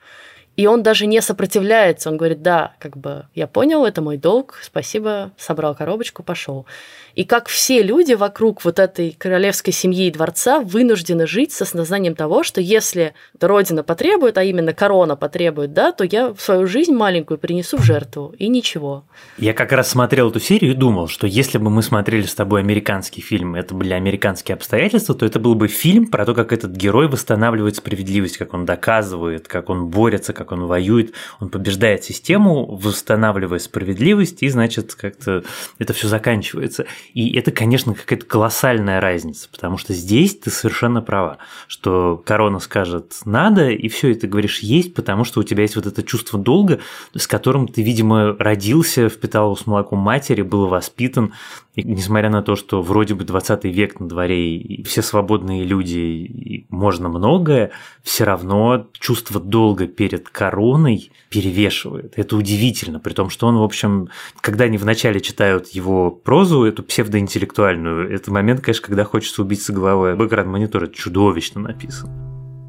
и 0.56 0.66
он 0.66 0.82
даже 0.82 1.06
не 1.06 1.20
сопротивляется, 1.22 2.10
он 2.10 2.18
говорит, 2.18 2.42
да, 2.42 2.74
как 2.78 2.96
бы 2.96 3.26
я 3.34 3.46
понял, 3.46 3.86
это 3.86 4.02
мой 4.02 4.18
долг, 4.18 4.58
спасибо, 4.62 5.30
собрал 5.38 5.74
коробочку, 5.74 6.22
пошел. 6.22 6.66
И 7.14 7.24
как 7.24 7.48
все 7.48 7.82
люди 7.82 8.14
вокруг 8.14 8.64
вот 8.64 8.78
этой 8.78 9.14
королевской 9.18 9.72
семьи 9.72 10.06
и 10.06 10.10
дворца 10.10 10.60
вынуждены 10.60 11.26
жить 11.26 11.52
со 11.52 11.64
осознанием 11.64 12.14
того, 12.14 12.42
что 12.42 12.60
если 12.60 13.14
родина 13.40 13.82
потребует, 13.82 14.38
а 14.38 14.44
именно 14.44 14.72
корона 14.72 15.16
потребует, 15.16 15.72
да, 15.72 15.92
то 15.92 16.04
я 16.04 16.34
свою 16.38 16.66
жизнь 16.66 16.94
маленькую 16.94 17.38
принесу 17.38 17.76
в 17.76 17.82
жертву, 17.82 18.34
и 18.38 18.48
ничего. 18.48 19.04
Я 19.38 19.54
как 19.54 19.72
раз 19.72 19.90
смотрел 19.90 20.30
эту 20.30 20.40
серию 20.40 20.72
и 20.72 20.74
думал, 20.74 21.08
что 21.08 21.26
если 21.26 21.58
бы 21.58 21.70
мы 21.70 21.82
смотрели 21.82 22.22
с 22.22 22.34
тобой 22.34 22.60
американский 22.60 23.20
фильм, 23.20 23.54
это 23.54 23.74
были 23.74 23.92
американские 23.92 24.54
обстоятельства, 24.54 25.14
то 25.14 25.26
это 25.26 25.38
был 25.38 25.54
бы 25.54 25.68
фильм 25.68 26.06
про 26.06 26.24
то, 26.24 26.34
как 26.34 26.52
этот 26.52 26.72
герой 26.72 27.08
восстанавливает 27.08 27.76
справедливость, 27.76 28.36
как 28.36 28.54
он 28.54 28.64
доказывает, 28.64 29.48
как 29.48 29.70
он 29.70 29.88
борется, 29.88 30.32
как 30.32 30.52
он 30.52 30.66
воюет, 30.66 31.12
он 31.40 31.48
побеждает 31.48 32.04
систему, 32.04 32.66
восстанавливая 32.66 33.58
справедливость, 33.58 34.42
и, 34.42 34.48
значит, 34.48 34.94
как-то 34.94 35.44
это 35.78 35.92
все 35.92 36.08
заканчивается. 36.08 36.86
И 37.14 37.36
это, 37.36 37.50
конечно, 37.50 37.94
какая-то 37.94 38.26
колоссальная 38.26 39.00
разница, 39.00 39.48
потому 39.50 39.78
что 39.78 39.92
здесь 39.92 40.36
ты 40.38 40.50
совершенно 40.50 41.02
права, 41.02 41.38
что 41.68 42.22
корона 42.24 42.58
скажет 42.58 43.20
«надо», 43.24 43.70
и 43.70 43.88
все 43.88 44.12
это 44.12 44.26
говоришь 44.26 44.60
«есть», 44.60 44.94
потому 44.94 45.24
что 45.24 45.40
у 45.40 45.42
тебя 45.42 45.62
есть 45.62 45.76
вот 45.76 45.86
это 45.86 46.02
чувство 46.02 46.38
долга, 46.38 46.80
с 47.14 47.26
которым 47.26 47.68
ты, 47.68 47.82
видимо, 47.82 48.36
родился, 48.38 49.08
впитал 49.08 49.46
его 49.46 49.56
с 49.56 49.66
молоком 49.66 49.98
матери, 49.98 50.42
был 50.42 50.66
воспитан, 50.66 51.32
и 51.74 51.82
несмотря 51.84 52.28
на 52.28 52.42
то, 52.42 52.54
что 52.54 52.82
вроде 52.82 53.14
бы 53.14 53.24
20 53.24 53.64
век 53.64 53.98
на 53.98 54.06
дворе, 54.06 54.56
и 54.56 54.82
все 54.82 55.00
свободные 55.00 55.64
люди, 55.64 55.98
и 55.98 56.66
можно 56.68 57.08
многое, 57.08 57.70
все 58.02 58.24
равно 58.24 58.88
чувство 58.92 59.40
долга 59.40 59.86
перед 59.86 60.28
короной 60.28 61.10
перевешивает. 61.30 62.12
Это 62.16 62.36
удивительно, 62.36 63.00
при 63.00 63.14
том, 63.14 63.30
что 63.30 63.46
он, 63.46 63.56
в 63.56 63.62
общем, 63.62 64.08
когда 64.42 64.64
они 64.64 64.76
вначале 64.76 65.20
читают 65.20 65.68
его 65.68 66.10
прозу, 66.10 66.64
эту 66.64 66.82
псевдоинтеллектуальную, 66.92 68.14
это 68.14 68.30
момент, 68.30 68.60
конечно, 68.60 68.86
когда 68.86 69.04
хочется 69.04 69.40
убиться 69.40 69.72
головой 69.72 70.12
об 70.12 70.22
экран 70.24 70.46
монитора, 70.46 70.84
это 70.84 70.94
чудовищно 70.94 71.62
написано. 71.62 72.12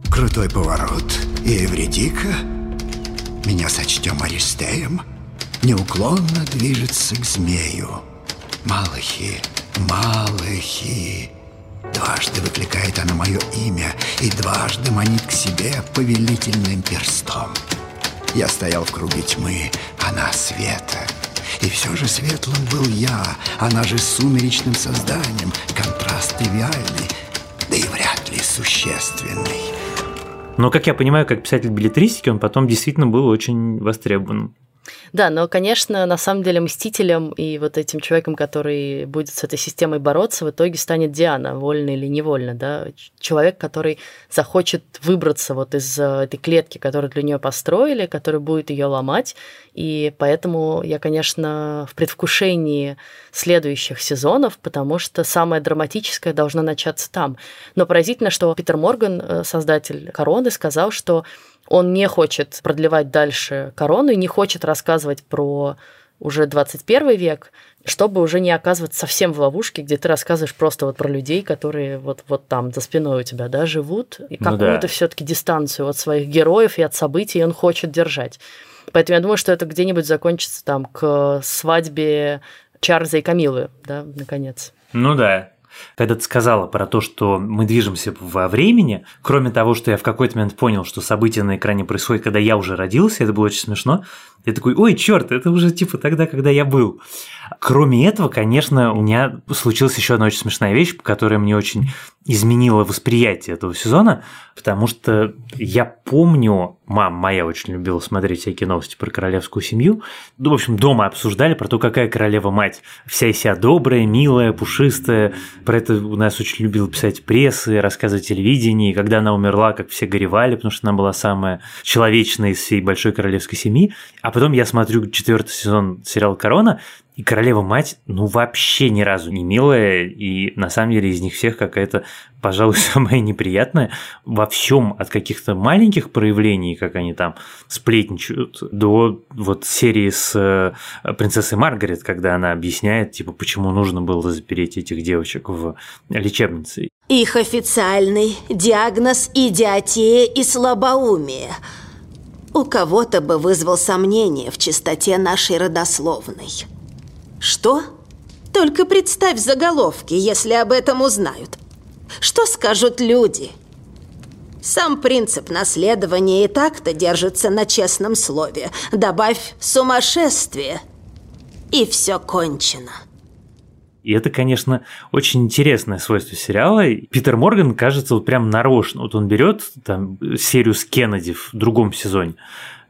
Крутой 0.09 0.49
поворот. 0.49 1.03
И 1.43 1.65
Эвредика, 1.65 2.29
меня 3.45 3.67
сочтем 3.67 4.15
Аристеем, 4.23 5.01
неуклонно 5.61 6.45
движется 6.53 7.15
к 7.15 7.25
змею. 7.25 7.89
Малахи, 8.63 9.41
Малахи. 9.89 11.29
Дважды 11.93 12.39
выкликает 12.39 12.97
она 12.99 13.15
мое 13.15 13.39
имя 13.57 13.93
и 14.21 14.29
дважды 14.29 14.89
манит 14.91 15.23
к 15.23 15.31
себе 15.31 15.73
повелительным 15.93 16.81
перстом. 16.81 17.51
Я 18.35 18.47
стоял 18.47 18.85
в 18.85 18.91
круге 18.91 19.21
тьмы, 19.21 19.69
она 19.99 20.31
света. 20.31 21.05
И 21.61 21.69
все 21.69 21.95
же 21.95 22.07
светлым 22.07 22.63
был 22.71 22.85
я, 22.87 23.23
она 23.59 23.83
же 23.83 23.97
сумеречным 23.97 24.75
созданием, 24.75 25.51
контраст 25.75 26.37
тривиальный, 26.37 27.07
да 27.69 27.75
и 27.75 27.83
вряд 27.83 28.29
ли 28.31 28.39
существенный. 28.39 29.73
Но, 30.57 30.69
как 30.69 30.87
я 30.87 30.93
понимаю, 30.93 31.25
как 31.25 31.43
писатель 31.43 31.69
билетристики, 31.69 32.29
он 32.29 32.39
потом 32.39 32.67
действительно 32.67 33.07
был 33.07 33.27
очень 33.27 33.79
востребован. 33.79 34.55
Да, 35.13 35.29
но, 35.29 35.47
конечно, 35.47 36.05
на 36.05 36.17
самом 36.17 36.43
деле 36.43 36.59
мстителем 36.59 37.29
и 37.31 37.57
вот 37.57 37.77
этим 37.77 37.99
человеком, 37.99 38.35
который 38.35 39.05
будет 39.05 39.29
с 39.29 39.43
этой 39.43 39.57
системой 39.57 39.99
бороться, 39.99 40.45
в 40.45 40.49
итоге 40.49 40.77
станет 40.77 41.11
Диана, 41.11 41.57
вольно 41.57 41.91
или 41.91 42.07
невольно, 42.07 42.53
да, 42.53 42.87
человек, 43.19 43.57
который 43.57 43.99
захочет 44.29 44.83
выбраться 45.01 45.53
вот 45.53 45.73
из 45.75 45.97
э, 45.97 46.03
этой 46.03 46.37
клетки, 46.37 46.77
которую 46.77 47.11
для 47.11 47.23
нее 47.23 47.39
построили, 47.39 48.07
который 48.07 48.39
будет 48.39 48.69
ее 48.69 48.85
ломать, 48.87 49.35
и 49.73 50.13
поэтому 50.17 50.81
я, 50.83 50.99
конечно, 50.99 51.87
в 51.89 51.95
предвкушении 51.95 52.97
следующих 53.31 54.01
сезонов, 54.01 54.57
потому 54.57 54.99
что 54.99 55.23
самое 55.23 55.61
драматическое 55.61 56.33
должно 56.33 56.61
начаться 56.61 57.11
там. 57.11 57.37
Но 57.75 57.85
поразительно, 57.85 58.29
что 58.29 58.53
Питер 58.53 58.77
Морган, 58.77 59.21
э, 59.21 59.43
создатель 59.43 60.11
«Короны», 60.11 60.51
сказал, 60.51 60.91
что 60.91 61.23
он 61.67 61.93
не 61.93 62.07
хочет 62.07 62.59
продлевать 62.63 63.11
дальше 63.11 63.73
корону 63.75 64.11
и 64.11 64.15
не 64.15 64.27
хочет 64.27 64.65
рассказывать 64.65 65.23
про 65.23 65.77
уже 66.19 66.45
21 66.45 67.17
век, 67.17 67.51
чтобы 67.85 68.21
уже 68.21 68.39
не 68.39 68.51
оказываться 68.51 69.01
совсем 69.01 69.33
в 69.33 69.39
ловушке, 69.39 69.81
где 69.81 69.97
ты 69.97 70.07
рассказываешь 70.07 70.55
просто 70.55 70.85
вот 70.85 70.95
про 70.95 71.09
людей, 71.09 71.41
которые 71.41 71.97
вот, 71.97 72.23
вот 72.27 72.47
там 72.47 72.71
за 72.71 72.79
спиной 72.79 73.21
у 73.21 73.23
тебя 73.23 73.49
да, 73.49 73.65
живут, 73.65 74.19
и 74.29 74.37
ну 74.39 74.51
какую-то 74.51 74.83
да. 74.83 74.87
все-таки 74.87 75.23
дистанцию 75.23 75.89
от 75.89 75.97
своих 75.97 76.27
героев 76.27 76.77
и 76.77 76.81
от 76.81 76.95
событий 76.95 77.43
он 77.43 77.53
хочет 77.53 77.91
держать. 77.91 78.39
Поэтому 78.91 79.15
я 79.15 79.21
думаю, 79.21 79.37
что 79.37 79.51
это 79.51 79.65
где-нибудь 79.65 80.05
закончится 80.05 80.63
там 80.63 80.85
к 80.85 81.41
свадьбе 81.43 82.41
Чарльза 82.79 83.17
и 83.17 83.21
Камилы, 83.21 83.69
да, 83.85 84.03
наконец. 84.15 84.73
Ну 84.93 85.15
да, 85.15 85.49
когда 85.95 86.15
ты 86.15 86.21
сказала 86.21 86.67
про 86.67 86.85
то, 86.85 87.01
что 87.01 87.39
мы 87.39 87.65
движемся 87.65 88.13
во 88.19 88.47
времени, 88.47 89.05
кроме 89.21 89.51
того, 89.51 89.73
что 89.73 89.91
я 89.91 89.97
в 89.97 90.03
какой-то 90.03 90.37
момент 90.37 90.55
понял, 90.55 90.85
что 90.85 91.01
события 91.01 91.43
на 91.43 91.57
экране 91.57 91.85
происходят, 91.85 92.23
когда 92.23 92.39
я 92.39 92.57
уже 92.57 92.75
родился, 92.75 93.23
это 93.23 93.33
было 93.33 93.45
очень 93.45 93.61
смешно, 93.61 94.03
я 94.45 94.53
такой, 94.53 94.75
ой, 94.75 94.95
черт, 94.95 95.31
это 95.31 95.51
уже 95.51 95.71
типа 95.71 95.97
тогда, 95.97 96.25
когда 96.27 96.49
я 96.49 96.65
был. 96.65 97.01
Кроме 97.59 98.07
этого, 98.07 98.27
конечно, 98.27 98.93
у 98.93 99.01
меня 99.01 99.39
случилась 99.51 99.97
еще 99.97 100.15
одна 100.15 100.25
очень 100.25 100.39
смешная 100.39 100.73
вещь, 100.73 100.97
которая 101.01 101.39
мне 101.39 101.55
очень 101.55 101.91
изменила 102.25 102.83
восприятие 102.83 103.55
этого 103.55 103.75
сезона, 103.75 104.23
потому 104.55 104.87
что 104.87 105.33
я 105.55 105.83
помню, 105.83 106.77
мама 106.85 107.17
моя 107.17 107.45
очень 107.45 107.73
любила 107.73 107.99
смотреть 107.99 108.41
всякие 108.41 108.67
новости 108.67 108.95
про 108.95 109.09
королевскую 109.09 109.61
семью. 109.61 110.03
Ну, 110.37 110.51
в 110.51 110.53
общем, 110.53 110.77
дома 110.77 111.05
обсуждали 111.05 111.53
про 111.53 111.67
то, 111.67 111.79
какая 111.79 112.07
королева 112.07 112.49
мать. 112.49 112.81
Вся 113.05 113.27
из 113.27 113.39
себя 113.39 113.55
добрая, 113.55 114.05
милая, 114.05 114.53
пушистая. 114.53 115.33
Про 115.65 115.77
это 115.77 115.95
у 115.95 116.15
нас 116.15 116.39
очень 116.39 116.63
любила 116.63 116.89
писать 116.89 117.25
прессы, 117.25 117.81
рассказывать 117.81 118.27
телевидение. 118.27 118.91
И 118.91 118.93
когда 118.93 119.19
она 119.19 119.33
умерла, 119.33 119.73
как 119.73 119.89
все 119.89 120.05
горевали, 120.05 120.55
потому 120.55 120.71
что 120.71 120.87
она 120.87 120.97
была 120.97 121.13
самая 121.13 121.61
человечная 121.83 122.51
из 122.51 122.59
всей 122.59 122.79
большой 122.79 123.11
королевской 123.11 123.57
семьи. 123.57 123.93
А 124.21 124.31
потом 124.31 124.53
я 124.53 124.65
смотрю 124.65 125.09
четвертый 125.09 125.51
сезон 125.51 126.01
сериала 126.05 126.35
«Корона», 126.35 126.79
и 127.15 127.21
королева-мать, 127.21 127.99
ну, 128.07 128.25
вообще 128.25 128.89
ни 128.89 129.01
разу 129.01 129.31
не 129.31 129.43
милая, 129.43 130.05
и 130.05 130.57
на 130.57 130.69
самом 130.69 130.93
деле 130.93 131.09
из 131.09 131.21
них 131.21 131.33
всех 131.33 131.57
какая-то, 131.57 132.05
пожалуй, 132.41 132.75
самая 132.77 133.19
неприятная. 133.19 133.91
Во 134.25 134.47
всем 134.47 134.95
от 134.97 135.09
каких-то 135.09 135.53
маленьких 135.53 136.11
проявлений, 136.11 136.75
как 136.75 136.95
они 136.95 137.13
там 137.13 137.35
сплетничают, 137.67 138.59
до 138.71 139.21
вот 139.29 139.65
серии 139.65 140.09
с 140.09 140.33
э, 140.35 141.13
принцессой 141.13 141.57
Маргарет, 141.57 142.03
когда 142.03 142.35
она 142.35 142.51
объясняет, 142.51 143.11
типа, 143.11 143.31
почему 143.31 143.71
нужно 143.71 144.01
было 144.01 144.31
запереть 144.31 144.77
этих 144.77 145.03
девочек 145.03 145.49
в 145.49 145.75
лечебнице. 146.09 146.89
Их 147.09 147.35
официальный 147.35 148.35
диагноз– 148.49 149.29
идиотия 149.35 150.25
и 150.25 150.43
слабоумие. 150.43 151.51
У 152.55 152.65
кого-то 152.65 153.21
бы 153.21 153.37
вызвал 153.37 153.77
сомнение 153.77 154.49
в 154.49 154.57
чистоте 154.57 155.17
нашей 155.17 155.57
родословной. 155.57 156.72
Что? 157.43 157.83
Только 158.53 158.85
представь 158.85 159.37
заголовки, 159.37 160.13
если 160.13 160.53
об 160.53 160.71
этом 160.71 161.01
узнают. 161.01 161.57
Что 162.21 162.45
скажут 162.45 163.01
люди? 163.01 163.51
Сам 164.61 165.01
принцип 165.01 165.49
наследования 165.49 166.45
и 166.45 166.47
так-то 166.47 166.93
держится 166.93 167.49
на 167.49 167.65
честном 167.65 168.15
слове. 168.15 168.71
Добавь 168.93 169.55
сумасшествие, 169.59 170.79
и 171.69 171.85
все 171.85 172.17
кончено. 172.17 172.93
И 174.03 174.13
это, 174.13 174.29
конечно, 174.29 174.85
очень 175.11 175.43
интересное 175.43 175.97
свойство 175.97 176.37
сериала. 176.37 176.85
Питер 177.11 177.35
Морган, 177.35 177.75
кажется, 177.75 178.15
вот 178.15 178.23
прям 178.23 178.49
нарочно. 178.49 179.01
Вот 179.01 179.15
он 179.15 179.27
берет 179.27 179.63
там 179.83 180.17
серию 180.37 180.73
с 180.73 180.85
Кеннеди 180.85 181.33
в 181.33 181.49
другом 181.51 181.91
сезоне, 181.91 182.35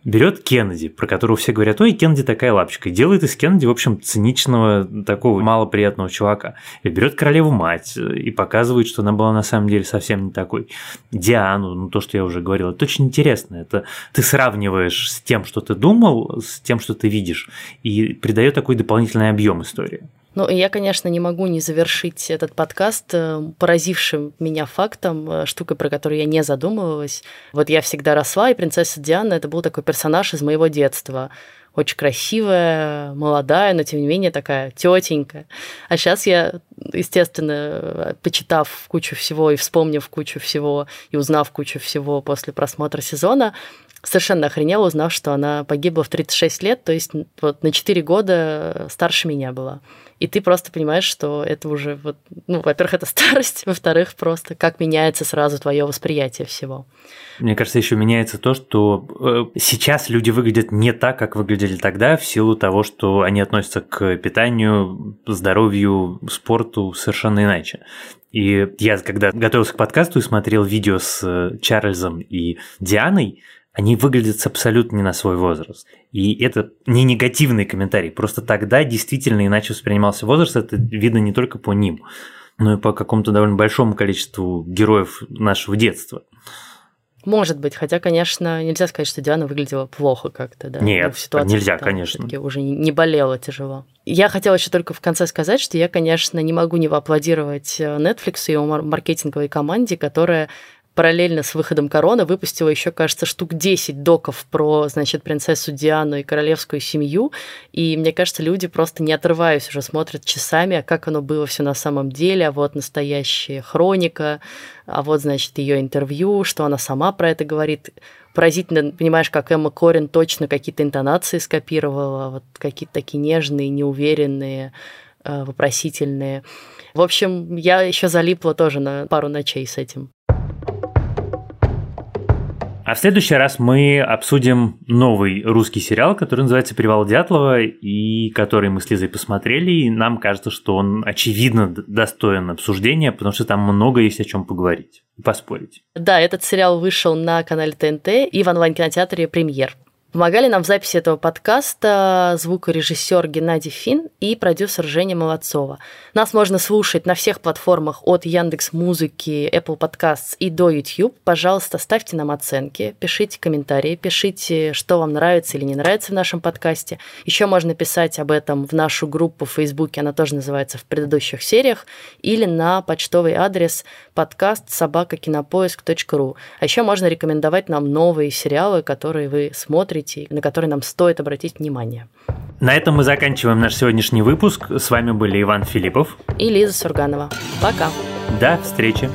берет 0.05 0.43
Кеннеди, 0.43 0.89
про 0.89 1.07
которого 1.07 1.37
все 1.37 1.51
говорят, 1.51 1.79
ой, 1.81 1.93
Кеннеди 1.93 2.23
такая 2.23 2.53
лапочка, 2.53 2.89
и 2.89 2.91
делает 2.91 3.23
из 3.23 3.35
Кеннеди, 3.35 3.65
в 3.65 3.71
общем, 3.71 4.01
циничного, 4.01 4.85
такого 5.05 5.39
малоприятного 5.41 6.09
чувака. 6.09 6.55
И 6.83 6.89
берет 6.89 7.15
королеву 7.15 7.51
мать 7.51 7.97
и 7.97 8.31
показывает, 8.31 8.87
что 8.87 9.01
она 9.01 9.13
была 9.13 9.33
на 9.33 9.43
самом 9.43 9.69
деле 9.69 9.83
совсем 9.83 10.25
не 10.25 10.31
такой. 10.31 10.67
Диану, 11.11 11.73
ну 11.75 11.89
то, 11.89 12.01
что 12.01 12.17
я 12.17 12.25
уже 12.25 12.41
говорил, 12.41 12.71
это 12.71 12.85
очень 12.85 13.05
интересно. 13.05 13.57
Это 13.57 13.83
ты 14.11 14.21
сравниваешь 14.21 15.11
с 15.11 15.21
тем, 15.21 15.45
что 15.45 15.61
ты 15.61 15.75
думал, 15.75 16.41
с 16.41 16.59
тем, 16.59 16.79
что 16.79 16.93
ты 16.93 17.07
видишь, 17.07 17.49
и 17.83 18.13
придает 18.13 18.55
такой 18.55 18.75
дополнительный 18.75 19.29
объем 19.29 19.61
истории. 19.61 20.01
Ну, 20.35 20.49
я, 20.49 20.69
конечно, 20.69 21.07
не 21.09 21.19
могу 21.19 21.47
не 21.47 21.59
завершить 21.59 22.31
этот 22.31 22.55
подкаст 22.55 23.13
э, 23.13 23.41
поразившим 23.59 24.33
меня 24.39 24.65
фактом, 24.65 25.29
э, 25.29 25.45
штукой, 25.45 25.77
про 25.77 25.89
которую 25.89 26.19
я 26.19 26.25
не 26.25 26.43
задумывалась. 26.43 27.23
Вот 27.51 27.69
я 27.69 27.81
всегда 27.81 28.15
росла, 28.15 28.49
и 28.49 28.55
принцесса 28.55 28.99
Диана– 28.99 29.33
это 29.35 29.47
был 29.47 29.61
такой 29.61 29.83
персонаж 29.83 30.33
из 30.33 30.41
моего 30.41 30.67
детства 30.67 31.29
очень 31.75 31.97
красивая, 31.97 33.13
молодая, 33.13 33.73
но 33.73 33.83
тем 33.83 33.99
не 34.01 34.07
менее 34.07 34.29
такая 34.29 34.71
тетенька. 34.71 35.45
А 35.89 35.97
сейчас 35.97 36.27
я, 36.27 36.59
естественно, 36.93 38.15
почитав 38.21 38.85
кучу 38.87 39.15
всего 39.15 39.49
и 39.49 39.55
вспомнив 39.55 40.07
кучу 40.07 40.39
всего 40.39 40.87
и 41.09 41.17
узнав 41.17 41.51
кучу 41.51 41.79
всего 41.79 42.21
после 42.21 42.53
просмотра 42.53 43.01
сезона, 43.01 43.55
совершенно 44.03 44.47
охренела, 44.47 44.87
узнав, 44.87 45.13
что 45.13 45.33
она 45.33 45.63
погибла 45.63 46.03
в 46.03 46.09
36 46.09 46.61
лет, 46.63 46.83
то 46.83 46.91
есть 46.91 47.11
вот 47.41 47.63
на 47.63 47.71
4 47.71 48.01
года 48.01 48.87
старше 48.89 49.27
меня 49.27 49.53
была. 49.53 49.79
И 50.19 50.27
ты 50.27 50.41
просто 50.41 50.71
понимаешь, 50.71 51.03
что 51.03 51.43
это 51.43 51.67
уже 51.67 51.95
вот, 51.95 52.17
ну, 52.47 52.61
во-первых, 52.61 52.93
это 52.93 53.05
старость, 53.05 53.65
во-вторых, 53.65 54.15
просто 54.15 54.55
как 54.55 54.79
меняется 54.79 55.25
сразу 55.25 55.59
твое 55.59 55.85
восприятие 55.85 56.45
всего. 56.47 56.85
Мне 57.39 57.55
кажется, 57.55 57.79
еще 57.79 57.95
меняется 57.95 58.37
то, 58.37 58.53
что 58.53 59.07
э, 59.53 59.59
сейчас 59.59 60.09
люди 60.09 60.29
выглядят 60.31 60.71
не 60.71 60.93
так, 60.93 61.17
как 61.17 61.35
выглядели 61.35 61.77
тогда, 61.77 62.17
в 62.17 62.25
силу 62.25 62.55
того, 62.55 62.83
что 62.83 63.21
они 63.21 63.41
относятся 63.41 63.81
к 63.81 64.17
питанию, 64.17 65.17
здоровью, 65.25 66.21
спорту 66.29 66.93
совершенно 66.93 67.43
иначе. 67.43 67.79
И 68.31 68.67
я, 68.79 68.97
когда 68.97 69.31
готовился 69.31 69.73
к 69.73 69.77
подкасту 69.77 70.19
и 70.19 70.23
смотрел 70.23 70.63
видео 70.63 70.97
с 70.97 71.57
Чарльзом 71.61 72.19
и 72.19 72.57
Дианой, 72.79 73.43
они 73.73 73.95
выглядят 73.95 74.45
абсолютно 74.45 74.97
не 74.97 75.03
на 75.03 75.13
свой 75.13 75.35
возраст. 75.35 75.87
И 76.11 76.41
это 76.43 76.71
не 76.85 77.03
негативный 77.03 77.65
комментарий, 77.65 78.11
просто 78.11 78.41
тогда 78.41 78.83
действительно 78.83 79.45
иначе 79.45 79.73
воспринимался 79.73 80.25
возраст, 80.25 80.55
это 80.55 80.75
видно 80.75 81.17
не 81.17 81.33
только 81.33 81.57
по 81.57 81.73
ним, 81.73 82.03
но 82.59 82.73
и 82.73 82.77
по 82.77 82.93
какому-то 82.93 83.31
довольно 83.31 83.55
большому 83.55 83.95
количеству 83.95 84.63
героев 84.63 85.23
нашего 85.27 85.75
детства. 85.75 86.23
Может 87.25 87.57
быть, 87.57 87.73
хотя, 87.73 87.99
конечно, 87.99 88.63
нельзя 88.63 88.85
сказать, 88.85 89.07
что 89.07 89.21
Диана 89.21 89.47
выглядела 89.47 89.85
плохо 89.85 90.29
как-то, 90.29 90.69
да. 90.69 90.79
Нет, 90.81 91.15
ну, 91.31 91.45
нельзя, 91.45 91.77
конечно. 91.77 92.27
Уже 92.39 92.61
не 92.61 92.91
болело 92.91 93.39
тяжело. 93.39 93.85
Я 94.03 94.27
хотела 94.27 94.55
еще 94.55 94.69
только 94.69 94.93
в 94.93 94.99
конце 94.99 95.25
сказать, 95.25 95.61
что 95.61 95.77
я, 95.77 95.87
конечно, 95.87 96.39
не 96.39 96.51
могу 96.51 96.75
не 96.75 96.89
поаплодировать 96.89 97.79
э, 97.79 97.85
Netflix 97.97 98.43
и 98.47 98.51
его 98.51 98.65
маркетинговой 98.65 99.47
команде, 99.47 99.95
которая 99.95 100.49
параллельно 100.95 101.43
с 101.43 101.55
выходом 101.55 101.89
Корона 101.89 102.25
выпустила 102.25 102.69
еще, 102.69 102.91
кажется, 102.91 103.25
штук 103.25 103.53
10 103.53 104.03
доков 104.03 104.45
про, 104.49 104.87
значит, 104.87 105.23
принцессу 105.23 105.71
Диану 105.71 106.17
и 106.17 106.23
королевскую 106.23 106.79
семью. 106.79 107.31
И 107.71 107.97
мне 107.97 108.11
кажется, 108.11 108.43
люди 108.43 108.67
просто 108.67 109.03
не 109.03 109.13
отрываясь 109.13 109.69
уже 109.69 109.81
смотрят 109.81 110.23
часами, 110.25 110.77
а 110.77 110.83
как 110.83 111.07
оно 111.07 111.21
было 111.21 111.45
все 111.45 111.63
на 111.63 111.73
самом 111.73 112.11
деле, 112.11 112.47
а 112.47 112.51
вот 112.51 112.75
настоящая 112.75 113.61
хроника, 113.61 114.39
а 114.85 115.01
вот, 115.01 115.21
значит, 115.21 115.57
ее 115.57 115.79
интервью, 115.79 116.43
что 116.43 116.65
она 116.65 116.77
сама 116.77 117.11
про 117.11 117.31
это 117.31 117.45
говорит. 117.45 117.89
Поразительно, 118.35 118.91
понимаешь, 118.91 119.29
как 119.29 119.51
Эмма 119.51 119.69
Корин 119.69 120.07
точно 120.07 120.47
какие-то 120.47 120.83
интонации 120.83 121.37
скопировала, 121.37 122.29
вот 122.29 122.43
какие-то 122.53 122.93
такие 122.93 123.19
нежные, 123.19 123.69
неуверенные, 123.69 124.73
э, 125.23 125.43
вопросительные. 125.43 126.43
В 126.93 127.01
общем, 127.01 127.55
я 127.55 127.81
еще 127.81 128.07
залипла 128.07 128.53
тоже 128.53 128.79
на 128.79 129.07
пару 129.07 129.27
ночей 129.27 129.65
с 129.65 129.77
этим. 129.77 130.09
А 132.85 132.95
в 132.95 132.99
следующий 132.99 133.35
раз 133.35 133.59
мы 133.59 134.01
обсудим 134.01 134.77
новый 134.87 135.41
русский 135.43 135.79
сериал, 135.79 136.15
который 136.15 136.41
называется 136.41 136.75
«Привал 136.75 137.05
Дятлова», 137.05 137.61
и 137.61 138.29
который 138.31 138.69
мы 138.69 138.81
с 138.81 138.89
Лизой 138.89 139.07
посмотрели, 139.07 139.71
и 139.71 139.89
нам 139.89 140.17
кажется, 140.17 140.51
что 140.51 140.75
он 140.75 141.01
очевидно 141.05 141.73
достоин 141.87 142.49
обсуждения, 142.49 143.13
потому 143.13 143.31
что 143.31 143.45
там 143.45 143.61
много 143.61 144.01
есть 144.01 144.19
о 144.19 144.25
чем 144.25 144.43
поговорить 144.43 145.03
поспорить. 145.23 145.83
Да, 145.95 146.19
этот 146.19 146.43
сериал 146.43 146.79
вышел 146.79 147.15
на 147.15 147.43
канале 147.43 147.73
ТНТ 147.73 148.07
и 148.31 148.43
в 148.43 148.47
онлайн-кинотеатре 148.47 149.27
«Премьер». 149.27 149.77
Помогали 150.13 150.47
нам 150.47 150.61
в 150.61 150.67
записи 150.67 150.97
этого 150.97 151.17
подкаста 151.17 152.35
звукорежиссер 152.37 153.27
Геннадий 153.29 153.71
Фин 153.71 154.09
и 154.19 154.35
продюсер 154.35 154.85
Женя 154.85 155.15
Молодцова. 155.15 155.79
Нас 156.13 156.35
можно 156.35 156.59
слушать 156.59 157.07
на 157.07 157.15
всех 157.15 157.41
платформах 157.41 158.05
от 158.05 158.23
Яндекс 158.23 158.73
Музыки, 158.73 159.49
Apple 159.51 159.75
Podcasts 159.75 160.35
и 160.37 160.51
до 160.51 160.69
YouTube. 160.69 161.17
Пожалуйста, 161.23 161.79
ставьте 161.79 162.15
нам 162.15 162.29
оценки, 162.29 162.95
пишите 162.99 163.39
комментарии, 163.39 163.95
пишите, 163.95 164.73
что 164.73 164.99
вам 164.99 165.13
нравится 165.13 165.57
или 165.57 165.65
не 165.65 165.73
нравится 165.73 166.11
в 166.11 166.13
нашем 166.13 166.41
подкасте. 166.41 166.99
Еще 167.25 167.47
можно 167.47 167.73
писать 167.73 168.19
об 168.19 168.29
этом 168.29 168.67
в 168.67 168.71
нашу 168.71 169.07
группу 169.07 169.45
в 169.45 169.51
Фейсбуке, 169.53 170.01
она 170.01 170.13
тоже 170.13 170.35
называется 170.35 170.77
в 170.77 170.85
предыдущих 170.85 171.41
сериях, 171.41 171.87
или 172.21 172.45
на 172.45 172.83
почтовый 172.83 173.33
адрес 173.33 173.83
подкаст 174.13 174.69
собакакинопоиск.ру. 174.69 176.35
А 176.59 176.63
еще 176.63 176.83
можно 176.83 177.07
рекомендовать 177.07 177.67
нам 177.67 177.91
новые 177.91 178.29
сериалы, 178.29 178.83
которые 178.83 179.27
вы 179.27 179.49
смотрите 179.55 180.02
событий, 180.03 180.27
на 180.29 180.41
которые 180.41 180.69
нам 180.69 180.81
стоит 180.81 181.19
обратить 181.19 181.59
внимание. 181.59 182.07
На 182.59 182.75
этом 182.75 182.95
мы 182.95 183.03
заканчиваем 183.03 183.59
наш 183.59 183.75
сегодняшний 183.75 184.21
выпуск. 184.21 184.69
С 184.69 184.89
вами 184.89 185.11
были 185.11 185.41
Иван 185.41 185.63
Филиппов 185.63 186.17
и 186.37 186.49
Лиза 186.49 186.73
Сурганова. 186.73 187.29
Пока. 187.61 187.89
До 188.39 188.57
встречи. 188.63 189.09